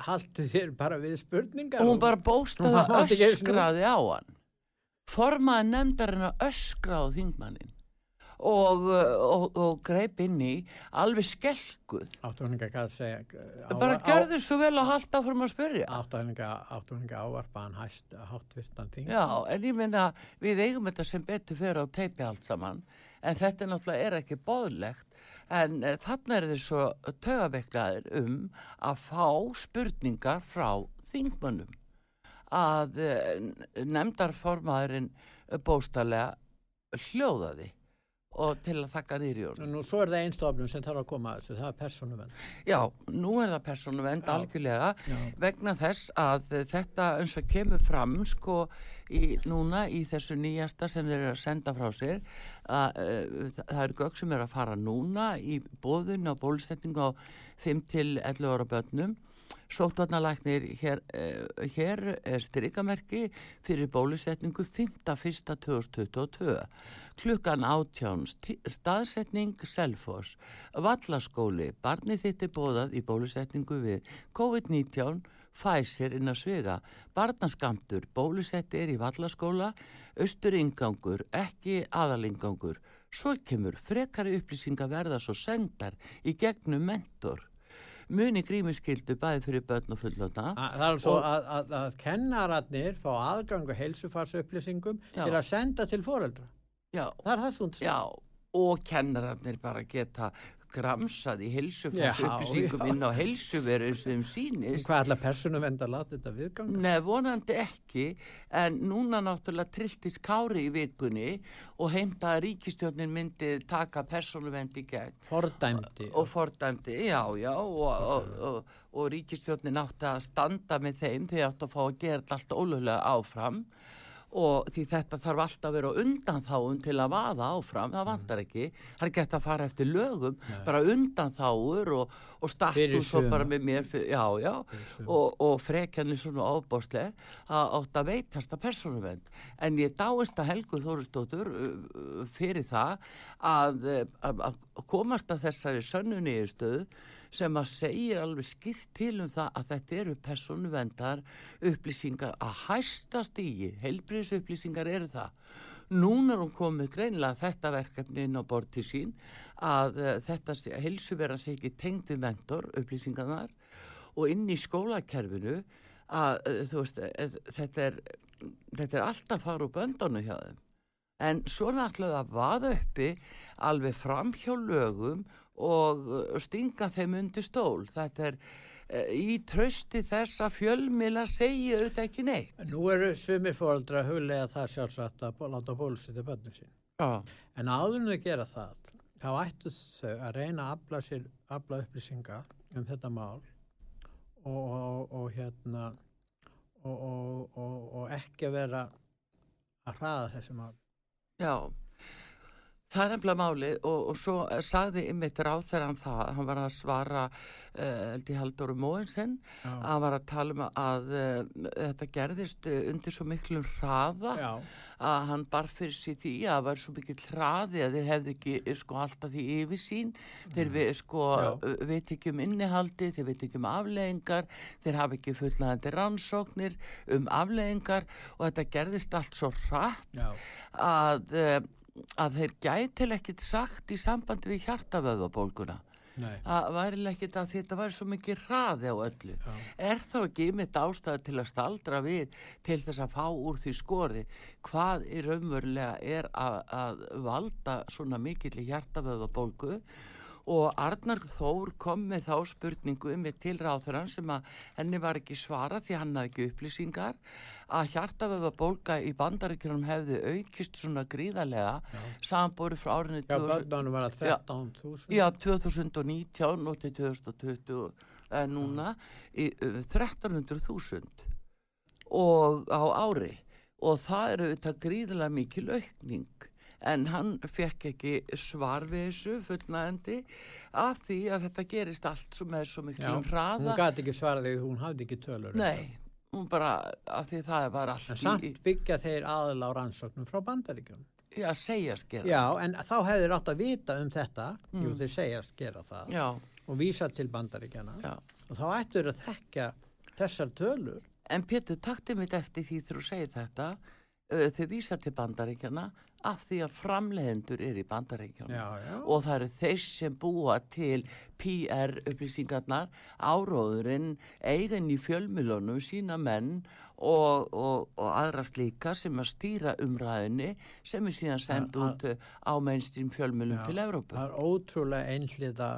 haldi 0.06 0.48
þér 0.54 0.74
bara 0.78 1.00
við 1.02 1.18
spurningar. 1.20 1.84
Og 1.84 1.94
hún 1.94 2.02
bara 2.02 2.20
bóstaði 2.20 3.20
öskraði 3.28 3.84
á 3.84 3.98
hann. 3.98 4.34
Formaði 5.10 5.70
nefndarinn 5.74 6.28
að 6.30 6.48
öskraði 6.48 7.20
þingmannin 7.20 7.73
og, 8.44 8.82
uh, 8.90 9.14
og, 9.24 9.44
og 9.56 9.78
greip 9.86 10.20
inn 10.24 10.36
í 10.44 10.52
alveg 11.00 11.26
skelkuð. 11.28 12.10
Áttu 12.26 12.44
hann 12.44 12.56
ekki 12.58 12.80
að 12.80 12.92
segja 12.92 13.20
á, 13.64 13.72
bara 13.80 13.96
gjörðu 14.04 14.40
svo 14.44 14.58
vel 14.60 14.72
að 14.72 14.90
halda 14.90 15.20
áfram 15.20 15.44
að 15.46 15.52
spyrja. 15.54 15.88
Áttu 15.98 16.20
hann 16.20 16.32
ekki 16.34 16.44
að 16.46 16.74
áttu 16.76 16.96
hann 16.96 17.06
ekki 17.06 17.16
að 17.18 17.30
ávarpa 17.30 17.64
hann 17.64 17.78
hæst 17.80 18.16
háttvirtan 18.32 18.92
ting 18.94 19.08
Já, 19.08 19.24
en 19.48 19.66
ég 19.70 19.78
meina 19.78 20.04
við 20.44 20.62
eigum 20.66 20.90
þetta 20.90 21.08
sem 21.08 21.26
betur 21.26 21.60
fyrir 21.60 21.80
á 21.80 21.86
teipi 21.88 22.26
allt 22.26 22.44
saman 22.46 22.82
en 23.24 23.38
þetta 23.40 23.68
náttúrulega 23.70 24.08
er 24.08 24.18
ekki 24.20 24.40
boðlegt. 24.44 25.06
En 25.52 25.80
e, 25.84 25.94
þarna 26.00 26.36
er 26.38 26.48
þeir 26.50 26.60
svo 26.64 26.84
tögaveiklaðir 27.24 28.10
um 28.20 28.36
að 28.84 29.00
fá 29.06 29.28
spurningar 29.60 30.44
frá 30.44 30.68
þingmönnum. 31.12 31.72
Að 32.54 33.00
nefndarformaðurinn 33.80 35.08
bóstalega 35.66 36.36
hljóðaði 37.08 37.72
og 38.34 38.58
til 38.64 38.76
að 38.80 38.88
þakka 38.94 39.14
nýri 39.22 39.40
jórn. 39.44 39.58
nú 39.70 39.78
svo 39.86 39.98
er 40.02 40.08
það 40.12 40.24
einstofnum 40.28 40.68
sem 40.70 40.82
þarf 40.82 40.98
að 41.02 41.08
koma 41.12 41.28
að 41.34 41.38
þessu 41.44 41.54
það 41.60 41.68
er 41.68 41.76
persónuvenn 41.82 42.32
Já, 42.66 42.80
nú 43.14 43.32
er 43.42 43.48
það 43.54 43.62
persónuvend 43.68 44.22
Já. 44.24 44.30
algjörlega 44.34 44.90
Já. 45.06 45.18
vegna 45.44 45.72
þess 45.78 46.02
að 46.18 46.40
þetta 46.72 47.04
eins 47.20 47.36
og 47.40 47.44
kemur 47.50 47.80
fram 47.84 48.14
sko 48.26 48.56
í, 49.10 49.22
núna 49.46 49.80
í 49.88 50.04
þessu 50.08 50.34
nýjasta 50.40 50.88
sem 50.90 51.06
þeir 51.06 51.18
eru 51.20 51.32
að 51.34 51.44
senda 51.44 51.70
frá 51.76 51.88
sér 51.94 52.18
að 52.64 52.88
uh, 53.04 53.50
það 53.60 53.84
eru 53.84 53.94
gögg 54.00 54.14
sem 54.18 54.32
eru 54.32 54.42
að 54.46 54.54
fara 54.56 54.76
núna 54.80 55.26
í 55.38 55.60
bóðun 55.84 56.30
og 56.32 56.40
bólusetningu 56.42 57.00
á 57.00 57.10
5 57.64 57.80
til 57.92 58.08
11 58.18 58.50
ára 58.50 58.64
börnum 58.68 59.12
Sótvarnalæknir 59.74 60.62
hér, 60.78 61.00
uh, 61.16 61.44
hér 61.74 61.98
er 62.22 62.38
strykamerki 62.42 63.30
fyrir 63.64 63.88
bólusetningu 63.90 64.62
5.1.2022 64.64 66.66
klukkan 67.20 67.62
átján 67.64 68.24
staðsetning 68.66 69.54
Selfoss 69.66 70.36
Vallaskóli, 70.74 71.70
barnið 71.84 72.24
þitt 72.24 72.42
er 72.46 72.52
bóðað 72.56 72.96
í 72.98 73.02
bólusetningu 73.06 73.78
við 73.84 74.10
COVID-19 74.36 75.22
Pfizer 75.54 76.16
inn 76.16 76.26
að 76.32 76.40
svega 76.40 76.80
barnaskamtur, 77.14 78.08
bólusetti 78.14 78.80
er 78.82 78.90
í 78.90 78.98
Vallaskóla 78.98 79.70
austur 80.18 80.56
ingangur, 80.58 81.22
ekki 81.30 81.84
aðalingangur 81.94 82.80
svo 83.14 83.36
kemur 83.46 83.78
frekari 83.86 84.34
upplýsinga 84.40 84.88
verða 84.90 85.20
svo 85.22 85.34
sendar 85.38 85.94
í 86.26 86.34
gegnum 86.38 86.82
mentor. 86.90 87.44
Muni 88.10 88.42
grímuskyldu 88.44 89.14
bæði 89.16 89.44
fyrir 89.46 89.62
börn 89.64 89.94
og 89.94 90.00
fullotna 90.02 90.50
það 90.58 90.82
er 90.90 90.98
svo 91.00 91.14
Og- 91.14 91.28
að, 91.30 91.46
að, 91.56 91.70
að 91.78 91.94
kennararnir 92.02 92.98
fá 93.00 93.12
aðgangu 93.14 93.78
heilsufarsupplýsingum 93.78 94.98
Já. 95.14 95.22
til 95.24 95.32
að 95.32 95.46
senda 95.46 95.86
til 95.88 96.02
foreldra 96.04 96.44
já, 96.94 97.06
það 97.22 97.32
er 97.34 97.44
það 97.44 97.56
svona 97.58 97.86
já, 97.88 97.98
og 98.54 98.84
kennararnir 98.86 99.58
bara 99.62 99.82
geta 99.90 100.30
gramsað 100.74 101.42
í 101.46 101.50
heilsufars 101.54 102.18
Já, 102.18 102.26
upplýsingum 102.26 102.82
já. 102.82 102.90
inn 102.90 103.04
á 103.06 103.10
heilsuveru 103.14 103.88
eins 103.88 104.02
og 104.04 104.10
þeim 104.10 104.24
sýnist 104.26 104.88
hvað 104.88 105.04
ætla 105.04 105.16
persónuvenn 105.22 105.78
að 105.84 105.92
láta 105.94 106.16
þetta 106.16 106.32
viðganga? 106.38 106.82
Nei, 106.84 106.96
vonandi 107.06 107.56
ekki, 107.62 108.06
en 108.62 108.80
núna 108.90 109.20
náttúrulega 109.24 109.70
trilltist 109.76 110.22
Kári 110.24 110.66
í 110.66 110.72
vikunni 110.74 111.28
og 111.78 111.94
heimta 111.94 112.34
að 112.34 112.44
ríkistjórnin 112.48 113.14
myndi 113.14 113.52
taka 113.70 114.04
persónuvendi 114.08 114.86
gegn. 114.90 115.14
Fordæmdi. 115.28 116.10
Og 116.12 116.28
fordæmdi, 116.30 116.98
já, 117.06 117.22
já, 117.38 117.54
og, 117.54 117.82
og, 117.86 118.30
og, 118.50 118.76
og 118.94 119.10
ríkistjórnin 119.14 119.78
átti 119.84 120.10
að 120.10 120.22
standa 120.26 120.80
með 120.82 121.02
þeim 121.04 121.28
því 121.30 121.46
átti 121.48 121.68
að 121.68 121.76
fá 121.76 121.82
að 121.86 121.98
gera 122.02 122.38
allt 122.38 122.58
ólulega 122.58 123.02
áfram. 123.14 123.62
og 123.64 123.94
því 124.34 124.84
þetta 124.90 125.18
þarf 125.22 125.42
alltaf 125.44 125.68
að 125.68 125.76
vera 125.78 125.90
á 125.94 125.98
undanþáum 126.02 126.78
til 126.82 126.94
að 126.98 127.12
vaða 127.14 127.48
áfram, 127.54 127.92
það 127.94 128.08
vantar 128.08 128.42
ekki. 128.42 128.64
Það 128.98 129.06
er 129.06 129.12
gett 129.18 129.36
að 129.38 129.44
fara 129.44 129.68
eftir 129.70 129.90
lögum 129.90 130.38
bara 130.66 130.82
undanþáur 130.82 131.92
og, 132.00 132.16
og 132.42 132.54
Fyrir 132.74 133.00
svo 133.00 133.22
suma. 133.22 133.30
bara 133.30 133.46
með 133.48 133.64
mér 133.64 133.86
fyrir, 133.88 134.10
já, 134.10 134.24
já, 134.42 134.52
og, 135.06 135.38
og 135.40 135.54
frekjarnir 135.62 136.18
svona 136.20 136.50
ábásleg 136.50 137.24
að 137.48 137.76
átt 137.78 138.00
að 138.02 138.10
veitast 138.10 138.52
að 138.52 138.62
persónuvend 138.66 139.32
en 139.64 139.78
ég 139.80 139.94
dáist 139.96 140.38
að 140.42 140.50
Helgu 140.50 140.82
Þóristóttur 140.84 141.50
fyrir 142.34 142.66
það 142.68 142.98
að, 143.40 143.88
að, 144.20 144.44
að 144.50 144.60
komast 144.90 145.30
að 145.32 145.46
þessari 145.46 145.84
sönnu 145.86 146.20
niðurstöðu 146.26 146.84
sem 147.34 147.58
að 147.58 147.70
segir 147.70 148.20
alveg 148.22 148.46
skipt 148.46 148.90
til 148.96 149.18
um 149.24 149.30
það 149.30 149.50
að 149.58 149.68
þetta 149.72 150.00
eru 150.00 150.16
persónuvendar 150.24 151.22
upplýsingar. 151.70 152.34
Að 152.38 152.58
hæsta 152.68 153.24
stígi, 153.26 153.70
heilbriðs 153.82 154.34
upplýsingar 154.38 154.90
eru 154.90 155.10
það. 155.12 155.32
Núna 155.94 156.34
er 156.34 156.40
hún 156.40 156.52
komið 156.54 156.92
greinlega 156.94 157.38
þetta 157.42 157.72
verkefni 157.74 158.24
inn 158.24 158.38
á 158.40 158.42
borð 158.48 158.70
til 158.78 158.84
sín 158.88 159.12
að 159.62 159.98
uh, 160.00 160.12
þetta 160.24 160.56
hilsuverðan 160.80 161.42
sé 161.42 161.54
ekki 161.54 161.74
tengd 161.78 162.10
við 162.14 162.22
mentor 162.24 162.70
upplýsingarnar. 162.80 163.52
Og 164.16 164.30
inn 164.32 164.48
í 164.48 164.56
skólakerfinu 164.58 165.58
að 166.08 166.40
uh, 166.48 166.60
þú 166.70 166.80
veist 166.80 167.00
uh, 167.02 167.38
þetta 167.58 167.88
er, 167.90 168.00
þetta 168.80 169.00
er 169.00 169.06
alltaf 169.10 169.44
fara 169.44 169.68
úr 169.68 169.74
böndanu 169.74 170.24
hjá 170.24 170.36
þeim. 170.38 170.60
En 171.24 171.44
svona 171.46 171.88
ætlaði 171.90 172.16
að 172.18 172.32
vaða 172.34 172.70
uppi 172.74 173.10
alveg 173.68 173.94
fram 173.96 174.32
hjá 174.34 174.54
lögum 174.58 175.22
og 175.56 176.06
uh, 176.08 176.38
stinga 176.42 176.88
þeim 176.90 177.18
undir 177.20 177.44
stól 177.46 177.84
þetta 177.94 178.28
er 178.30 178.38
uh, 178.38 179.10
í 179.14 179.38
trösti 179.46 180.02
þess 180.06 180.42
að 180.44 180.56
fjölmila 180.58 181.26
segja 181.30 181.78
auðvitað 181.78 182.08
ekki 182.08 182.26
neitt 182.26 182.64
Nú 182.72 182.88
eru 182.94 183.12
sumir 183.18 183.54
fóaldra 183.58 184.02
að 184.02 184.12
huglega 184.12 184.50
það 184.50 184.72
sjálfsagt 184.74 185.26
að 185.28 185.44
láta 185.54 185.76
bólusetja 185.78 186.26
börnum 186.26 186.56
sín. 186.56 186.72
Já, 186.98 187.22
En 187.54 187.70
áður 187.70 188.00
en 188.00 188.10
þau 188.10 188.22
gera 188.22 188.44
það, 188.50 188.92
þá 189.22 189.28
ættu 189.44 189.70
þau 189.74 190.12
að 190.12 190.32
reyna 190.34 190.64
að 190.64 190.72
afla, 190.74 191.00
sér, 191.06 191.26
afla 191.54 191.78
upplýsinga 191.84 192.38
um 192.74 192.86
þetta 192.88 193.10
mál 193.14 193.44
og, 194.42 194.56
og, 194.58 195.14
og 195.14 195.28
hérna 195.36 195.84
og, 196.82 196.96
og, 196.96 197.54
og, 197.54 197.76
og 198.00 198.16
ekki 198.16 198.48
að 198.48 198.56
vera 198.58 198.82
að 199.86 200.00
hraða 200.00 200.28
þessu 200.34 200.58
mál. 200.58 200.74
já 201.38 201.54
Það 202.94 203.04
er 203.04 203.12
nefnilega 203.14 203.40
máli 203.40 203.72
og, 203.82 204.00
og 204.12 204.18
svo 204.18 204.36
eh, 204.46 204.62
sagði 204.62 205.08
ymmit 205.10 205.40
ráð 205.42 205.66
þegar 205.72 205.86
hann 205.88 206.00
það, 206.04 206.22
hann 206.36 206.48
var 206.50 206.60
að 206.62 206.74
svara 206.76 207.24
uh, 207.26 208.12
held 208.12 208.30
í 208.30 208.38
Halldóru 208.38 208.76
Móinsen 208.78 209.36
Já. 209.64 209.72
að 209.74 210.00
var 210.04 210.16
að 210.18 210.26
tala 210.30 210.54
um 210.54 210.64
að 210.68 211.10
uh, 211.10 211.68
þetta 211.74 212.08
gerðist 212.14 212.68
uh, 212.70 212.80
undir 212.92 213.16
svo 213.16 213.26
miklum 213.28 213.66
hraða 213.76 214.34
Já, 214.38 214.50
að 215.04 215.28
hann 215.32 215.44
bar 215.50 215.68
fyrir 215.72 215.96
sig 215.96 216.18
því 216.22 216.34
að 216.44 216.54
það 216.54 216.66
var 216.68 216.82
svo 216.84 216.94
mikill 216.94 217.18
hraði 217.32 217.84
að 217.84 217.98
þeir 217.98 218.08
hefðu 218.12 218.34
ekki 218.34 218.56
eh, 218.60 218.78
sko 218.78 218.98
alltaf 219.02 219.34
því 219.34 219.44
yfirsýn 219.58 220.12
þeir 220.54 220.72
við, 220.78 220.90
sko 221.00 221.28
Já. 221.34 221.50
uh, 221.52 221.76
veit 221.90 222.16
ekki 222.16 222.34
um 222.34 222.42
innihaldi, 222.46 223.12
þeir 223.16 223.30
veit 223.30 223.46
ekki 223.48 223.60
um 223.60 223.70
afleðingar 223.74 224.50
þeir 224.86 225.00
hafa 225.02 225.18
ekki 225.18 225.38
fullnaðandi 225.40 225.94
rannsóknir 225.98 226.78
um 227.18 227.30
afleðingar 227.42 228.06
og 228.38 228.46
þetta 228.46 228.68
gerðist 228.78 229.18
allt 229.18 229.38
svo 229.38 229.50
hratt 229.66 230.14
já, 230.14 230.28
að, 230.78 231.34
uh, 231.34 231.64
að 232.18 232.38
þeir 232.40 232.54
gætil 232.66 233.10
ekkit 233.14 233.42
sagt 233.44 233.92
í 233.94 233.98
sambandi 234.00 234.50
við 234.54 234.68
hjartavöðabólguna 234.68 235.80
að 236.22 236.68
væri 236.76 237.06
ekkit 237.10 237.36
að 237.40 237.52
þetta 237.54 237.76
væri 237.78 237.94
svo 237.96 238.06
mikið 238.06 238.42
hraði 238.46 238.90
á 238.90 238.94
öllu. 238.94 239.34
Já. 239.34 239.52
er 239.90 239.98
þá 239.98 240.18
ekki 240.20 240.48
ymitt 240.52 240.78
ástæða 240.78 241.22
til 241.26 241.36
að 241.40 241.50
staldra 241.50 242.00
við 242.04 242.36
til 242.62 242.80
þess 242.84 243.02
að 243.02 243.14
fá 243.16 243.26
úr 243.30 243.58
því 243.58 243.74
skori 243.74 244.24
hvað 244.68 245.06
í 245.10 245.22
raunverulega 245.26 245.96
er 246.00 246.30
að, 246.30 246.58
að 246.70 247.04
valda 247.26 247.78
svona 247.90 248.20
mikill 248.22 248.54
í 248.62 248.68
hjartavöðabólgu 248.70 249.80
og 250.54 250.66
Arnar 250.76 251.22
Þór 251.34 251.72
kom 251.80 252.06
með 252.10 252.28
þá 252.28 252.36
spurningu 252.52 253.16
með 253.16 253.38
til 253.46 253.56
ráþurann 253.58 254.10
sem 254.12 254.30
að 254.30 254.46
henni 254.76 255.00
var 255.00 255.18
ekki 255.18 255.36
svara 255.38 255.80
því 255.80 255.98
hann 255.98 256.16
hafði 256.18 256.30
ekki 256.30 256.48
upplýsingar 256.50 257.16
að 257.68 257.92
hjartavöðabólga 257.94 258.98
í 259.04 259.12
bandaríkjunum 259.16 259.84
hefði 259.88 260.18
aukist 260.34 260.76
svona 260.80 261.04
gríðarlega 261.08 261.80
samanbúri 262.24 262.76
frá 262.80 262.98
árinu 262.98 263.22
Já, 263.22 263.38
2000 263.38 263.68
börnunum 263.70 263.96
var 263.96 264.08
að 264.08 264.24
Já. 264.28 264.36
13.000. 264.48 265.06
Já, 265.16 265.26
2019 265.46 266.68
og 266.68 266.80
til 266.82 266.92
2020 266.98 267.86
eh, 268.30 268.46
núna 268.50 268.94
í 269.32 269.50
uh, 269.64 269.80
1300.000 269.80 271.30
og 272.14 272.68
á 272.68 272.82
ári 273.08 273.32
og 273.84 274.00
það 274.00 274.34
eru 274.34 274.50
þetta 274.54 274.74
gríðilega 274.84 275.32
mikil 275.32 275.70
aukning 275.74 276.50
en 276.84 277.06
hann 277.08 277.36
fekk 277.48 277.88
ekki 277.94 278.14
svar 278.36 278.84
við 278.88 279.08
þessu 279.08 279.38
fullnæðandi 279.46 280.18
af 280.84 281.00
því 281.06 281.18
að 281.32 281.46
þetta 281.48 281.66
gerist 281.70 282.08
allt 282.10 282.36
svo 282.36 282.46
með 282.52 282.66
svo 282.68 282.84
Já, 282.84 282.88
miklum 282.90 283.14
hún 283.16 283.28
hraða 283.30 283.76
gæti 283.80 284.04
ekki 284.04 284.16
svara 284.16 284.42
því, 284.44 284.54
hún 284.60 284.80
hafði 284.82 285.06
ekki 285.06 285.20
tölur. 285.24 285.54
um. 285.54 285.62
Nei, 285.62 285.96
bara 286.50 286.70
af 287.06 287.28
því 287.30 287.42
það 287.46 287.68
var 287.74 287.88
allt 287.94 288.18
samt 288.20 288.42
í, 288.44 288.50
byggja 288.64 288.98
þeir 289.02 289.26
aðal 289.30 289.62
á 289.62 289.70
rannsóknum 289.78 290.26
frá 290.26 290.40
bandaríkjum. 290.44 291.04
já, 291.36 291.48
segjast 291.54 292.08
gera 292.08 292.26
Já, 292.30 292.42
en 292.64 292.74
þá 292.74 292.96
hefur 293.08 293.32
átt 293.38 293.48
að 293.52 293.56
vita 293.58 293.96
um 294.02 294.10
þetta, 294.10 294.48
jú 294.72 294.88
Mm. 294.90 294.96
þeir 295.00 295.10
segjast 295.14 295.56
gera 295.56 295.82
það 295.82 296.12
já, 296.14 296.26
og 296.68 296.76
vísa 296.78 297.08
til 297.12 297.28
bandaríkjana 297.28 297.94
já. 298.02 298.12
og 298.50 298.56
þá 298.56 298.66
ættur 298.80 299.08
að 299.10 299.20
þekka 299.24 299.72
þessar 300.16 300.50
tölur. 300.54 301.02
En 301.30 301.42
Pétur, 301.42 301.76
taktið 301.76 302.16
mitt 302.18 302.34
eftir 302.34 302.62
því 302.64 302.82
þú 302.86 303.02
segir 303.02 303.28
þetta, 303.32 303.76
þau 304.30 304.66
vísa 304.70 304.98
til 305.00 305.12
bandaríkjana 305.16 305.88
af 306.24 306.44
því 306.48 306.60
að 306.64 306.76
framleiðendur 306.78 307.62
er 307.64 307.76
í 307.76 307.84
bandaríkjana. 307.88 308.54
Já, 308.56 308.68
já. 308.80 308.94
Og 309.04 309.24
það 309.26 309.34
eru 309.36 309.48
þeir 309.60 309.82
sem 309.84 310.16
búa 310.20 310.56
til 310.72 311.04
PR 311.40 311.92
upplýsingarnar, 312.08 312.88
áróðurinn, 313.20 314.14
eigin 314.40 314.88
í 314.92 314.96
fjölmilunum, 315.00 315.82
sína 315.84 316.16
menn 316.20 316.62
og, 316.96 317.50
og, 317.52 317.90
og 317.98 318.10
aðra 318.14 318.44
slíka 318.46 318.94
sem 318.96 319.18
að 319.20 319.32
stýra 319.34 319.74
umræðinni 319.84 320.54
sem 320.86 321.04
er 321.04 321.16
síðan 321.18 321.42
sendt 321.42 321.76
út 321.76 322.06
uh, 322.08 322.16
á 322.46 322.54
mainstream 322.62 323.10
fjölmilum 323.12 323.60
Já, 323.60 323.66
til 323.68 323.82
Evrópu. 323.84 324.16
Það 324.16 324.30
er 324.30 324.48
ótrúlega 324.48 325.18
einhliða 325.18 325.70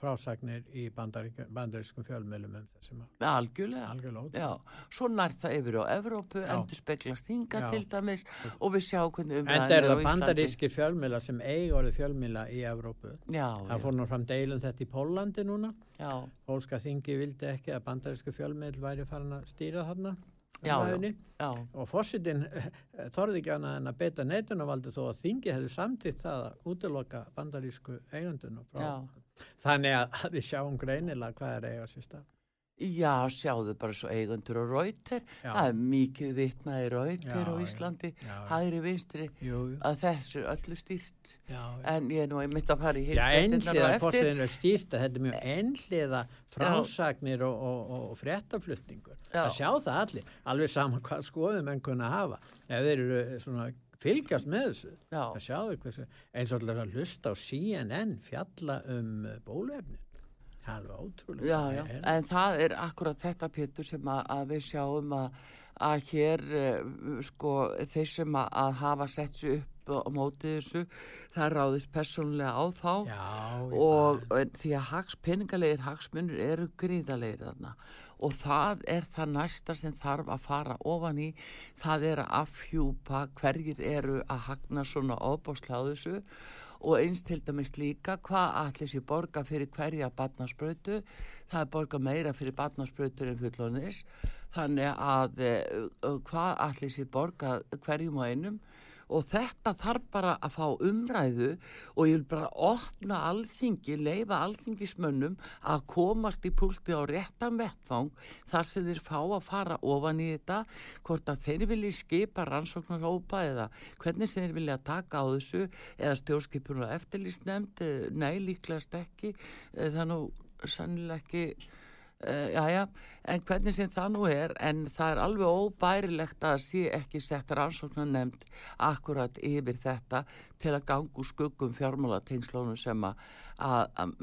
frásagnir 0.00 0.62
í 0.72 0.84
bandarískum 0.94 2.04
fjölmjölum 2.06 2.54
um 2.60 2.66
þessum 2.78 3.00
mál. 3.02 3.08
Algjörlega. 3.32 3.88
Algjörlega. 3.92 4.30
Já, 4.38 4.78
svo 4.94 5.08
nær 5.08 5.34
það 5.42 5.56
yfir 5.58 5.78
á 5.78 5.84
Evrópu, 5.98 6.38
Já. 6.44 6.54
endur 6.56 6.78
speglast 6.80 7.28
hinga 7.28 7.60
Já. 7.64 7.70
til 7.70 7.84
dæmis 7.88 8.24
og 8.60 8.72
við 8.74 8.86
sjáum 8.88 9.12
hvernig 9.12 9.36
En 9.38 9.44
umræðin 9.44 9.68
það 9.68 9.76
eru 9.78 9.86
er 9.86 9.90
á 9.90 9.94
það 9.94 10.00
Íslandi. 10.00 10.08
bandarískir 10.10 10.74
fjölmjöla 10.76 11.20
sem 11.20 11.40
eigi 11.40 11.70
orðið 11.72 11.98
fjölmjöla 11.98 12.46
í 12.50 12.62
Evrópu. 12.72 13.12
Já, 13.32 13.48
Það 13.68 13.80
fór 13.84 13.94
nú 13.98 14.06
fram 14.08 14.24
deilum 14.24 14.60
þetta 14.60 14.84
í 14.84 14.90
Pólandi 14.94 15.44
núna. 15.44 15.74
já, 15.98 16.28
Pólska 16.46 16.78
þingi 16.78 17.18
vildi 17.18 17.46
ekki 17.46 17.72
að 17.74 17.84
bandarísku 17.84 18.32
fjölmjöl 18.32 18.78
væri 18.80 19.04
farin 19.06 19.32
að 19.32 19.46
stýra 19.46 19.84
þarna. 19.84 20.16
Já, 20.64 20.74
já. 20.90 21.12
já, 21.38 21.50
Og 21.74 21.86
fórsitin 21.88 22.40
þorði 23.14 23.38
ekki 23.42 23.52
annað 23.54 23.76
en 23.78 23.90
að 23.92 23.98
beita 24.00 24.24
neitunarvaldi 24.26 24.90
þó 24.90 25.02
að 25.12 25.20
þingi 25.22 25.52
hefði 25.54 25.68
samtitt 25.70 26.22
það 26.24 26.40
að 26.48 26.72
útiloka 26.72 27.20
bandarísku. 27.36 28.00
Já. 28.10 28.90
Þannig 29.62 29.94
að 30.00 30.32
við 30.34 30.42
sjáum 30.48 30.78
greinilega 30.82 31.36
hvað 31.38 31.54
er 31.60 31.68
eiga 31.70 31.86
sér 31.86 32.02
stað. 32.08 32.24
já, 32.78 33.12
sjáðu 33.34 33.72
bara 33.78 33.92
svo 33.98 34.08
eigundur 34.14 34.58
og 34.62 34.68
rauter, 34.70 35.22
það 35.42 35.68
er 35.68 35.78
mikið 35.94 36.34
vitna 36.36 36.76
í 36.84 36.88
rauter 36.92 37.48
á. 37.50 37.54
Íslandi, 37.62 38.12
Já, 38.22 38.26
já. 38.34 38.44
hægri 38.52 38.80
vinstri, 38.84 39.24
Jú, 39.42 39.62
jú. 39.72 39.78
að 39.82 39.96
þessu 40.04 40.44
öllu 40.46 40.76
stýrt, 40.78 41.14
Já, 41.48 41.62
en 41.94 42.08
ég 42.12 42.26
er 42.26 42.28
nú 42.28 42.40
einmitt 42.42 42.68
að 42.68 42.82
fara 42.82 43.00
í 43.00 43.06
Já, 43.16 43.26
eftir. 43.32 43.98
fórsitin 44.02 44.42
er 44.44 44.50
stýrt 44.52 44.92
að 44.92 45.04
þetta 45.04 45.20
er 45.20 45.24
mjög 45.26 45.36
einhliða 45.54 46.22
frásagnir 46.52 47.44
og, 47.46 47.62
og, 47.70 47.92
og, 47.98 48.16
fréttaflutningur. 48.20 49.16
Já. 49.30 49.38
Það 49.46 49.52
sjá 49.56 49.68
það 49.86 50.00
allir, 50.02 50.32
alveg 50.52 50.72
sama 50.72 51.00
hvað 51.08 51.22
skoðum 51.28 51.70
en 51.72 51.80
kunna 51.88 52.10
hafa. 52.12 52.40
Ef 52.68 52.84
þeir 52.84 52.92
eru 53.04 53.20
eh, 53.22 53.38
svona 53.40 53.68
fylgjast 54.02 54.46
með 54.52 54.66
þessu, 54.68 54.92
Já, 55.10 55.22
það 55.22 55.40
sjáðu 55.46 55.78
hversu, 55.84 56.04
eins 56.34 56.52
og 56.52 56.60
alltaf 56.60 56.82
að 56.84 56.92
hlusta 56.98 57.32
á 57.32 57.34
CNN 57.44 58.12
fjalla 58.28 58.76
um 58.94 59.08
eh, 59.26 59.40
bóluefni. 59.48 59.98
Það 60.68 60.74
er 60.74 60.82
alveg 60.82 61.00
ótrúlega. 61.08 61.48
já, 61.48 61.60
já, 61.78 61.82
En- 61.96 62.04
en 62.12 62.28
það 62.28 62.60
er 62.66 62.76
akkurat 62.76 63.24
þetta 63.24 63.48
Pétur 63.56 63.88
sem 63.88 64.12
að, 64.12 64.22
að 64.36 64.52
við 64.52 64.62
sjáum 64.68 65.16
að, 65.16 65.40
að 65.88 66.06
hér, 66.12 66.44
uh, 66.60 67.18
sko, 67.24 67.52
þeir 67.88 68.08
sem 68.12 68.36
að, 68.36 68.48
að 68.66 68.72
hafa 68.82 69.06
sett 69.08 69.40
sig 69.40 69.56
upp 69.62 69.74
á 69.88 70.10
móti 70.14 70.54
þessu, 70.56 70.84
það 71.34 71.54
ráðist 71.54 71.90
persónulega 71.94 72.52
á 72.52 72.64
þá. 72.78 72.92
Já, 73.08 73.24
og 73.78 74.26
því 74.58 74.74
að 74.78 74.86
hags, 74.92 75.16
peningalegir 75.24 75.82
hagsmunir 75.86 76.44
eru 76.48 76.68
gríðalegir 76.80 77.46
þarna. 77.46 77.74
Og 78.18 78.34
það 78.34 78.86
er 78.90 79.04
það 79.14 79.34
næsta 79.36 79.76
sem 79.78 79.94
þarf 79.94 80.30
að 80.34 80.46
fara 80.46 80.78
ofan 80.92 81.20
í. 81.22 81.28
Það 81.78 82.08
er 82.12 82.24
að 82.24 82.32
afhjúpa 82.42 83.26
hverjir 83.38 83.82
eru 83.94 84.22
að 84.26 84.46
hagna 84.48 84.84
svona 84.84 85.20
ofbáslega 85.22 85.78
á 85.78 85.88
þessu. 85.92 86.22
Og 86.78 86.94
eins 87.00 87.24
til 87.26 87.40
dæmis 87.42 87.72
líka 87.74 88.20
hvað 88.22 88.52
allir 88.60 88.90
sér 88.90 89.02
borga 89.06 89.42
fyrir 89.46 89.70
hverja 89.74 90.12
barnasprautu 90.14 91.00
það 91.48 91.60
er 91.60 91.70
borga 91.72 92.00
meira 92.02 92.34
fyrir 92.36 92.56
barnasprautur 92.56 93.30
en 93.30 93.40
fullónis 93.40 94.02
þannig 94.54 94.90
að 94.92 95.42
eh, 95.44 95.86
hvað 96.28 96.50
allir 96.66 96.92
sér 96.92 97.08
borga 97.12 97.58
hverjum 97.84 98.20
og 98.20 98.28
einum 98.28 98.60
og 99.08 99.24
þetta 99.30 99.74
þarf 99.78 100.06
bara 100.12 100.34
að 100.44 100.54
fá 100.56 100.66
umræðu 100.88 101.50
og 101.94 102.08
ég 102.08 102.18
vil 102.18 102.26
bara 102.30 102.50
opna 102.68 103.20
alþingi, 103.28 103.96
leifa 104.00 104.40
alþingismönnum 104.46 105.38
að 105.72 105.84
komast 105.94 106.46
í 106.48 106.52
púlti 106.52 106.96
á 106.96 107.02
réttan 107.08 107.58
vettfang 107.60 108.12
þar 108.50 108.68
sem 108.68 108.88
þeir 108.88 109.02
fá 109.04 109.18
að 109.20 109.46
fara 109.48 109.80
ofan 109.82 110.22
í 110.24 110.30
þetta 110.34 110.60
hvort 111.06 111.32
að 111.32 111.42
þeir 111.46 111.66
vilji 111.72 111.94
skipa 112.02 112.46
rannsóknarhópa 112.48 113.42
eða 113.48 113.68
hvernig 114.02 114.32
þeir 114.32 114.56
vilja 114.56 114.78
taka 114.84 115.24
á 115.24 115.26
þessu 115.32 115.64
eða 115.96 116.14
stjórnskipun 116.22 116.84
og 116.86 116.94
eftirlýsnefnd 116.98 117.84
nei 118.12 118.38
líklegast 118.44 118.94
ekki. 118.98 119.34
Eh, 119.74 120.02
nú 120.08 120.28
sannilega 120.64 121.22
ekki 121.22 121.44
Uh, 122.18 122.50
já, 122.50 122.86
en 123.30 123.42
hvernig 123.46 123.74
sem 123.76 123.90
það 123.94 124.08
nú 124.16 124.24
er, 124.26 124.54
en 124.58 124.80
það 124.90 125.12
er 125.12 125.20
alveg 125.22 125.60
óbærilegt 125.62 126.46
að 126.48 126.56
sé 126.64 126.80
ekki 126.96 127.20
sett 127.22 127.52
rannsóknar 127.54 128.08
nefnd 128.10 128.42
akkurat 128.88 129.38
yfir 129.38 129.78
þetta 129.78 130.24
til 130.58 130.72
að 130.74 130.88
gangu 130.88 131.26
skuggum 131.28 131.76
fjármálatengslónum 131.78 132.80
sem 132.80 133.06
að, 133.06 133.22
að, 133.68 133.84
að 134.02 134.16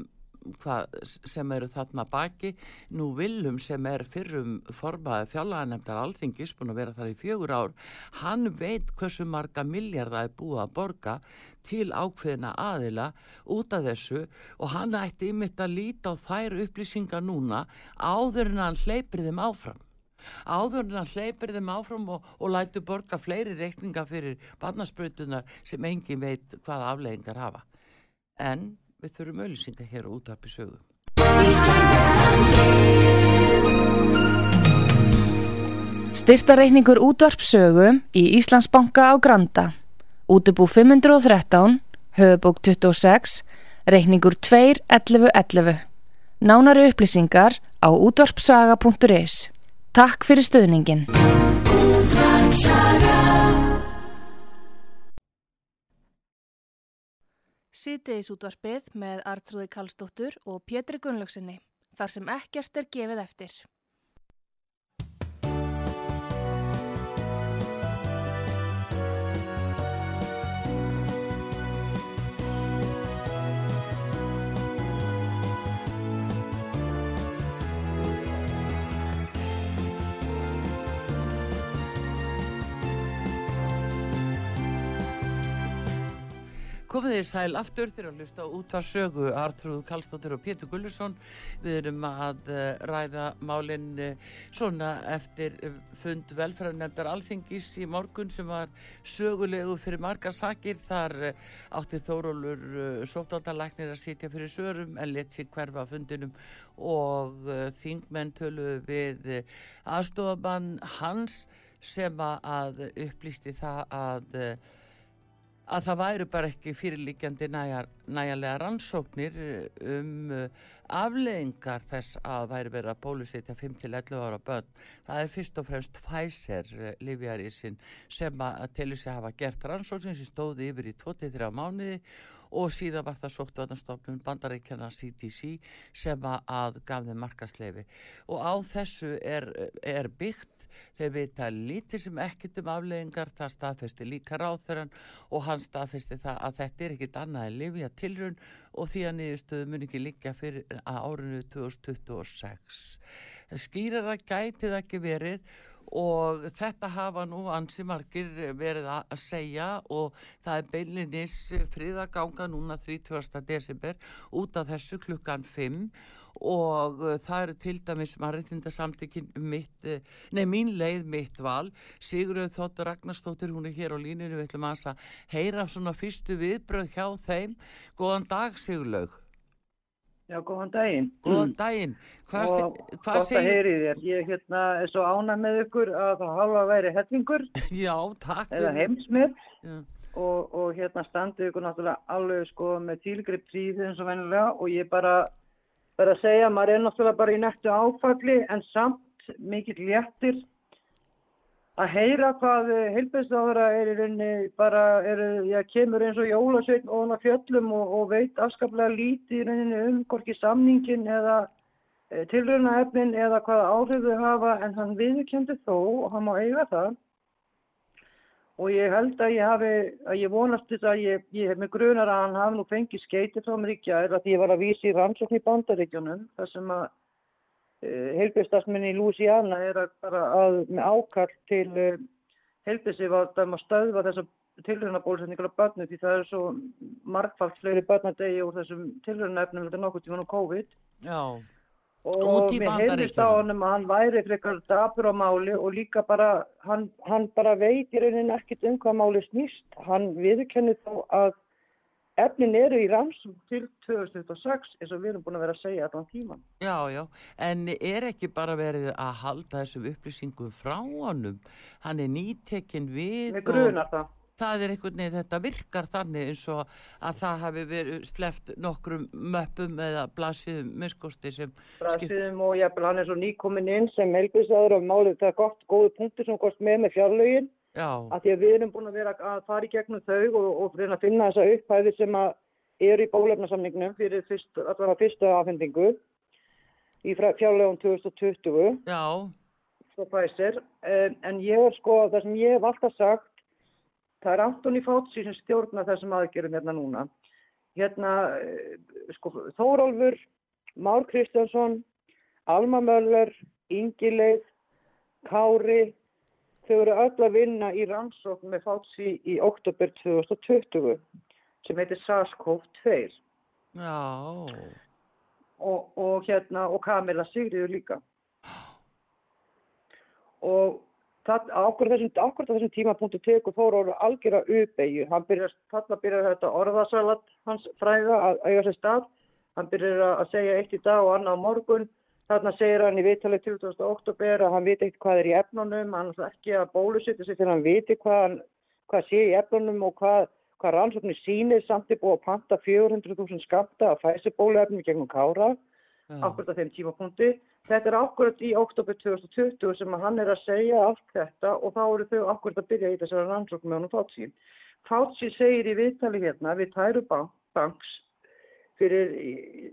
hvað, 0.62 0.98
sem 1.26 1.52
eru 1.56 1.68
þarna 1.72 2.04
baki. 2.10 2.52
Nú 2.98 3.08
Willum 3.16 3.58
sem 3.62 3.88
er 3.90 4.04
fyrrum 4.12 4.58
formaði 4.76 5.30
fjallaðanemndar 5.32 6.02
alþingis 6.02 6.54
búin 6.58 6.74
að 6.74 6.80
vera 6.82 6.96
þar 6.96 7.12
í 7.12 7.18
fjögur 7.20 7.54
ár 7.56 7.74
hann 8.22 8.50
veit 8.60 8.92
hversu 8.98 9.26
marga 9.28 9.64
miljardar 9.66 10.28
er 10.28 10.36
búið 10.36 10.62
að 10.66 10.74
borga 10.78 11.18
til 11.66 11.88
ákveðina 11.92 12.52
aðila 12.58 13.10
út 13.56 13.74
af 13.76 13.86
þessu 13.88 14.22
og 14.58 14.70
hann 14.74 14.94
ætti 14.98 15.32
ymitt 15.32 15.60
að 15.60 15.76
líta 15.78 16.14
á 16.14 16.22
þær 16.28 16.60
upplýsingar 16.66 17.24
núna 17.24 17.64
áður 17.98 18.52
en 18.52 18.62
hann 18.64 18.80
hleypir 18.84 19.26
þeim 19.26 19.42
áfram 19.42 19.82
áður 20.46 20.86
en 20.86 20.98
hann 21.00 21.12
hleypir 21.12 21.54
þeim 21.54 21.70
áfram 21.70 22.08
og, 22.16 22.26
og 22.40 22.52
lætu 22.54 22.82
borga 22.86 23.18
fleiri 23.20 23.54
reikninga 23.58 24.06
fyrir 24.08 24.40
barnaspröytunar 24.62 25.46
sem 25.62 25.84
engin 25.84 26.22
veit 26.22 26.58
hvaða 26.64 26.92
afleggingar 26.94 27.40
hafa 27.44 27.64
en 28.38 28.74
við 29.02 29.16
þurfum 29.18 29.42
auðlýsingar 29.44 29.90
hér 29.90 30.08
og 30.08 30.20
útarpi 30.20 30.50
sögu. 30.50 30.78
Styrtareikningur 36.16 36.98
útvarpsögu 37.04 37.90
í 38.16 38.22
Íslandsbanka 38.38 39.12
á 39.12 39.14
Granda. 39.20 39.66
Útubú 40.28 40.66
513, 40.66 41.82
höfubók 42.10 42.60
26, 42.60 43.44
reikningur 43.84 44.34
2.11.11. 44.34 45.86
Nánari 46.38 46.88
upplýsingar 46.90 47.52
á 47.78 47.88
útvarpsaga.is. 47.94 49.50
Takk 49.94 50.26
fyrir 50.26 50.42
stöðningin. 50.42 51.06
Sýtiðis 57.70 58.26
útvarpið 58.34 58.90
með 58.98 59.22
Artrúði 59.22 59.70
Kallstóttur 59.70 60.34
og 60.42 60.66
Pétri 60.66 60.98
Gunnlaugsinni, 60.98 61.60
þar 61.94 62.10
sem 62.10 62.34
ekkert 62.34 62.82
er 62.82 62.90
gefið 62.90 63.22
eftir. 63.22 63.54
Komið 86.86 87.16
þið 87.16 87.24
sæl 87.26 87.58
aftur 87.58 87.90
þegar 87.90 88.06
að 88.12 88.18
hlusta 88.20 88.44
út 88.54 88.74
að 88.78 88.84
sögu 88.86 89.24
Artrúð 89.34 89.80
Kallstóttir 89.88 90.34
og 90.36 90.42
Pétur 90.44 90.68
Gullusson. 90.70 91.16
Við 91.64 91.80
erum 91.80 92.04
að 92.06 92.46
uh, 92.46 92.60
ræða 92.86 93.24
málinn 93.48 93.88
uh, 94.04 94.28
svona 94.54 94.92
eftir 95.16 95.56
uh, 95.66 95.80
fund 95.98 96.30
velferðarnefndar 96.38 97.10
alþingis 97.10 97.72
í 97.82 97.88
morgun 97.90 98.30
sem 98.30 98.46
var 98.46 98.70
sögulegu 99.02 99.74
fyrir 99.82 100.04
margar 100.06 100.36
sakir. 100.36 100.78
Þar 100.86 101.16
átti 101.80 102.02
Þórólur 102.06 103.02
sóttaldalæknir 103.10 103.90
að 103.96 104.02
sitja 104.04 104.30
fyrir 104.30 104.54
sörum 104.54 104.94
en 104.94 105.14
let 105.16 105.34
sér 105.34 105.50
hverfa 105.50 105.88
fundinum 105.90 106.38
og 106.78 107.50
þingmenn 107.82 108.34
tölu 108.38 108.78
við 108.86 109.26
aðstofabann 109.82 110.76
hans 111.00 111.46
sem 111.82 112.20
að 112.22 112.86
upplýsti 112.94 113.58
það 113.58 113.86
að 113.90 114.42
að 115.66 115.86
það 115.88 115.98
væru 116.00 116.26
bara 116.30 116.50
ekki 116.52 116.74
fyrirlíkjandi 116.78 117.48
næjar, 117.50 117.88
næjarlega 118.06 118.58
rannsóknir 118.62 119.38
eh, 119.42 119.64
um 119.96 120.30
uh, 120.30 120.44
afleðingar 120.86 121.82
þess 121.90 122.20
að 122.22 122.46
væri 122.52 122.72
verið 122.76 122.92
að 122.92 123.00
bólusetja 123.02 123.56
5-11 123.58 124.22
ára 124.22 124.38
börn. 124.38 124.68
Það 125.08 125.22
er 125.24 125.32
fyrst 125.34 125.58
og 125.58 125.66
fremst 125.66 126.00
Pfizer 126.06 126.70
uh, 126.76 126.92
livjarísin 127.02 127.78
sem 128.06 128.46
að 128.46 128.68
til 128.78 128.88
þess 128.94 129.10
að 129.10 129.18
hafa 129.18 129.34
gert 129.42 129.68
rannsóknir 129.72 130.18
sem 130.18 130.30
stóði 130.30 130.70
yfir 130.70 130.92
í 130.92 130.96
23 131.02 131.50
mánuði 131.50 132.00
og 132.56 132.70
síðan 132.70 133.04
var 133.06 133.18
það 133.18 133.34
sóttuðanstofnun 133.34 134.22
bandaríkjana 134.24 134.90
CDC 134.94 135.56
sem 135.90 136.28
að 136.30 136.78
gaf 136.86 137.08
þeim 137.08 137.18
markasleifi 137.24 137.82
og 138.30 138.38
á 138.38 138.54
þessu 138.70 139.16
er, 139.18 139.48
er 139.82 140.06
byggt 140.06 140.55
þeir 140.98 141.12
vita 141.14 141.50
lítið 141.52 142.02
sem 142.06 142.18
ekkit 142.26 142.60
um 142.62 142.72
afleggingar, 142.72 143.32
það 143.36 143.54
staðfesti 143.56 144.08
líka 144.08 144.40
ráþurann 144.40 144.92
og 145.30 145.46
hann 145.46 145.62
staðfesti 145.62 146.18
það 146.24 146.42
að 146.48 146.58
þetta 146.62 146.84
er 146.84 146.96
ekkit 146.96 147.20
annað 147.22 147.46
en 147.50 147.60
lifja 147.62 147.92
tilrun 148.02 148.42
og 148.76 148.90
því 148.92 149.06
að 149.06 149.16
niðurstöðu 149.20 149.70
mun 149.70 149.86
ekki 149.86 150.02
líka 150.02 150.34
fyrir 150.36 150.82
árinu 150.84 151.40
2026. 151.54 152.82
Skýrara 153.66 154.18
gæti 154.18 154.66
það 154.66 154.78
ekki 154.82 155.02
verið 155.04 155.56
og 155.94 156.46
þetta 156.56 156.88
hafa 156.90 157.24
nú 157.28 157.46
ansi 157.52 157.84
margir 157.86 158.28
verið 158.58 158.88
að 158.90 159.18
segja 159.22 159.68
og 159.94 160.16
það 160.44 160.58
er 160.58 160.70
beilinnis 160.72 161.36
friðaganga 161.74 162.48
núna 162.50 162.78
30. 162.82 163.42
desember 163.46 163.94
út 164.32 164.56
af 164.56 164.66
þessu 164.72 164.98
klukkan 164.98 165.46
5 165.46 165.90
og 166.40 167.02
uh, 167.02 167.16
það 167.22 167.46
eru 167.46 167.58
til 167.66 167.76
dæmis 167.86 168.16
mannreitindasamtökin 168.22 169.28
mitt, 169.40 169.76
uh, 169.84 170.00
nei 170.36 170.44
mín 170.48 170.74
leið 170.80 171.06
mitt 171.10 171.38
val 171.42 171.70
Sigurður 171.98 172.52
Þóttur 172.56 172.90
Ragnarstóttir 172.90 173.54
hún 173.54 173.68
er 173.70 173.76
hér 173.76 173.96
á 173.96 173.98
líninu 174.00 174.36
við 174.36 174.48
ætlum 174.48 174.70
að 174.70 175.06
heyra 175.32 175.68
svona 175.70 175.96
fyrstu 175.96 176.38
viðbröð 176.40 176.90
hjá 176.96 177.06
þeim 177.28 177.56
góðan 177.96 178.28
dag 178.30 178.58
Sigurlaug 178.60 179.22
Já, 180.26 180.40
góðan 180.42 180.72
daginn. 180.74 181.10
Góðan 181.22 181.52
daginn. 181.54 181.92
Hvað, 182.26 182.48
segir... 182.50 183.36
að 183.38 183.44
heyri 183.46 183.74
þér. 183.82 184.00
Ég 184.02 184.30
hérna, 184.32 184.62
er 184.82 184.90
svo 184.90 185.04
ánað 185.06 185.44
með 185.44 185.58
ykkur 185.60 185.92
að 185.94 186.14
það 186.22 186.40
halva 186.40 186.62
væri 186.70 186.90
hellingur. 186.96 187.44
Já, 187.84 187.94
takk. 188.24 188.50
Eða 188.58 188.72
heimsmið. 188.74 189.36
Og, 190.16 190.56
og 190.56 190.72
hérna 190.74 191.04
standið 191.06 191.52
ykkur 191.52 191.66
náttúrulega 191.66 192.16
alveg 192.16 192.50
sko 192.50 192.72
með 192.82 193.02
tílgrip 193.04 193.46
tríð 193.52 193.82
eins 193.86 194.00
og 194.02 194.08
vennilega 194.08 194.48
og 194.56 194.72
ég 194.72 194.90
bara 194.90 195.14
verða 195.96 196.16
að 196.16 196.22
segja, 196.24 196.50
maður 196.52 196.74
er 196.74 196.84
náttúrulega 196.84 197.20
bara 197.20 197.34
í 197.34 197.40
nektu 197.40 197.72
áfalli 197.72 198.36
en 198.52 198.62
samt 198.72 199.32
mikill 199.38 199.78
léttir. 199.88 200.42
Að 201.76 201.90
heyra 201.92 202.30
hvað 202.40 202.70
heilbæðstáðara 202.94 203.64
er 203.76 203.90
í 203.92 203.96
rauninni 203.98 204.28
bara, 204.56 204.84
er, 205.04 205.20
já, 205.44 205.58
kemur 205.68 206.04
eins 206.06 206.16
og 206.16 206.30
jólasveitn 206.30 206.88
og 206.88 207.02
hann 207.02 207.16
að 207.18 207.26
fjöllum 207.26 207.72
og, 207.76 207.90
og 207.98 208.06
veit 208.14 208.40
afskaplega 208.40 208.94
lítið 208.94 209.42
í 209.42 209.44
rauninni 209.44 209.82
um 209.90 209.98
hvorki 210.08 210.36
samningin 210.38 211.04
eða 211.04 211.42
e, 212.08 212.24
tilröðuna 212.32 212.78
efnin 212.80 213.12
eða 213.12 213.42
hvaða 213.44 213.68
áhrif 213.74 214.06
þau 214.06 214.24
hafa 214.24 214.54
en 214.64 214.78
hann 214.78 214.96
viðkendi 214.96 215.58
þó 215.68 215.76
og 215.76 216.08
hann 216.14 216.24
má 216.24 216.32
eiga 216.40 216.64
það 216.70 216.94
og 218.56 218.72
ég 218.72 218.92
held 218.92 219.20
að 219.20 219.34
ég 219.34 219.50
hafi, 219.50 219.72
að 220.08 220.20
ég 220.22 220.32
vonast 220.32 220.70
þetta 220.70 220.92
að 220.94 221.02
ég, 221.04 221.24
ég 221.36 221.50
hef 221.52 221.60
með 221.60 221.72
grunar 221.74 222.08
að 222.08 222.22
hann 222.22 222.38
hafi 222.40 222.56
nú 222.56 222.64
fengið 222.70 223.02
skeiti 223.04 223.42
frá 223.44 223.56
mér 223.60 223.74
ekki 223.74 223.92
að 223.92 224.16
því 224.16 224.32
ég 224.32 224.42
var 224.42 224.54
að 224.54 224.62
vísi 224.64 224.92
rannsókn 224.96 225.36
í 225.36 225.42
bandaríkjunum 225.44 226.22
þar 226.38 226.52
sem 226.52 226.72
að 226.72 226.84
uh, 226.86 226.94
eh, 227.90 228.10
heilbjörnstasminni 228.22 228.94
í 228.94 228.96
Louisiana 228.96 229.60
er 229.68 229.82
að, 229.84 229.92
að 230.08 230.58
með 230.70 230.82
ákall 230.88 231.34
til 231.52 231.66
uh, 231.74 231.82
eh, 231.84 232.00
heilbjörnsi 232.70 233.10
var 233.12 233.28
að 233.36 233.58
stöðva 233.66 234.06
þessa 234.08 234.24
tilhörnabólusetningar 234.64 235.50
á 235.52 235.58
börnum 235.60 235.90
því 235.90 235.98
það 236.00 236.14
er 236.16 236.24
svo 236.30 236.44
margfald 237.04 237.58
fleiri 237.60 237.84
börnadegi 237.84 238.40
úr 238.40 238.56
þessum 238.56 238.86
tilhörnabnum 239.04 239.68
þetta 239.68 239.76
er 239.76 239.84
nokkur 239.84 240.06
tíman 240.06 240.24
á 240.24 240.32
COVID. 240.32 240.72
Já 241.04 241.20
og 242.06 242.52
mér 242.54 242.70
heyrðist 242.80 243.18
á 243.18 243.26
honum 243.26 243.64
að 243.66 243.72
hann 243.74 243.88
væri 243.90 244.22
frekar 244.26 244.60
drapur 244.70 245.10
á 245.10 245.14
máli 245.16 245.56
og 245.56 245.74
líka 245.74 246.04
bara 246.06 246.44
hann, 246.66 246.86
hann 247.08 247.26
bara 247.34 247.56
veit 247.58 247.90
í 247.90 248.02
rauninni 248.02 248.36
ekkert 248.36 248.66
um 248.68 248.78
hvað 248.82 249.00
máli 249.00 249.24
snýst 249.26 249.80
hann 249.88 250.12
viðkennir 250.20 250.78
þó 250.86 251.02
að 251.10 251.34
efnin 252.16 252.54
eru 252.56 252.78
í 252.80 252.86
rannsum 252.88 253.34
til 253.50 253.66
2006 253.86 254.76
eins 254.80 254.92
og 254.92 255.02
við 255.02 255.10
erum 255.12 255.24
búin 255.24 255.36
að 255.36 255.44
vera 255.44 255.56
að 255.56 255.62
segja 255.64 255.88
allan 255.88 256.06
tíman. 256.12 256.44
Já, 256.64 256.76
já, 256.94 257.02
en 257.48 257.66
er 257.76 258.08
ekki 258.08 258.30
bara 258.32 258.56
verið 258.56 258.92
að 258.94 259.12
halda 259.22 259.64
þessum 259.64 259.88
upplýsingum 259.92 260.54
frá 260.54 260.78
honum? 260.80 261.40
Hann 261.84 262.00
er 262.00 262.08
nýtekinn 262.12 262.88
við 262.94 263.36
Með 263.36 263.50
grunar 263.50 263.90
það 263.92 264.14
það 264.40 264.64
er 264.64 264.72
einhvern 264.74 265.00
veginn 265.00 265.18
þetta 265.18 265.40
virkar 265.44 265.88
þannig 265.92 266.30
eins 266.30 266.44
og 266.52 266.62
að 267.00 267.20
það 267.20 267.42
hafi 267.44 267.64
verið 267.72 268.06
sleft 268.08 268.52
nokkrum 268.62 269.06
möppum 269.12 269.78
eða 269.82 270.06
blasiðum 270.16 270.72
minnskosti 270.82 271.32
sem 271.34 271.52
blasiðum 271.80 272.42
og 272.48 272.56
jáfnvel 272.60 272.88
hann 272.88 273.02
er 273.02 273.08
svo 273.08 273.18
nýkomin 273.20 273.70
inn 273.72 273.90
sem 273.96 274.16
helbisaður 274.16 274.78
og 274.78 274.88
málið 274.88 275.20
það 275.20 275.30
er 275.32 275.38
gott, 275.42 275.62
góðu 275.70 275.92
punktur 276.00 276.28
sem 276.28 276.40
kost 276.42 276.60
með 276.60 276.82
með 276.84 276.96
fjarlögin 276.98 277.48
að 277.76 278.20
því 278.24 278.34
að 278.34 278.42
við 278.42 278.56
erum 278.56 278.72
búin 278.72 278.90
að 278.90 278.98
vera 279.00 279.14
að 279.20 279.46
fara 279.48 279.68
í 279.68 279.72
gegnum 279.72 280.04
þau 280.08 280.26
og, 280.40 280.50
og 280.64 280.76
reyna 280.80 280.96
að 280.96 281.06
finna 281.06 281.30
þessa 281.30 281.56
upphæði 281.56 281.96
sem 281.96 282.20
að 282.20 282.34
er 282.86 283.00
í 283.00 283.08
bólefnasamningnum 283.12 283.96
fyrir 283.96 284.24
fyrst, 284.28 284.50
allavega 284.56 284.98
fyrstu 285.00 285.28
afhendingu 285.32 285.94
í 287.06 287.14
fjárlegum 287.16 287.78
2020 287.80 288.82
Já, 288.88 289.28
frá 289.96 290.08
Pfizer. 290.12 290.60
En, 290.84 291.16
en 291.24 291.40
ég 291.44 291.68
er 291.68 291.76
sko, 291.78 292.02
það 292.12 292.26
sem 292.26 292.36
ég 292.40 292.56
hef 292.56 292.68
alltaf 292.68 292.96
sagt 292.96 293.35
það 294.24 294.32
er 294.32 294.44
Antoni 294.46 294.82
Fátsi 294.84 295.24
sem 295.24 295.36
stjórna 295.40 295.84
þessum 295.88 296.14
aðgerðum 296.16 296.56
hérna 296.58 296.76
núna. 296.76 297.04
Hérna 297.76 298.12
eh, 298.40 298.78
sko 299.18 299.32
Þórólfur 299.58 300.16
Már 300.76 301.04
Kristjánsson 301.08 301.80
Alma 302.46 302.80
Möller, 302.80 303.32
Ingileif 303.72 304.44
Kári 305.26 305.94
þau 306.66 306.80
eru 306.82 306.96
öll 307.02 307.24
að 307.26 307.36
vinna 307.36 307.70
í 307.74 307.86
rannsókn 307.88 308.50
með 308.52 308.64
Fátsi 308.66 309.14
í 309.26 309.38
oktober 309.42 309.92
2020 310.02 310.98
sem 311.66 311.80
heitir 311.80 311.98
SARS-CoV-2 312.04 312.96
já, 313.76 313.98
og, 315.58 315.88
og 315.98 316.26
hérna 316.28 316.66
og 316.70 316.82
Kamila 316.84 317.26
Sigriður 317.32 317.72
líka. 317.72 317.98
Og 320.46 320.78
ákvörð 321.26 321.92
þessum, 321.94 322.32
þessum 322.48 322.72
tímapunktu 322.74 323.18
tekur 323.24 323.54
Þóróru 323.56 323.94
algjöra 324.04 324.42
uppeyju 324.46 325.06
hann 325.10 325.26
byrjar, 325.28 325.52
þarna 325.72 325.98
byrjar 326.02 326.26
þetta 326.30 326.50
orðasalat 326.60 327.22
hans 327.48 327.68
fræga 327.80 328.18
að 328.30 328.40
eiga 328.46 328.64
sér 328.66 328.76
stað. 328.78 329.04
Hann 329.56 329.70
byrjar 329.72 330.02
að 330.06 330.32
segja 330.32 330.56
eitt 330.60 330.74
í 330.76 330.82
dag 330.84 331.04
og 331.04 331.14
annað 331.16 331.38
á 331.38 331.44
morgun. 331.44 331.86
Þarna 332.26 332.52
segir 332.58 332.82
hann 332.82 332.98
í 332.98 333.04
viðtalið 333.06 333.44
20. 333.46 333.84
oktober 333.86 334.42
að 334.42 334.56
hann 334.56 334.66
viti 334.66 334.88
ekkert 334.88 335.02
hvað 335.04 335.20
er 335.20 335.28
í 335.30 335.36
efnunum. 335.40 335.94
Hann 335.94 336.10
er 336.12 336.26
ekki 336.26 336.56
að 336.58 336.72
bólusetja 336.74 337.24
sig 337.24 337.38
til 337.38 337.48
hann 337.50 337.62
viti 337.64 337.96
hvað, 338.02 338.40
hvað 338.90 339.06
sé 339.10 339.22
í 339.30 339.36
efnunum 339.38 339.84
og 339.86 339.94
hvað, 340.00 340.26
hvað 340.62 340.76
rannsóknir 340.76 341.22
sýnir. 341.22 341.62
Samt 341.68 341.90
er 341.90 342.02
búið 342.02 342.18
að 342.18 342.26
panta 342.26 342.60
400.000 342.66 343.40
skamta 343.46 343.94
að 343.94 344.02
fæsi 344.04 344.34
bóluefnum 344.36 344.84
gegnum 344.86 345.08
kára 345.10 345.54
akkurat 346.08 346.52
að 346.52 346.60
þeim 346.60 346.72
tímapunkti. 346.76 347.30
Þetta 347.66 347.90
er 347.90 347.98
akkurat 347.98 348.42
í 348.44 348.52
oktober 348.58 348.94
2020 349.02 349.78
sem 349.80 349.98
hann 350.02 350.20
er 350.22 350.30
að 350.30 350.44
segja 350.44 350.82
allt 350.88 351.02
þetta 351.16 351.56
og 351.56 351.74
þá 351.74 351.82
eru 351.86 352.08
þau 352.12 352.22
akkurat 352.34 352.60
að 352.62 352.68
byrja 352.72 352.92
í 352.94 352.98
þessari 353.00 353.28
rannsókn 353.30 353.68
með 353.68 353.78
honum 353.80 353.94
Fátsi. 353.94 354.30
Fátsi 354.86 355.30
segir 355.34 355.70
í 355.72 355.76
viðtali 355.80 356.22
hérna 356.22 356.54
við 356.58 356.72
Tæru 356.76 357.02
Banks 357.10 357.92
fyrir 358.78 359.14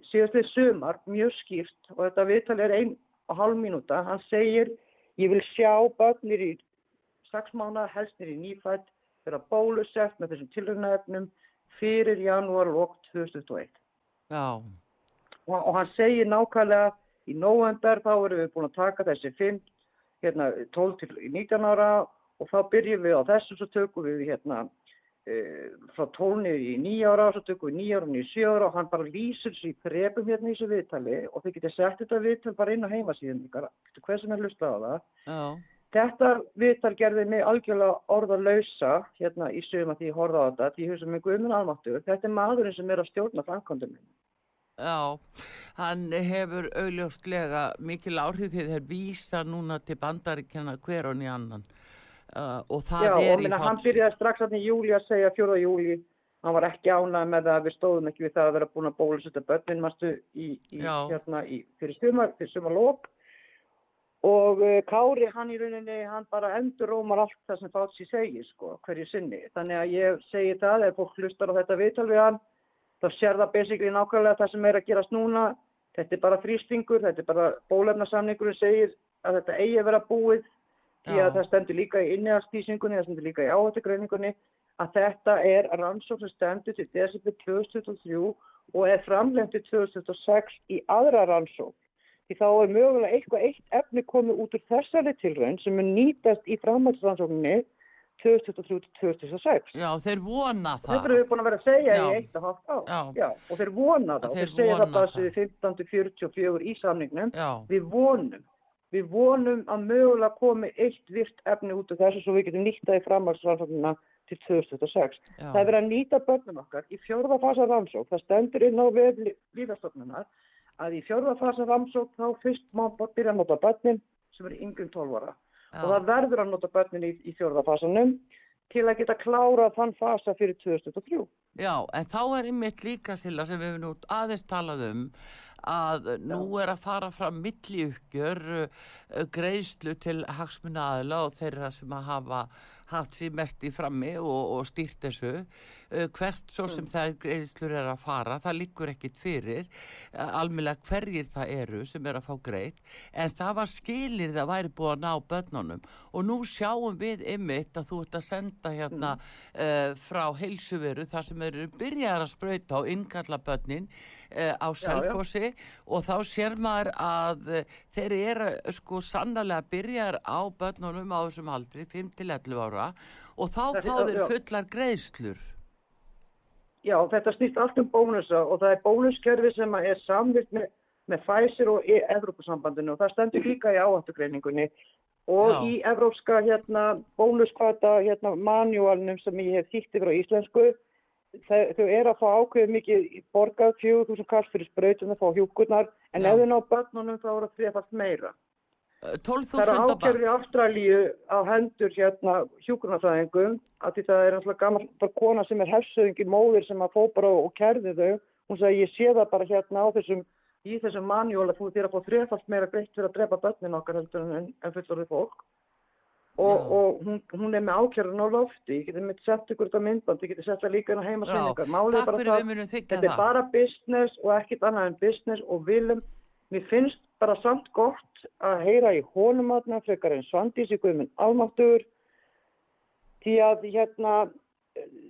síðastlega 0.09 0.49
sumar 0.49 0.99
mjög 1.05 1.33
skýrt 1.41 1.93
og 1.93 2.05
þetta 2.05 2.27
viðtali 2.31 2.65
er 2.65 2.75
ein 2.79 2.93
og 3.29 3.37
hálf 3.37 3.59
mínúta. 3.59 4.01
Hann 4.07 4.23
segir 4.29 4.73
ég 5.21 5.29
vil 5.29 5.43
sjá 5.53 5.75
börnir 5.99 6.41
í 6.41 6.53
mánuða 7.33 7.87
helsnir 7.89 8.29
í 8.29 8.37
nýfætt 8.37 8.85
vera 9.25 9.39
bólusett 9.49 10.19
með 10.19 10.33
þessum 10.33 10.49
tilröðnaefnum 10.53 11.29
fyrir 11.79 12.19
janúar 12.21 12.69
og 12.69 12.97
2021 13.11 13.69
já, 14.29 14.61
og, 15.47 15.57
og 15.57 15.77
hann 15.77 15.91
segir 15.97 16.29
nákvæmlega 16.29 16.91
í 17.29 17.35
november 17.39 18.01
þá 18.03 18.13
erum 18.13 18.41
við 18.41 18.53
búin 18.53 18.69
að 18.69 18.77
taka 18.77 19.07
þessi 19.07 19.33
5, 19.39 19.59
hérna 20.23 20.51
12 20.75 20.95
til 21.01 21.11
19 21.19 21.67
ára 21.67 21.89
og 22.03 22.49
þá 22.51 22.57
byrjum 22.71 23.05
við 23.05 23.19
á 23.19 23.21
þessu 23.31 23.57
svo 23.57 23.67
tökum 23.71 24.07
við 24.07 24.25
hérna 24.27 24.63
e, 25.27 25.35
frá 25.95 26.07
12 26.17 26.41
niður 26.43 26.63
í 26.67 26.77
9 26.85 27.11
ára 27.11 27.27
og 27.29 27.37
svo 27.37 27.43
tökum 27.47 27.71
við 27.71 27.79
9 27.81 27.99
ára 27.99 28.15
í 28.19 28.25
7 28.31 28.47
ára 28.53 28.69
og 28.69 28.79
hann 28.79 28.89
bara 28.91 29.11
lýsir 29.11 29.55
sér 29.59 29.71
í 29.71 29.77
þrepum 29.85 30.31
hérna 30.31 30.49
í 30.49 30.55
þessu 30.55 30.71
viðtali 30.71 31.19
og 31.29 31.43
þið 31.43 31.59
getið 31.59 31.77
sett 31.77 32.01
þetta 32.01 32.23
viðtal 32.27 32.57
bara 32.57 32.75
inn 32.75 32.87
á 32.87 32.93
heimasíðan 32.95 33.45
hvað 33.53 34.19
sem 34.23 34.35
er 34.35 34.43
hlustað 34.43 34.75
á 34.75 34.79
það 34.83 34.99
já, 35.27 35.39
Þetta 35.93 36.29
viðtal 36.57 36.95
gerði 36.97 37.23
mig 37.29 37.43
algjörlega 37.45 37.99
orða 38.15 38.39
lausa 38.41 38.93
hérna 39.19 39.51
í 39.53 39.59
suma 39.67 39.93
því 39.99 40.07
ég 40.07 40.15
horfði 40.17 40.39
á 40.41 40.45
þetta, 40.47 40.69
því 40.73 40.85
ég 40.85 40.93
hugsa 40.93 41.09
mig 41.13 41.21
guðminn 41.25 41.53
almáttur. 41.53 41.99
Þetta 42.07 42.29
er 42.29 42.33
maðurinn 42.33 42.73
sem 42.73 42.89
er 42.89 43.01
að 43.03 43.09
stjórna 43.11 43.43
framkvæmdum. 43.45 43.91
Já, 44.77 45.19
hann 45.77 46.07
hefur 46.11 46.69
augljóslega 46.79 47.63
mikil 47.79 48.19
áhrif 48.21 48.53
því 48.53 48.65
þeir 48.71 48.87
vísa 48.89 49.43
núna 49.45 49.79
til 49.85 49.99
bandaríkjana 50.01 50.77
hver 50.81 51.11
hann 51.11 51.21
í 51.21 51.29
annan 51.29 51.65
uh, 52.35 52.61
og 52.69 52.83
það 52.87 53.05
Já, 53.05 53.13
er 53.13 53.35
og 53.35 53.43
í 53.43 53.45
minna, 53.45 53.61
hann 53.61 53.81
byrjaði 53.83 54.17
strax 54.17 54.45
í 54.49 54.63
júli 54.65 54.93
að 54.95 55.07
segja 55.07 55.31
4. 55.37 55.57
júli, 55.63 55.97
hann 56.43 56.57
var 56.57 56.69
ekki 56.71 56.93
ánægð 56.93 57.33
með 57.33 57.49
það 57.49 57.55
að 57.55 57.65
við 57.67 57.77
stóðum 57.77 58.11
ekki 58.11 58.25
við 58.27 58.35
það 58.37 58.49
að 58.49 58.55
vera 58.57 58.69
búin 58.73 58.89
að 58.89 58.99
bólusetta 59.01 59.47
börnin 59.49 59.83
mástu 59.83 60.13
í, 60.33 60.47
í, 60.71 60.79
Já. 60.81 60.95
hérna, 61.11 61.43
í, 61.45 61.63
fyrir 61.81 61.99
sumar, 61.99 62.33
fyrir 62.39 62.53
sumarlók 62.55 63.09
og 64.23 64.63
uh, 64.63 64.79
Kári 64.87 65.27
hann 65.35 65.51
í 65.51 65.59
rauninni, 65.59 65.99
hann 66.07 66.25
bara 66.31 66.53
endur 66.57 66.93
rómar 66.95 67.25
allt 67.25 67.37
það 67.49 67.59
sem 67.59 67.73
Fátsi 67.73 68.07
segir 68.07 68.45
sko, 68.47 68.77
hverju 68.87 69.05
sinni. 69.09 69.41
Þannig 69.53 69.79
að 69.81 69.95
ég 69.97 70.21
segi 70.29 70.53
það, 70.61 70.85
ef 70.87 70.99
fólk 70.99 71.17
hlustar 71.19 71.51
á 71.51 71.57
þetta 71.59 71.79
viðtal 71.81 72.05
við 72.07 72.21
hann, 72.21 72.39
þá 73.03 73.09
sér 73.17 73.39
það 73.41 73.53
basically 73.53 73.91
nákvæmlega 73.91 74.39
það 74.39 74.51
sem 74.53 74.65
er 74.69 74.79
að 74.79 74.87
gerast 74.87 75.11
núna. 75.11 75.43
Þetta 75.93 76.15
er 76.15 76.21
bara 76.23 76.41
þrýstingur, 76.41 77.03
þetta 77.03 77.21
er 77.21 77.27
bara 77.27 77.47
bólefnasamningurinn 77.69 78.57
segir 78.57 78.95
að 79.27 79.39
þetta 79.39 79.57
eigi 79.59 79.77
að 79.81 79.87
vera 79.89 79.99
búið 80.07 80.47
því 81.03 81.19
að 81.19 81.35
það 81.35 81.47
stendur 81.49 81.77
líka 81.77 82.01
í 82.01 82.13
innihaldstísingunni, 82.15 82.97
það 82.97 83.07
stendur 83.09 83.27
líka 83.27 83.45
í 83.45 83.51
áhættugreiningunni 83.51 84.31
að 84.81 84.97
þetta 84.97 85.35
er 85.45 85.69
rannsókn 85.77 86.23
sem 86.23 86.33
stendur 86.33 86.77
til 86.79 86.87
desember 86.95 87.35
2023 87.43 88.23
og 88.73 88.83
er 88.89 89.03
framlengt 89.05 89.53
til 89.53 89.61
2026 89.67 90.57
í 90.73 90.79
aðra 90.89 91.27
rannsókn. 91.29 91.75
Því 92.31 92.37
þá 92.39 92.47
er 92.47 92.73
mögulega 92.77 93.15
eitthvað 93.17 93.45
eitt 93.49 93.77
efni 93.77 94.03
komið 94.07 94.39
út 94.45 94.55
úr 94.55 94.65
þessari 94.71 95.13
tilraun 95.19 95.59
sem 95.59 95.79
er 95.83 95.89
nýtast 95.91 96.47
í 96.47 96.57
framhaldsrannsókninni 96.63 97.59
2023-2026. 98.23 99.73
Já, 99.77 99.89
þeir 100.03 100.21
vona 100.23 100.77
Þetta 100.77 100.93
það. 100.93 101.05
erum 101.07 101.17
við 101.19 101.27
búin 101.31 101.41
að 101.43 101.47
vera 101.49 101.59
að 101.59 101.67
segja 101.67 101.95
Já. 101.97 102.03
í 102.05 102.15
eitt 102.19 102.37
og 102.39 102.45
hálft 102.47 102.69
ár. 102.69 103.11
Já. 103.17 103.29
og 103.49 103.59
þeir 103.59 103.71
vona 103.75 104.13
það. 104.13 104.23
Að 104.23 104.29
og 104.29 104.37
þeir 104.37 104.47
Þeir 104.47 104.55
segja 104.55 104.77
það 104.81 104.93
bara 104.93 105.11
sem 105.13 105.29
15-44 105.37 106.61
í 106.63 106.73
samningnum. 106.81 107.31
Já, 107.33 107.49
Við 107.73 107.83
vonum, 107.93 108.43
við 108.93 109.07
vonum 109.09 109.63
að 109.67 109.85
mögulega 109.89 110.31
komi 110.39 110.71
eitt 110.77 111.09
virt 111.09 111.41
efni 111.49 111.73
út 111.73 111.91
af 111.91 111.97
þessu 112.03 112.23
svo 112.23 112.33
við 112.37 112.45
getum 112.51 112.63
nýtt 112.67 112.83
það 112.87 112.99
í 112.99 113.05
framhaldsrannsóknina 113.07 113.95
til 114.29 114.37
2026. 114.47 115.19
já, 115.39 115.51
Það 115.51 115.59
er 115.59 115.67
verið 115.71 115.81
að 115.81 115.89
nýta 115.91 116.19
börnum 116.27 116.61
okkar 116.63 116.85
í 116.93 116.97
fjórða 117.03 117.39
fasa 117.41 117.65
rannsók. 117.67 118.07
Það 118.13 118.23
stendur 118.23 118.63
inn 118.69 118.79
á 118.79 118.85
við 118.93 119.23
lífastofnunar 119.57 120.25
að 120.79 120.93
í 120.97 121.01
fjórða 121.07 121.35
fasa 121.41 121.65
rannsók 121.67 122.13
þá 122.17 122.29
fyrst 122.41 122.65
má 122.73 122.87
byrja 122.97 123.33
að 123.33 123.41
nota 123.41 123.57
börnin 123.61 123.99
sem 124.37 124.45
eru 124.47 124.55
yngum 124.63 124.89
12 124.89 125.17
ára. 125.19 125.33
Og 125.73 125.81
já, 125.81 125.93
það 125.93 126.09
verður 126.09 126.43
að 126.43 126.51
nota 126.53 126.69
börnin 126.73 127.07
í, 127.07 127.13
í 127.25 127.35
fjórða 127.37 127.63
fasanum 127.65 128.17
til 128.73 128.83
að 128.87 128.99
geta 129.01 129.15
klárað 129.19 129.73
þann 129.77 129.95
fasa 129.99 130.35
fyrir 130.37 130.57
2003. 130.61 131.23
já, 131.61 131.73
en 131.93 132.05
þá 132.09 132.21
er 132.37 132.49
einmitt 132.49 132.83
líka 132.85 133.17
silla 133.19 133.45
sem 133.49 133.61
við 133.61 133.79
nú 133.81 133.93
aðeins 134.13 134.45
talað 134.49 134.85
um 134.89 135.03
að 135.63 136.09
nú 136.27 136.41
er 136.59 136.73
að 136.73 136.81
fara 136.83 137.09
fram 137.13 137.39
milli 137.43 137.87
uppgjör 137.87 138.41
uh, 138.65 139.25
greiðslu 139.31 139.95
til 140.03 140.17
hagsmuna 140.39 140.89
aðila 140.95 141.21
og 141.27 141.37
þeirra 141.39 141.71
sem 141.71 141.93
að 141.95 142.09
hafa 142.09 142.41
haft 142.93 143.17
sér 143.17 143.33
mest 143.35 143.63
í 143.65 143.71
frammi 143.73 144.13
og, 144.19 144.57
og 144.57 144.67
stýrt 144.69 144.99
þessu. 145.03 145.31
Uh, 145.93 146.07
hvert 146.15 146.53
svo 146.53 146.65
sem 146.71 146.87
það 146.89 147.17
greiðslur 147.21 147.75
er 147.77 147.89
að 147.91 148.01
fara 148.01 148.39
það 148.43 148.57
liggur 148.59 148.93
ekkit 148.93 149.19
fyrir. 149.19 149.69
Uh, 150.13 150.29
almennlega 150.41 150.81
hverjir 150.87 151.29
það 151.33 151.53
eru 151.57 151.83
sem 151.89 152.09
er 152.09 152.19
að 152.19 152.27
fá 152.29 152.33
greitt 152.47 152.81
en 153.11 153.35
það 153.37 153.53
var 153.59 153.71
skilir 153.73 154.33
það 154.37 154.49
væri 154.53 154.73
búið 154.79 154.95
að 154.95 155.03
ná 155.03 155.27
börnunum. 155.33 155.85
Og 156.13 156.27
nú 156.29 156.39
sjáum 156.47 156.97
við 156.99 157.25
ymmit 157.35 157.77
að 157.77 157.91
þú 157.91 158.01
ert 158.05 158.19
að 158.19 158.27
senda 158.29 158.73
hérna 158.73 159.13
uh, 159.19 159.93
frá 160.07 160.25
heilsuveru 160.41 161.07
þar 161.09 161.29
sem 161.29 161.47
eru 161.49 161.69
byrjar 161.77 162.25
að 162.25 162.33
sprauta 162.33 162.81
og 162.81 162.91
innkalla 162.93 163.41
börnin 163.43 163.89
á 164.33 164.67
Selfossi 164.75 165.53
og 165.87 166.03
þá 166.05 166.15
sér 166.27 166.55
maður 166.57 166.91
að 166.99 167.49
uh, 167.59 167.63
þeir 167.95 168.15
eru 168.17 168.49
sko 168.75 169.01
sannlega 169.01 169.63
byrjar 169.71 170.19
á 170.25 170.39
börnunum 170.59 171.11
á 171.13 171.19
þessum 171.27 171.51
aldri 171.53 171.85
5-11 171.85 172.59
ára 172.65 172.87
og 173.37 173.49
þá 173.49 173.63
Það- 173.63 173.81
fá 173.87 173.95
þeir 174.03 174.19
já. 174.21 174.27
fullar 174.31 174.69
greiðslur. 174.75 175.39
Já, 176.83 176.97
þetta 177.13 177.31
snýst 177.37 177.57
allt 177.57 177.77
um 177.79 177.87
bónusa 177.93 178.41
og 178.43 178.59
það 178.59 178.73
er 178.75 178.81
bónuskerfi 178.83 179.53
sem 179.55 179.75
er 179.79 180.01
samvirt 180.03 180.49
með, 180.51 180.65
með 181.07 181.21
Pfizer 181.23 181.69
og 181.71 181.85
e 181.87 182.01
Evrópusambandinu 182.11 182.91
og 182.91 182.99
það 182.99 183.13
stendur 183.13 183.45
líka 183.47 183.71
í 183.71 183.79
áhættugreiningunni 183.79 184.65
og 185.31 185.51
Já. 185.53 185.59
í 185.63 185.77
evrópska 185.87 186.41
hérna, 186.43 186.97
bónuskvata 187.15 188.01
hérna, 188.03 188.33
manualnum 188.35 189.15
sem 189.23 189.37
ég 189.39 189.61
hef 189.61 189.69
þýtti 189.71 190.01
frá 190.03 190.11
íslensku 190.17 190.65
þau, 191.47 191.85
eru 191.87 192.11
að 192.11 192.19
fá 192.21 192.27
ákveðið 192.39 192.73
mikið 192.77 193.03
borgað 193.35 193.75
4.000 193.83 194.25
kall 194.29 194.47
fyrir 194.53 194.69
sprautum 194.69 195.13
að 195.13 195.21
fá 195.21 195.27
hjúkurnar 195.37 195.91
en 196.13 196.25
ef 196.29 196.39
þau 196.39 196.47
ná 196.51 196.57
börnunum 196.69 197.21
þá 197.21 197.29
eru 197.33 197.47
það 197.47 197.61
þrefalt 197.61 197.95
meira. 198.03 198.33
Uh, 199.03 199.15
Það 199.17 199.17
12.000 199.27 199.63
eru 199.63 199.73
á 199.73 199.83
barn. 199.83 199.95
ákjörður 199.95 200.23
í 200.23 200.29
Ástralíu 200.33 200.99
á 201.27 201.37
hendur 201.49 201.95
hérna 201.97 202.35
hjúkurnarfræðingum 202.67 203.57
að 203.83 203.97
því 203.97 204.05
það 204.09 204.27
er 204.27 204.37
alltaf 204.37 204.61
gammal 204.61 204.85
bara 205.01 205.17
kona 205.19 205.43
sem 205.49 205.63
er 205.65 205.73
hefsöðingi 205.73 206.29
móðir 206.29 206.67
sem 206.69 206.85
að 206.85 206.93
fó 206.95 207.01
bara 207.15 207.33
og 207.41 207.51
kerði 207.59 207.95
þau. 207.97 208.13
Hún 208.51 208.59
sagði 208.59 208.79
ég 208.83 208.93
sé 208.93 209.09
það 209.11 209.29
bara 209.33 209.49
hérna 209.49 209.83
á 209.83 209.87
þessum 209.97 210.23
í 210.63 210.77
þessum 210.79 211.09
manjól 211.09 211.49
að 211.49 211.57
þú 211.59 211.69
þér 211.75 211.89
að 211.89 211.95
fá 211.95 212.07
þrefalt 212.07 212.47
meira 212.51 212.69
greitt 212.71 212.93
fyrir 212.95 213.09
að 213.09 213.17
drepa 213.17 213.41
börnin 213.43 213.75
okkar 213.75 213.99
heldur 213.99 214.29
en, 214.37 214.47
en 214.63 214.75
fullorðið 214.75 215.09
fólk. 215.11 215.43
Og, 216.41 216.71
og 216.73 217.01
hún, 217.05 217.19
hún 217.37 217.53
er 217.53 217.61
með 217.61 217.83
ákjörðun 217.83 218.23
á 218.25 218.27
lofti, 218.33 218.79
ég 218.79 218.87
geti 218.87 219.01
mitt 219.05 219.19
sett 219.21 219.51
ykkur 219.53 219.67
þetta 219.69 219.81
myndband, 219.85 220.23
ég 220.25 220.31
geti 220.31 220.45
sett 220.47 220.63
það 220.63 220.71
líka 220.73 220.95
inn 220.95 221.03
á 221.03 221.05
er 222.57 222.71
þykja 222.71 222.89
Þetta 222.89 222.97
er 222.97 223.11
það. 223.11 223.19
bara 223.21 223.43
business 223.53 224.15
og 224.23 224.31
ekkit 224.39 224.65
annað 224.65 224.87
en 224.89 224.97
business 225.03 225.45
og 225.45 225.67
viljum, 225.67 226.01
mér 226.49 226.65
finnst 226.71 226.97
bara 227.21 227.35
samt 227.43 227.69
gott 227.77 228.25
að 228.41 228.65
heyra 228.65 228.95
í 228.97 229.03
honum 229.13 229.53
aðna 229.53 229.83
frekar 229.85 230.15
en 230.17 230.25
Svandísi 230.31 230.79
Guðmund 230.81 231.13
Almáttur 231.21 231.85
því 233.23 233.37
að 233.45 233.69
hérna 233.69 234.15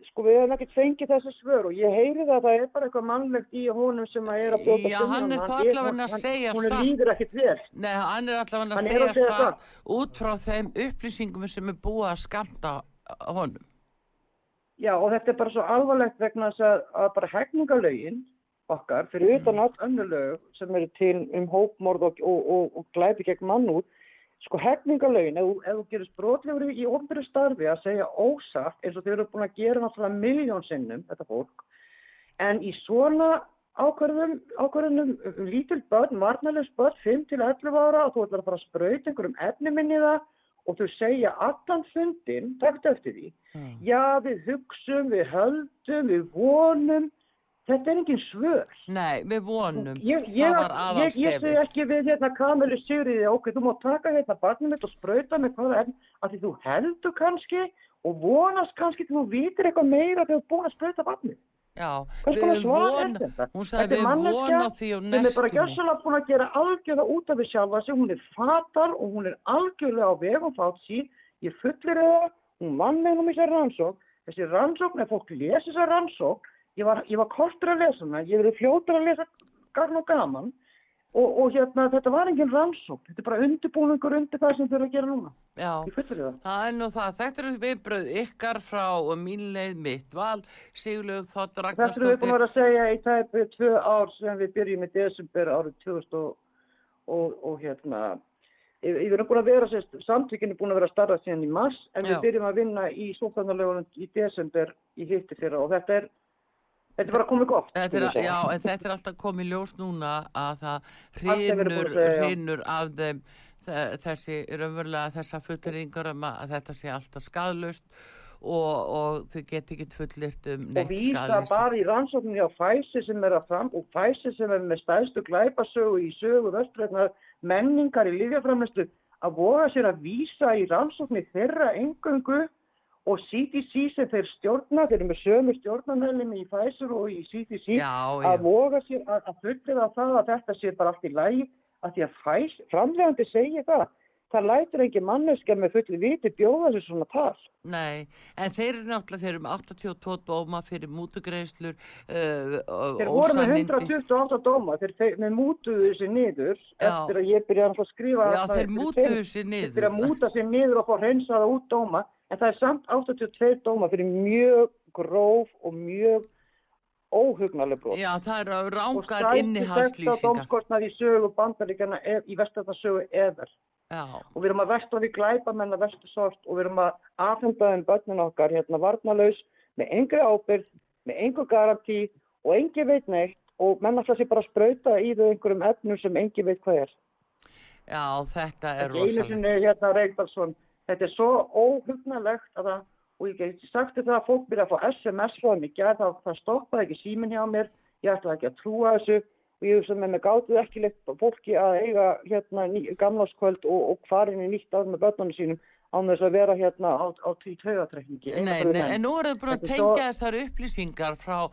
sko 0.09 0.25
við 0.25 0.35
hefum 0.37 0.53
ekkert 0.55 0.73
fengið 0.75 1.11
þessi 1.13 1.31
svör 1.37 1.67
og 1.69 1.77
ég 1.77 1.93
heyri 1.95 2.25
það 2.25 2.33
að 2.35 2.45
það 2.45 2.55
er 2.57 2.65
bara 2.75 2.87
eitthvað 2.87 3.05
mannlegt 3.09 3.55
í 3.55 3.63
honum 3.73 4.09
sem 4.11 4.27
að 4.29 4.41
er 4.43 4.55
að 4.57 4.65
bjóta 4.65 4.91
Já, 4.91 4.97
hann 5.09 5.31
er 5.31 5.43
allavega 5.45 6.07
að 6.07 6.15
segja 6.23 6.55
hún 6.57 6.67
satt. 6.67 6.83
líður 6.83 7.11
ekkert 7.13 7.37
vel 7.39 7.55
Nei, 7.85 7.93
hann 7.93 8.29
er 8.29 8.41
allavega 8.41 8.79
að 8.81 8.89
segja 8.89 9.13
satt 9.19 9.71
út 9.97 10.19
frá 10.19 10.33
þeim 10.43 10.73
upplýsingum 10.87 11.47
sem 11.53 11.71
er 11.71 11.79
búið 11.87 12.09
að 12.11 12.19
skamta 12.25 12.73
honum. 13.23 13.65
Já 14.83 14.93
og 14.97 15.09
þetta 15.13 15.31
er 15.31 15.39
bara 15.39 15.55
svo 15.55 15.65
alvarlegt 15.77 16.21
vegna 16.21 16.51
þess 16.51 16.67
að, 16.67 16.85
að 16.99 17.09
bara 17.15 17.33
hegningalögin 17.33 18.21
okkar 18.73 19.09
fyrir 19.11 19.39
utan 19.39 19.59
allt 19.63 19.79
önnur 19.85 20.07
lög 20.11 20.39
sem 20.59 20.75
eru 20.75 20.89
til 20.99 21.25
um 21.39 21.47
hópmorð 21.51 22.09
og, 22.09 22.23
og, 22.23 22.49
og, 22.55 22.79
og 22.79 22.87
glæpi 22.95 23.25
gegn 23.27 23.47
mannút 23.47 23.87
sko 24.45 24.57
hegningalögin, 24.59 25.37
ef, 25.37 25.43
þú- 25.43 25.63
ef 25.67 25.75
þú 25.77 25.85
gerist 25.89 26.15
brotlegur 26.19 26.71
í 26.73 26.85
ofnbyrju 26.85 27.23
starfi 27.29 27.69
að 27.71 27.81
segja 27.83 28.07
ósatt 28.19 28.75
eins 28.83 28.97
og 28.97 29.03
þau 29.05 29.13
eru 29.13 29.25
búin 29.31 29.47
að 29.47 29.55
gera 29.55 29.79
náttúrulega 29.81 30.19
miljón 30.19 30.63
sinnum, 30.67 31.03
þetta 31.09 31.25
fólk 31.29 31.63
en 32.39 32.59
í 32.61 32.73
svona 32.83 33.43
ákvörðum, 33.79 34.35
ákvörðunum 34.59 35.13
um 35.39 35.45
lítil 35.49 35.81
börn, 35.89 36.19
varnarlegs 36.19 36.69
börn, 36.77 36.93
5 37.03 37.25
til 37.29 37.39
11 37.41 37.73
ára 37.73 38.05
og 38.05 38.13
þú 38.13 38.25
ætlar 38.27 38.39
að 38.43 38.45
fara 38.45 38.57
að 38.57 38.67
sprauta 38.67 39.09
einhverjum 39.09 39.39
efnum 39.47 39.79
inn 39.79 39.91
í 39.95 40.01
það 40.03 40.19
og 40.67 40.77
þau 40.77 40.87
segja 40.97 41.31
allan 41.43 41.83
fundin, 41.93 42.53
takt 42.59 42.85
eftir 42.85 43.13
því 43.13 43.33
Mm. 43.53 43.77
já 43.85 44.19
við 44.23 44.45
hugsum, 44.47 45.09
við 45.09 45.25
höldum, 45.29 46.07
við 46.09 46.23
vonum 46.33 47.11
þetta 47.69 47.91
er 47.91 48.01
engin 48.01 48.21
svör. 48.27 48.75
Nei, 48.87 49.23
við 49.29 49.45
vonum. 49.47 50.01
ég, 50.03 50.27
ég, 50.27 50.59
ég, 50.59 51.17
ég 51.21 51.39
segi 51.39 51.55
ekki 51.61 51.87
við 51.89 52.11
hérna 52.11 52.33
Kamilu 52.37 52.77
Sigriði, 52.83 53.25
ok, 53.31 53.49
þú 53.55 53.65
má 53.67 53.73
taka 53.83 54.13
hérna 54.15 54.37
barnið 54.41 54.75
mitt 54.75 54.85
og 54.87 54.93
sprauta 54.97 55.39
með 55.39 55.55
hvaða 55.57 55.81
efn 55.83 55.97
að 56.19 56.33
því 56.33 56.43
þú 56.43 56.53
heldur 56.67 57.17
kannski 57.19 57.65
og 58.03 58.21
vonast 58.23 58.75
kannski 58.79 59.07
til 59.07 59.17
þú 59.17 59.25
vitir 59.31 59.69
eitthvað 59.69 59.91
meira 59.95 60.27
þegar 60.27 60.39
þú 60.39 60.41
er 60.41 60.47
búin 60.53 60.69
að 60.69 60.75
sprauta 60.77 61.07
barnið. 61.07 61.39
Já, 61.73 62.05
hvers 62.21 62.35
við 62.35 62.43
konar 62.43 62.57
höfum 62.59 62.65
svar 62.67 62.83
von, 62.93 63.13
er 63.15 63.21
þetta? 63.23 63.45
hún 63.57 63.69
er 63.73 63.87
við 63.89 64.01
manneskja 64.05 64.57
sem 64.77 65.15
er 65.17 65.35
bara 65.37 65.49
gjössalega 65.55 66.01
búin 66.03 66.17
að 66.19 66.27
gera 66.29 66.47
algjörlega 66.59 67.05
út 67.15 67.31
af 67.33 67.39
því 67.39 67.47
sjálfa 67.49 67.79
sig, 67.81 67.95
hún 67.97 68.13
er 68.13 68.19
fatar 68.35 68.93
og 68.93 69.15
hún 69.15 69.29
er 69.31 69.37
algjörlega 69.49 70.09
á 70.13 70.15
vegum 70.21 70.53
fát 70.53 70.77
sín, 70.85 71.07
ég 71.41 71.55
fullir 71.63 71.97
það, 71.97 72.27
hún 72.61 72.77
vann 72.77 73.01
með 73.01 73.23
um 73.23 73.31
þessar 73.31 73.53
rannsók, 73.55 74.05
þessi 74.29 74.49
rannsókn, 74.51 75.01
ef 75.01 75.09
fólk 75.15 75.33
lesi 75.33 75.71
þessar 75.71 75.89
rannsók, 75.95 76.52
ég 76.79 76.87
var, 76.87 77.03
ég 77.09 77.21
var 77.21 77.31
kortur 77.31 77.73
að 77.73 77.85
lesa 77.85 78.05
hana, 78.05 78.25
ég 78.27 78.41
verið 78.41 78.59
fljótur 78.59 78.99
að 78.99 79.09
lesa 79.09 79.27
garn 79.73 79.99
og 79.99 80.05
gaman 80.09 80.51
og, 81.13 81.27
og 81.43 81.53
hérna 81.53 81.85
þetta 81.93 82.13
var 82.13 82.29
engin 82.31 82.51
rannsókn, 82.51 83.05
þetta 83.09 83.21
er 83.21 83.27
bara 83.27 83.45
undirbúningur 83.45 84.15
undir 84.17 84.41
það 84.41 84.55
sem 84.57 84.69
þau 84.69 84.77
eru 84.79 84.87
að 84.87 84.95
gera 84.95 85.09
núna, 85.09 85.33
Já, 85.53 85.71
ég 85.85 85.97
það. 86.09 86.37
það 86.41 86.67
er 86.67 86.75
nú 86.79 86.89
það. 86.95 87.15
Þetta 87.21 87.43
eru 87.43 87.53
viðbröð 87.63 88.11
ykkar 88.23 88.59
frá 88.65 88.87
mín 89.21 89.43
leið 89.53 89.81
mitt 89.87 90.17
val, 90.17 90.39
Sigurlaug 90.73 91.29
Þótt 91.33 91.61
Þetta 91.61 91.89
erum 91.91 92.09
við 92.09 92.21
búin 92.23 92.45
að 92.47 92.55
segja 92.57 92.87
í 92.89 92.99
tæpi 93.05 93.47
tvö 93.53 93.73
ár 93.77 94.13
sem 94.17 94.39
við 94.41 94.53
byrjum 94.57 94.87
í 94.87 94.91
desember 94.97 95.53
árið 95.53 95.75
2000 95.85 96.21
og, 96.23 96.31
og, 97.05 97.37
og 97.45 97.61
hérna, 97.61 98.01
við 98.81 98.97
við 99.03 99.15
erum 99.19 99.29
búin 99.29 99.43
að 99.43 99.51
vera, 99.51 99.69
sérst, 99.69 99.93
samtökinu 100.07 100.55
er 100.55 100.59
búin 100.59 100.73
að 100.73 100.81
vera 100.81 100.91
starra 100.91 101.19
síðan 101.21 101.45
í 101.45 101.53
mars 101.53 101.77
en 101.93 102.07
Já. 102.07 102.15
við 102.15 102.25
byrjum 102.25 102.49
að 102.49 102.59
vinna 102.63 102.89
í 102.89 103.11
sóknarnarlegunum 103.19 103.85
í 104.01 104.09
desember 104.17 104.73
í 104.97 105.07
hitti 105.07 105.37
fyrra 105.37 105.61
og 105.61 105.69
þetta 105.75 105.99
er, 106.01 106.09
þetta 106.95 107.07
er 107.09 107.15
bara 107.17 107.27
komið 107.29 107.47
gott. 107.49 107.69
Þetta 107.75 108.01
er, 108.01 108.19
já, 108.25 108.37
en 108.53 108.63
þetta 108.65 108.87
er 108.89 108.95
alltaf 108.97 109.15
komið 109.21 109.51
ljós 109.53 109.75
núna 109.79 110.11
að 110.37 110.65
það 110.65 110.89
hrinur, 111.21 112.63
af 112.65 112.91
þeim 112.97 113.21
þe- 113.65 113.85
þessi 114.03 114.41
raunverulega 114.59 115.13
þessa 115.17 115.39
fulleringar 115.45 116.11
um 116.13 116.27
að 116.29 116.51
þetta 116.57 116.75
sé 116.77 116.91
alltaf 116.93 117.23
skadlaust 117.23 117.85
og, 118.43 118.71
og 118.97 119.19
þau 119.31 119.41
get 119.47 119.71
ekki 119.71 119.85
fullirt 119.95 120.49
um 120.51 120.65
og 120.67 120.73
neitt 120.75 120.89
vísa 120.91 121.21
skadleysi. 121.27 121.53
bara 121.53 121.77
í 121.79 121.85
rannsókninni 121.87 122.43
á 122.43 122.49
Pfizer 122.57 123.05
sem 123.07 123.23
er 123.23 123.37
að 123.37 123.47
fram 123.47 123.69
og 123.71 123.85
Pfizer 123.95 124.35
sem 124.35 124.51
er 124.51 124.65
með 124.67 124.81
stæðstu 124.83 125.23
glæpasögu 125.29 126.01
í 126.03 126.09
sögu 126.19 126.51
vöstrætnar 126.51 127.13
menningar 127.41 128.09
í 128.11 128.17
lífjaframlestu 128.19 128.89
að 129.23 129.37
voga 129.39 129.69
sér 129.71 129.87
að 129.93 130.01
vísa 130.03 130.51
í 130.59 130.67
rannsóknir 130.67 131.29
þeirra 131.31 131.71
engöngu 131.79 132.41
og 133.09 133.19
CDC 133.27 133.89
sem 133.95 134.07
þeir 134.11 134.29
stjórna, 134.37 134.85
þeir 134.87 134.99
eru 135.01 135.09
með 135.09 135.19
sömu 135.23 135.55
stjórnarmeðlum 135.57 136.37
í 136.37 136.45
Pfizer 136.51 136.93
og 136.95 137.09
í 137.11 137.23
CDC 137.27 137.75
Já, 137.75 137.91
já, 138.23 138.29
að 138.31 138.45
voga 138.45 138.79
sér 138.87 139.03
að, 139.03 139.25
að 139.27 139.41
fullera 139.43 139.89
það 139.97 140.15
að 140.21 140.31
þetta 140.31 140.55
sé 140.59 140.71
bara 140.77 140.93
allt 140.93 141.09
í 141.09 141.11
lægi 141.11 141.49
að 141.83 141.97
því 141.97 142.05
að 142.05 142.15
Pfizer, 142.21 142.69
framlegandi 142.71 143.27
segir 143.31 143.67
það 143.67 143.85
það 144.33 144.47
lætur 144.49 144.83
engin 144.85 145.05
manneskja 145.05 145.55
með 145.59 145.75
fulli 145.75 145.99
viti 146.01 146.31
bjóða 146.37 146.71
sér 146.73 146.85
svona 146.87 147.07
tal 147.11 147.33
nei, 147.73 148.05
en 148.39 148.53
þeir 148.55 148.69
eru 148.71 148.87
náttúrulega, 148.89 149.21
þeir 149.21 149.31
eru 149.33 149.43
með 149.43 149.53
82 149.59 150.15
dóma 150.27 150.61
fyrir 150.67 150.91
mútugreislur, 150.91 151.77
uh, 152.07 152.55
Þeir 152.99 153.11
voru 153.13 153.37
með 153.37 153.53
128 153.59 154.39
dóma, 154.47 154.77
þeir, 154.81 154.95
þeir 154.99 155.19
með 155.23 155.37
mútuðu 155.37 155.91
þessi 155.91 156.09
niður 156.11 156.57
Já. 156.57 156.89
eftir 156.89 157.21
að 157.21 157.29
ég 157.29 157.47
byrjaði 157.49 157.83
að 157.85 157.91
skrifa 157.91 158.31
Já, 158.33 158.41
þeir 158.53 158.73
mútuðu 158.79 159.21
sér 159.29 159.47
niður. 159.53 159.75
Þeir 159.77 159.89
að 159.89 159.97
múta 160.01 160.31
sér 160.33 160.49
niður 160.49 160.81
og 160.81 160.89
fá 160.89 160.93
hreinsaða 160.97 161.49
út 161.53 161.69
dóma, 161.71 162.03
en 162.33 162.39
það 162.41 162.47
er 162.49 162.57
samt 162.59 162.87
82 162.89 163.59
dóma 163.65 163.89
fyrir 163.93 164.09
mjög 164.09 164.71
gróf 164.97 165.49
og 165.61 165.73
mjög 165.77 166.25
óhugnaleg 167.13 167.79
brot. 167.83 167.99
Já, 168.01 168.15
það 168.25 168.39
eru 168.43 168.53
og 168.57 168.71
rángar 168.73 169.03
sæti 169.05 169.19
þetta 169.23 169.41
innihaldslýsingar. 169.43 170.23
dómskostnað 170.23 170.85
í 170.87 170.89
sögu 170.97 171.29
bandaríkjana 171.37 171.99
í 172.25 172.37
vestarðarsögu 172.39 173.03
eður. 173.11 173.51
Já, 173.93 174.03
Og 174.33 174.41
við 174.41 174.47
erum 174.49 174.63
að 174.63 174.71
versta 174.73 174.99
við 175.03 175.11
glæpamenn 175.13 175.75
að 175.75 175.83
verstu 175.85 176.07
sort 176.09 176.39
og 176.47 176.55
við 176.57 176.63
erum 176.65 176.79
að 176.81 176.93
afhenda 177.21 177.69
þeim 177.73 177.83
börnin 177.85 178.23
okkar 178.23 178.49
hérna 178.55 178.79
varnalaus 178.81 179.37
með 179.77 179.91
engri 179.99 180.21
ábyrgð, 180.25 180.65
með 181.05 181.19
engu 181.27 181.45
garantí 181.51 181.99
og 182.43 182.55
engi 182.55 182.83
veit 182.89 183.07
neitt 183.07 183.37
og 183.61 183.81
menn 183.85 183.97
alltaf 184.01 184.17
sér 184.17 184.27
bara 184.31 184.41
að 184.41 184.49
sprauta 184.49 184.97
í 184.97 185.13
þau 185.13 185.27
einhverjum 185.29 185.65
efnum 185.69 185.99
sem 186.01 186.17
engi 186.17 186.41
veit 186.47 186.61
hvað 186.65 186.81
er. 186.87 186.89
já, 187.85 188.03
þetta 188.33 188.73
er 188.73 188.89
Ekki 188.89 188.97
einu 188.97 189.05
rosalegt. 189.05 189.29
sinni 189.29 189.53
hérna 189.67 189.93
Reykdalsson, 189.93 190.55
þetta 190.89 191.05
er 191.07 191.13
svo 191.13 191.29
óhugnalegt 191.53 192.59
að 192.59 192.69
það, 192.69 192.81
og 193.19 193.29
ég 193.29 193.37
get 193.39 193.67
sagt 193.71 193.99
það 193.99 194.15
að 194.17 194.25
fólk 194.29 194.49
byrja 194.49 194.65
að 194.65 194.73
fá 194.73 194.89
SMS 194.91 195.37
frá 195.41 195.53
í 195.55 195.71
gerð, 195.77 196.01
það, 196.01 196.17
það 196.25 196.39
stoppaði 196.41 196.85
ekki 196.87 196.99
símin 197.01 197.35
hjá 197.35 197.43
mér, 197.49 197.69
ég 198.03 198.17
ætlaði 198.17 198.35
ekki 198.37 198.49
að 198.49 198.59
trúa 198.61 198.95
þessu 198.97 199.19
og 199.63 199.67
ég 199.69 199.79
hugsa 199.79 199.95
með 199.95 200.11
mig 200.11 200.23
gátuð 200.25 200.59
ekki 200.59 200.83
leitt 200.83 201.13
fólki 201.21 201.55
að 201.55 201.77
eiga 201.85 202.07
hérna 202.27 202.65
gamláskvöld 202.99 203.63
og, 203.63 203.93
og 203.93 204.09
farin 204.09 204.43
í 204.43 204.49
nýtt 204.51 204.75
ár 204.75 204.89
með 204.89 205.05
börnunum 205.05 205.37
sínum 205.37 205.61
án 205.93 206.07
þess 206.09 206.23
að 206.25 206.31
vera 206.33 206.55
hérna 206.57 206.91
á, 206.97 207.05
á 207.13 207.29
tí 207.43 207.53
taugatrekningi. 207.61 208.33
Nei, 208.41 208.63
nei, 208.65 208.81
en 208.95 209.03
nú 209.05 209.11
eru 209.19 209.33
þau 209.35 209.41
búin 209.43 209.53
að 209.53 209.65
tengja 209.69 210.07
þessar 210.09 210.37
upplýsingar 210.41 211.17
frá 211.21 211.37
uh, 211.45 211.51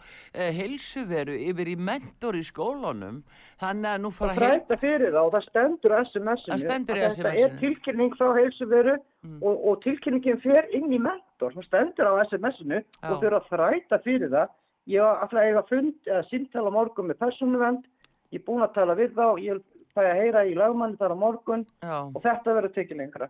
heilsuveru 0.56 1.36
yfir 1.50 1.70
í 1.74 1.76
mentor 1.76 2.38
í 2.38 2.42
skólanum 2.48 3.20
þannig 3.60 3.90
að 3.92 4.00
nú 4.06 4.10
Það 4.16 4.18
fara 4.20 4.34
heil... 4.34 4.48
þræta 4.64 4.78
fyrir 4.84 5.12
það 5.14 5.20
og 5.28 5.32
það 5.36 5.46
stendur 5.50 5.96
SMS-inu. 6.00 6.54
Það 6.54 6.64
stendur 6.64 6.96
að 6.96 7.04
Þetta 7.04 7.14
SMS-inu. 7.20 7.44
er 7.46 7.58
tilkynning 7.64 8.16
frá 8.20 8.28
heilsuveru 8.40 8.98
Mm. 9.20 9.42
og, 9.44 9.56
og 9.68 9.82
tilkynningin 9.84 10.38
fer 10.40 10.64
inn 10.72 10.86
í 10.96 10.98
mentor. 11.04 11.52
Það 11.52 11.66
stendur 11.66 12.08
á 12.08 12.24
SMS-inu 12.24 12.78
og 12.80 13.18
þau 13.20 13.26
eru 13.28 13.36
að 13.36 13.50
þræta 13.50 13.98
fyrir 14.00 14.30
það. 14.32 14.54
Ég 14.88 15.02
var 15.04 15.18
alltaf 15.20 15.40
að 15.42 15.48
eiga 15.50 15.62
fund 15.68 16.08
eða 16.08 16.22
símtala 16.30 16.72
á 16.72 16.76
morgun 16.78 17.10
með 17.10 17.18
persónuvend. 17.20 17.82
Ég 18.32 18.40
er 18.40 18.46
búin 18.46 18.64
að 18.64 18.72
tala 18.78 18.96
við 18.96 19.12
þá. 19.18 19.26
Ég 19.44 19.60
fæ 19.92 20.00
að 20.06 20.22
heyra 20.22 20.46
í 20.48 20.54
lagmanni 20.56 20.96
þar 20.96 21.12
á 21.12 21.18
morgun 21.20 21.66
Já, 21.84 21.98
og 22.08 22.16
þetta 22.24 22.54
verður 22.56 22.72
tekið 22.78 23.00
lengra. 23.02 23.28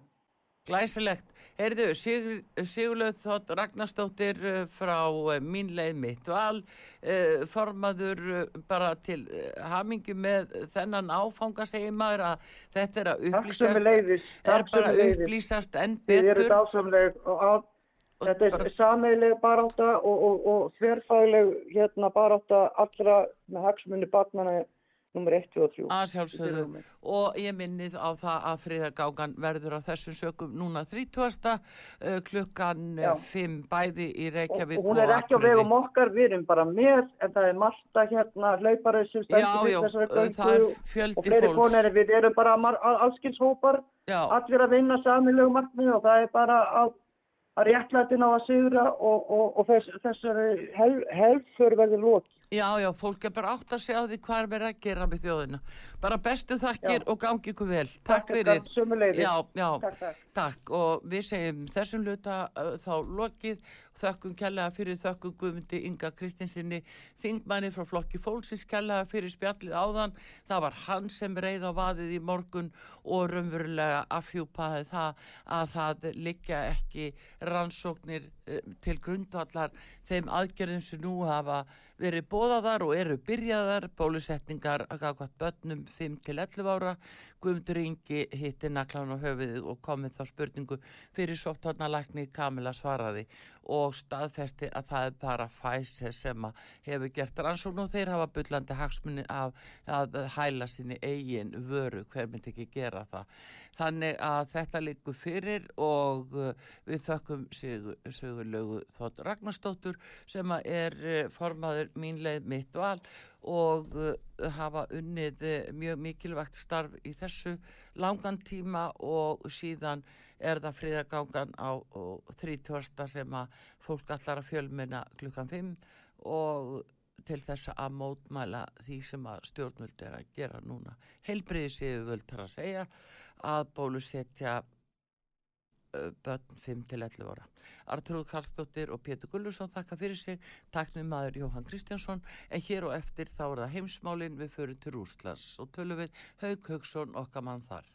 Glæsilegt. 0.68 1.26
Heyrðu, 1.60 1.90
Sigur, 1.98 2.38
Sigurlaug 2.64 3.18
Þótt 3.20 3.50
Ragnarsdóttir 3.58 4.38
uh, 4.40 4.60
frá 4.72 4.96
uh, 5.12 5.34
mín 5.44 5.74
leið 5.76 5.98
mitt 6.00 6.28
val, 6.30 6.62
uh, 7.04 7.42
formaður 7.52 8.22
bara 8.68 8.94
til 9.04 9.26
hamingi 9.72 10.14
með 10.16 10.54
þennan 10.72 11.12
áfanga 11.12 11.66
segir 11.68 11.92
maður 11.92 12.24
að 12.30 12.46
þetta 12.76 13.02
er 13.02 13.12
að 13.12 13.26
upplýsast, 13.32 13.90
er 14.54 14.64
bara 14.72 14.94
að 14.94 15.02
upplýsast 15.10 15.76
enn 15.82 15.98
betur. 16.08 16.46
Þetta 18.20 18.48
er 18.52 18.72
sameileg 18.76 19.38
barátta 19.40 19.94
og, 20.04 20.24
og, 20.26 20.42
og 20.52 20.74
þverfæleg 20.76 21.54
hérna, 21.72 22.10
barátta 22.12 22.66
allra 22.80 23.22
með 23.48 23.64
hagsmunni 23.68 24.08
barnana 24.12 24.58
nummer 25.16 25.34
1, 25.34 25.48
2 25.54 25.62
og 25.64 25.72
3. 25.74 25.86
að 25.90 26.04
sjálfsögðu 26.12 26.82
og 27.10 27.38
ég 27.40 27.54
minnið 27.56 27.96
á 27.98 28.08
það 28.20 28.44
að 28.50 28.60
friðagágan 28.64 29.34
verður 29.42 29.74
á 29.74 29.80
þessum 29.88 30.16
sökum 30.18 30.52
núna 30.54 30.84
30. 30.86 31.56
Uh, 32.00 32.18
klukkan 32.26 33.00
Já. 33.00 33.10
5 33.32 33.56
bæði 33.70 34.06
í 34.14 34.28
Og, 34.28 34.36
Reykjavík 34.36 34.78
og 34.78 34.88
hún 34.90 35.02
er 35.02 35.14
ekki 35.16 35.34
á 35.34 35.40
vegum 35.42 35.74
okkar, 35.80 36.12
við 36.14 36.28
erum 36.28 36.46
bara 36.46 36.66
með, 36.68 37.10
en 37.18 37.34
það 37.34 37.48
er 37.48 37.60
Marta 37.64 38.06
hérna, 38.12 38.54
hlauparið 38.62 39.10
sem 39.10 39.26
stendur 39.26 39.66
við 39.66 39.78
þessari 39.86 40.06
uh, 40.06 40.32
það 40.38 40.54
er 40.54 40.64
göngu 40.64 41.20
og 41.20 41.28
fleiri 41.28 41.52
konir, 41.58 41.92
við 41.98 42.16
erum 42.20 42.36
bara 42.38 42.56
allskynshópar, 43.08 43.82
allir 44.06 44.66
að 44.66 44.74
vinna 44.76 45.00
samilegu 45.04 45.54
markmið 45.58 45.94
og 45.96 46.04
það 46.06 46.26
er 46.26 46.34
bara 46.34 46.64
að, 46.84 46.98
réttlætin 47.66 48.22
á 48.22 48.30
að 48.30 48.44
sigra 48.46 48.84
og, 48.94 49.24
og, 49.26 49.58
og 49.58 49.66
þess, 49.68 49.96
þessari 50.04 50.68
helfur 51.18 51.74
verður 51.76 52.06
lók. 52.06 52.28
Já, 52.50 52.66
já, 52.82 52.88
fólk 52.98 53.24
er 53.28 53.30
bara 53.30 53.52
átt 53.54 53.70
að 53.76 53.78
segja 53.84 54.00
á 54.02 54.10
því 54.10 54.16
hvað 54.26 54.40
er 54.42 54.46
verið 54.50 54.68
að 54.72 54.78
gera 54.82 55.04
með 55.06 55.20
þjóðina. 55.22 55.58
Bara 56.02 56.16
bestu 56.18 56.56
þakkir 56.58 56.96
Já. 56.96 57.06
og 57.12 57.18
gangi 57.22 57.52
ykkur 57.52 57.68
vel. 57.70 57.84
Takk, 57.86 58.08
Takk 58.08 58.30
fyrir. 58.32 58.48
fyrir. 58.48 58.72
Sömuleiðis. 58.74 59.20
Já, 59.22 59.34
já, 59.54 59.68
Takk, 59.84 59.98
takk. 60.00 60.24
takk. 60.34 60.72
Og 60.74 61.04
við 61.12 61.22
segjum 61.28 61.60
þessum 61.70 62.02
luta 62.08 62.38
uh, 62.58 62.72
þá 62.82 62.90
lokið. 63.20 63.60
Þökkum 64.00 64.32
kærlega 64.32 64.72
fyrir 64.72 64.96
þökkum 64.96 65.34
Guðmundi 65.36 65.78
Inga 65.84 66.08
Kristinsinni, 66.16 66.78
þingmanni 67.20 67.68
frá 67.70 67.84
flokki 67.84 68.18
fólksins 68.24 68.64
kærlega 68.66 69.04
fyrir 69.12 69.30
spjallið 69.30 69.76
áðan. 69.76 70.14
Það 70.48 70.62
var 70.64 70.78
hann 70.88 71.10
sem 71.12 71.36
reið 71.36 71.66
á 71.68 71.72
vaðið 71.76 72.14
í 72.16 72.18
morgun 72.24 72.72
og 73.04 73.28
raunverulega 73.30 74.00
afhjúpaði 74.16 74.88
það 74.90 75.22
að 75.60 75.70
það 75.76 76.08
liggja 76.16 76.64
ekki 76.72 77.06
rannsóknir 77.52 78.26
uh, 78.26 78.58
til 78.82 78.96
grundvallar 78.98 79.70
þeim 80.10 80.32
aðgerðum 80.40 80.82
sem 80.82 81.04
nú 81.06 81.20
hafa 81.28 81.60
verið 82.00 82.26
bóðaðar 82.32 82.84
og 82.86 82.94
eru 82.96 83.16
byrjaðar 83.26 83.88
bólusetningar 83.98 84.86
að 84.88 85.02
gagvat 85.04 85.34
börnum 85.40 85.82
5 85.98 86.16
til 86.24 86.38
11 86.38 86.70
ára 86.72 86.94
Guðmundur 87.40 87.78
Ingi 87.80 88.24
hitti 88.36 88.68
naklan 88.68 89.14
á 89.14 89.22
höfuðið 89.22 89.64
og 89.72 89.78
komið 89.84 90.18
þá 90.18 90.24
spurningu 90.28 90.76
fyrir 91.16 91.38
sóttvarnalækni 91.40 92.26
Kamila 92.36 92.74
svaraði 92.76 93.24
og 93.70 93.94
staðfesti 93.94 94.68
að 94.76 94.86
það 94.90 95.06
er 95.06 95.16
bara 95.22 95.46
Pfizer 95.52 96.14
sem 96.16 96.46
hefur 96.86 97.12
gert 97.14 97.40
rannsókn 97.44 97.82
og 97.84 97.90
þeir 97.92 98.12
hafa 98.14 98.28
byllandi 98.34 98.76
hagsmunni 98.76 99.24
af 99.30 99.56
að 99.86 100.18
hæla 100.34 100.68
sinni 100.70 100.98
eigin 101.02 101.52
vöru, 101.70 102.04
hver 102.12 102.28
myndi 102.28 102.52
ekki 102.52 102.68
gera 102.74 103.04
það. 103.10 103.34
Þannig 103.80 104.16
að 104.26 104.52
þetta 104.52 104.82
liggur 104.82 105.16
fyrir 105.16 105.68
og 105.80 106.34
uh, 106.36 106.52
við 106.88 107.04
þökkum 107.06 107.46
Sigurlaugu 107.54 108.82
Þótt 108.96 109.22
Ragnarstóttur 109.24 110.00
sem 110.28 110.56
er 110.60 110.96
uh, 111.00 111.22
formaður 111.32 111.92
mín 111.96 112.20
leið 112.24 112.48
mitt 112.50 112.76
val 112.76 112.98
og 113.48 113.94
uh, 113.96 114.12
hafa 114.56 114.86
unnið 114.96 115.44
uh, 115.46 115.70
mjög 115.76 116.02
mikilvægt 116.06 116.58
starf 116.58 116.96
í 117.04 117.14
þessu 117.16 117.56
langan 118.00 118.40
tíma 118.44 118.90
og 119.00 119.46
síðan 119.50 120.04
er 120.40 120.60
það 120.60 120.78
friðagangan 120.78 121.52
á 121.60 121.70
30. 122.40 123.06
sem 123.08 123.34
að 123.36 123.60
fólk 123.84 124.14
allar 124.14 124.40
að 124.40 124.48
fjölmina 124.48 125.04
klukkan 125.20 125.50
5 125.50 125.74
og 126.30 126.80
til 127.28 127.40
þess 127.44 127.72
að 127.76 127.96
mótmæla 128.00 128.64
því 128.84 128.98
sem 129.04 129.26
að 129.28 129.46
stjórnvöld 129.50 130.04
er 130.06 130.16
að 130.16 130.30
gera 130.36 130.60
núna. 130.64 130.94
Helbriði 131.28 131.72
séu 131.74 132.04
völd 132.08 132.32
að 132.36 132.52
segja 132.54 132.86
að 133.50 133.72
bólusetja 133.76 134.60
börn 135.92 136.60
5 136.64 136.82
til 136.90 137.02
11 137.02 137.30
ára. 137.32 137.46
Artrúð 137.90 138.26
Karlsdóttir 138.30 138.92
og 138.94 139.02
Pétur 139.06 139.30
Gullusson 139.32 139.70
þakka 139.74 139.98
fyrir 139.98 140.18
sig, 140.18 140.38
taknum 140.74 141.10
maður 141.10 141.40
Jóhann 141.42 141.66
Kristjánsson, 141.66 142.22
en 142.50 142.66
hér 142.68 142.86
og 142.88 142.94
eftir 142.98 143.32
þá 143.34 143.44
er 143.48 143.62
það 143.64 143.74
heimsmálin 143.76 144.38
við 144.38 144.54
förum 144.56 144.82
til 144.82 144.94
Rúslands 144.98 145.48
og 145.62 145.72
tölum 145.74 146.04
við 146.04 146.22
Haug 146.44 146.70
Haugsson 146.74 147.18
okkar 147.24 147.46
mann 147.46 147.66
þar. 147.70 147.90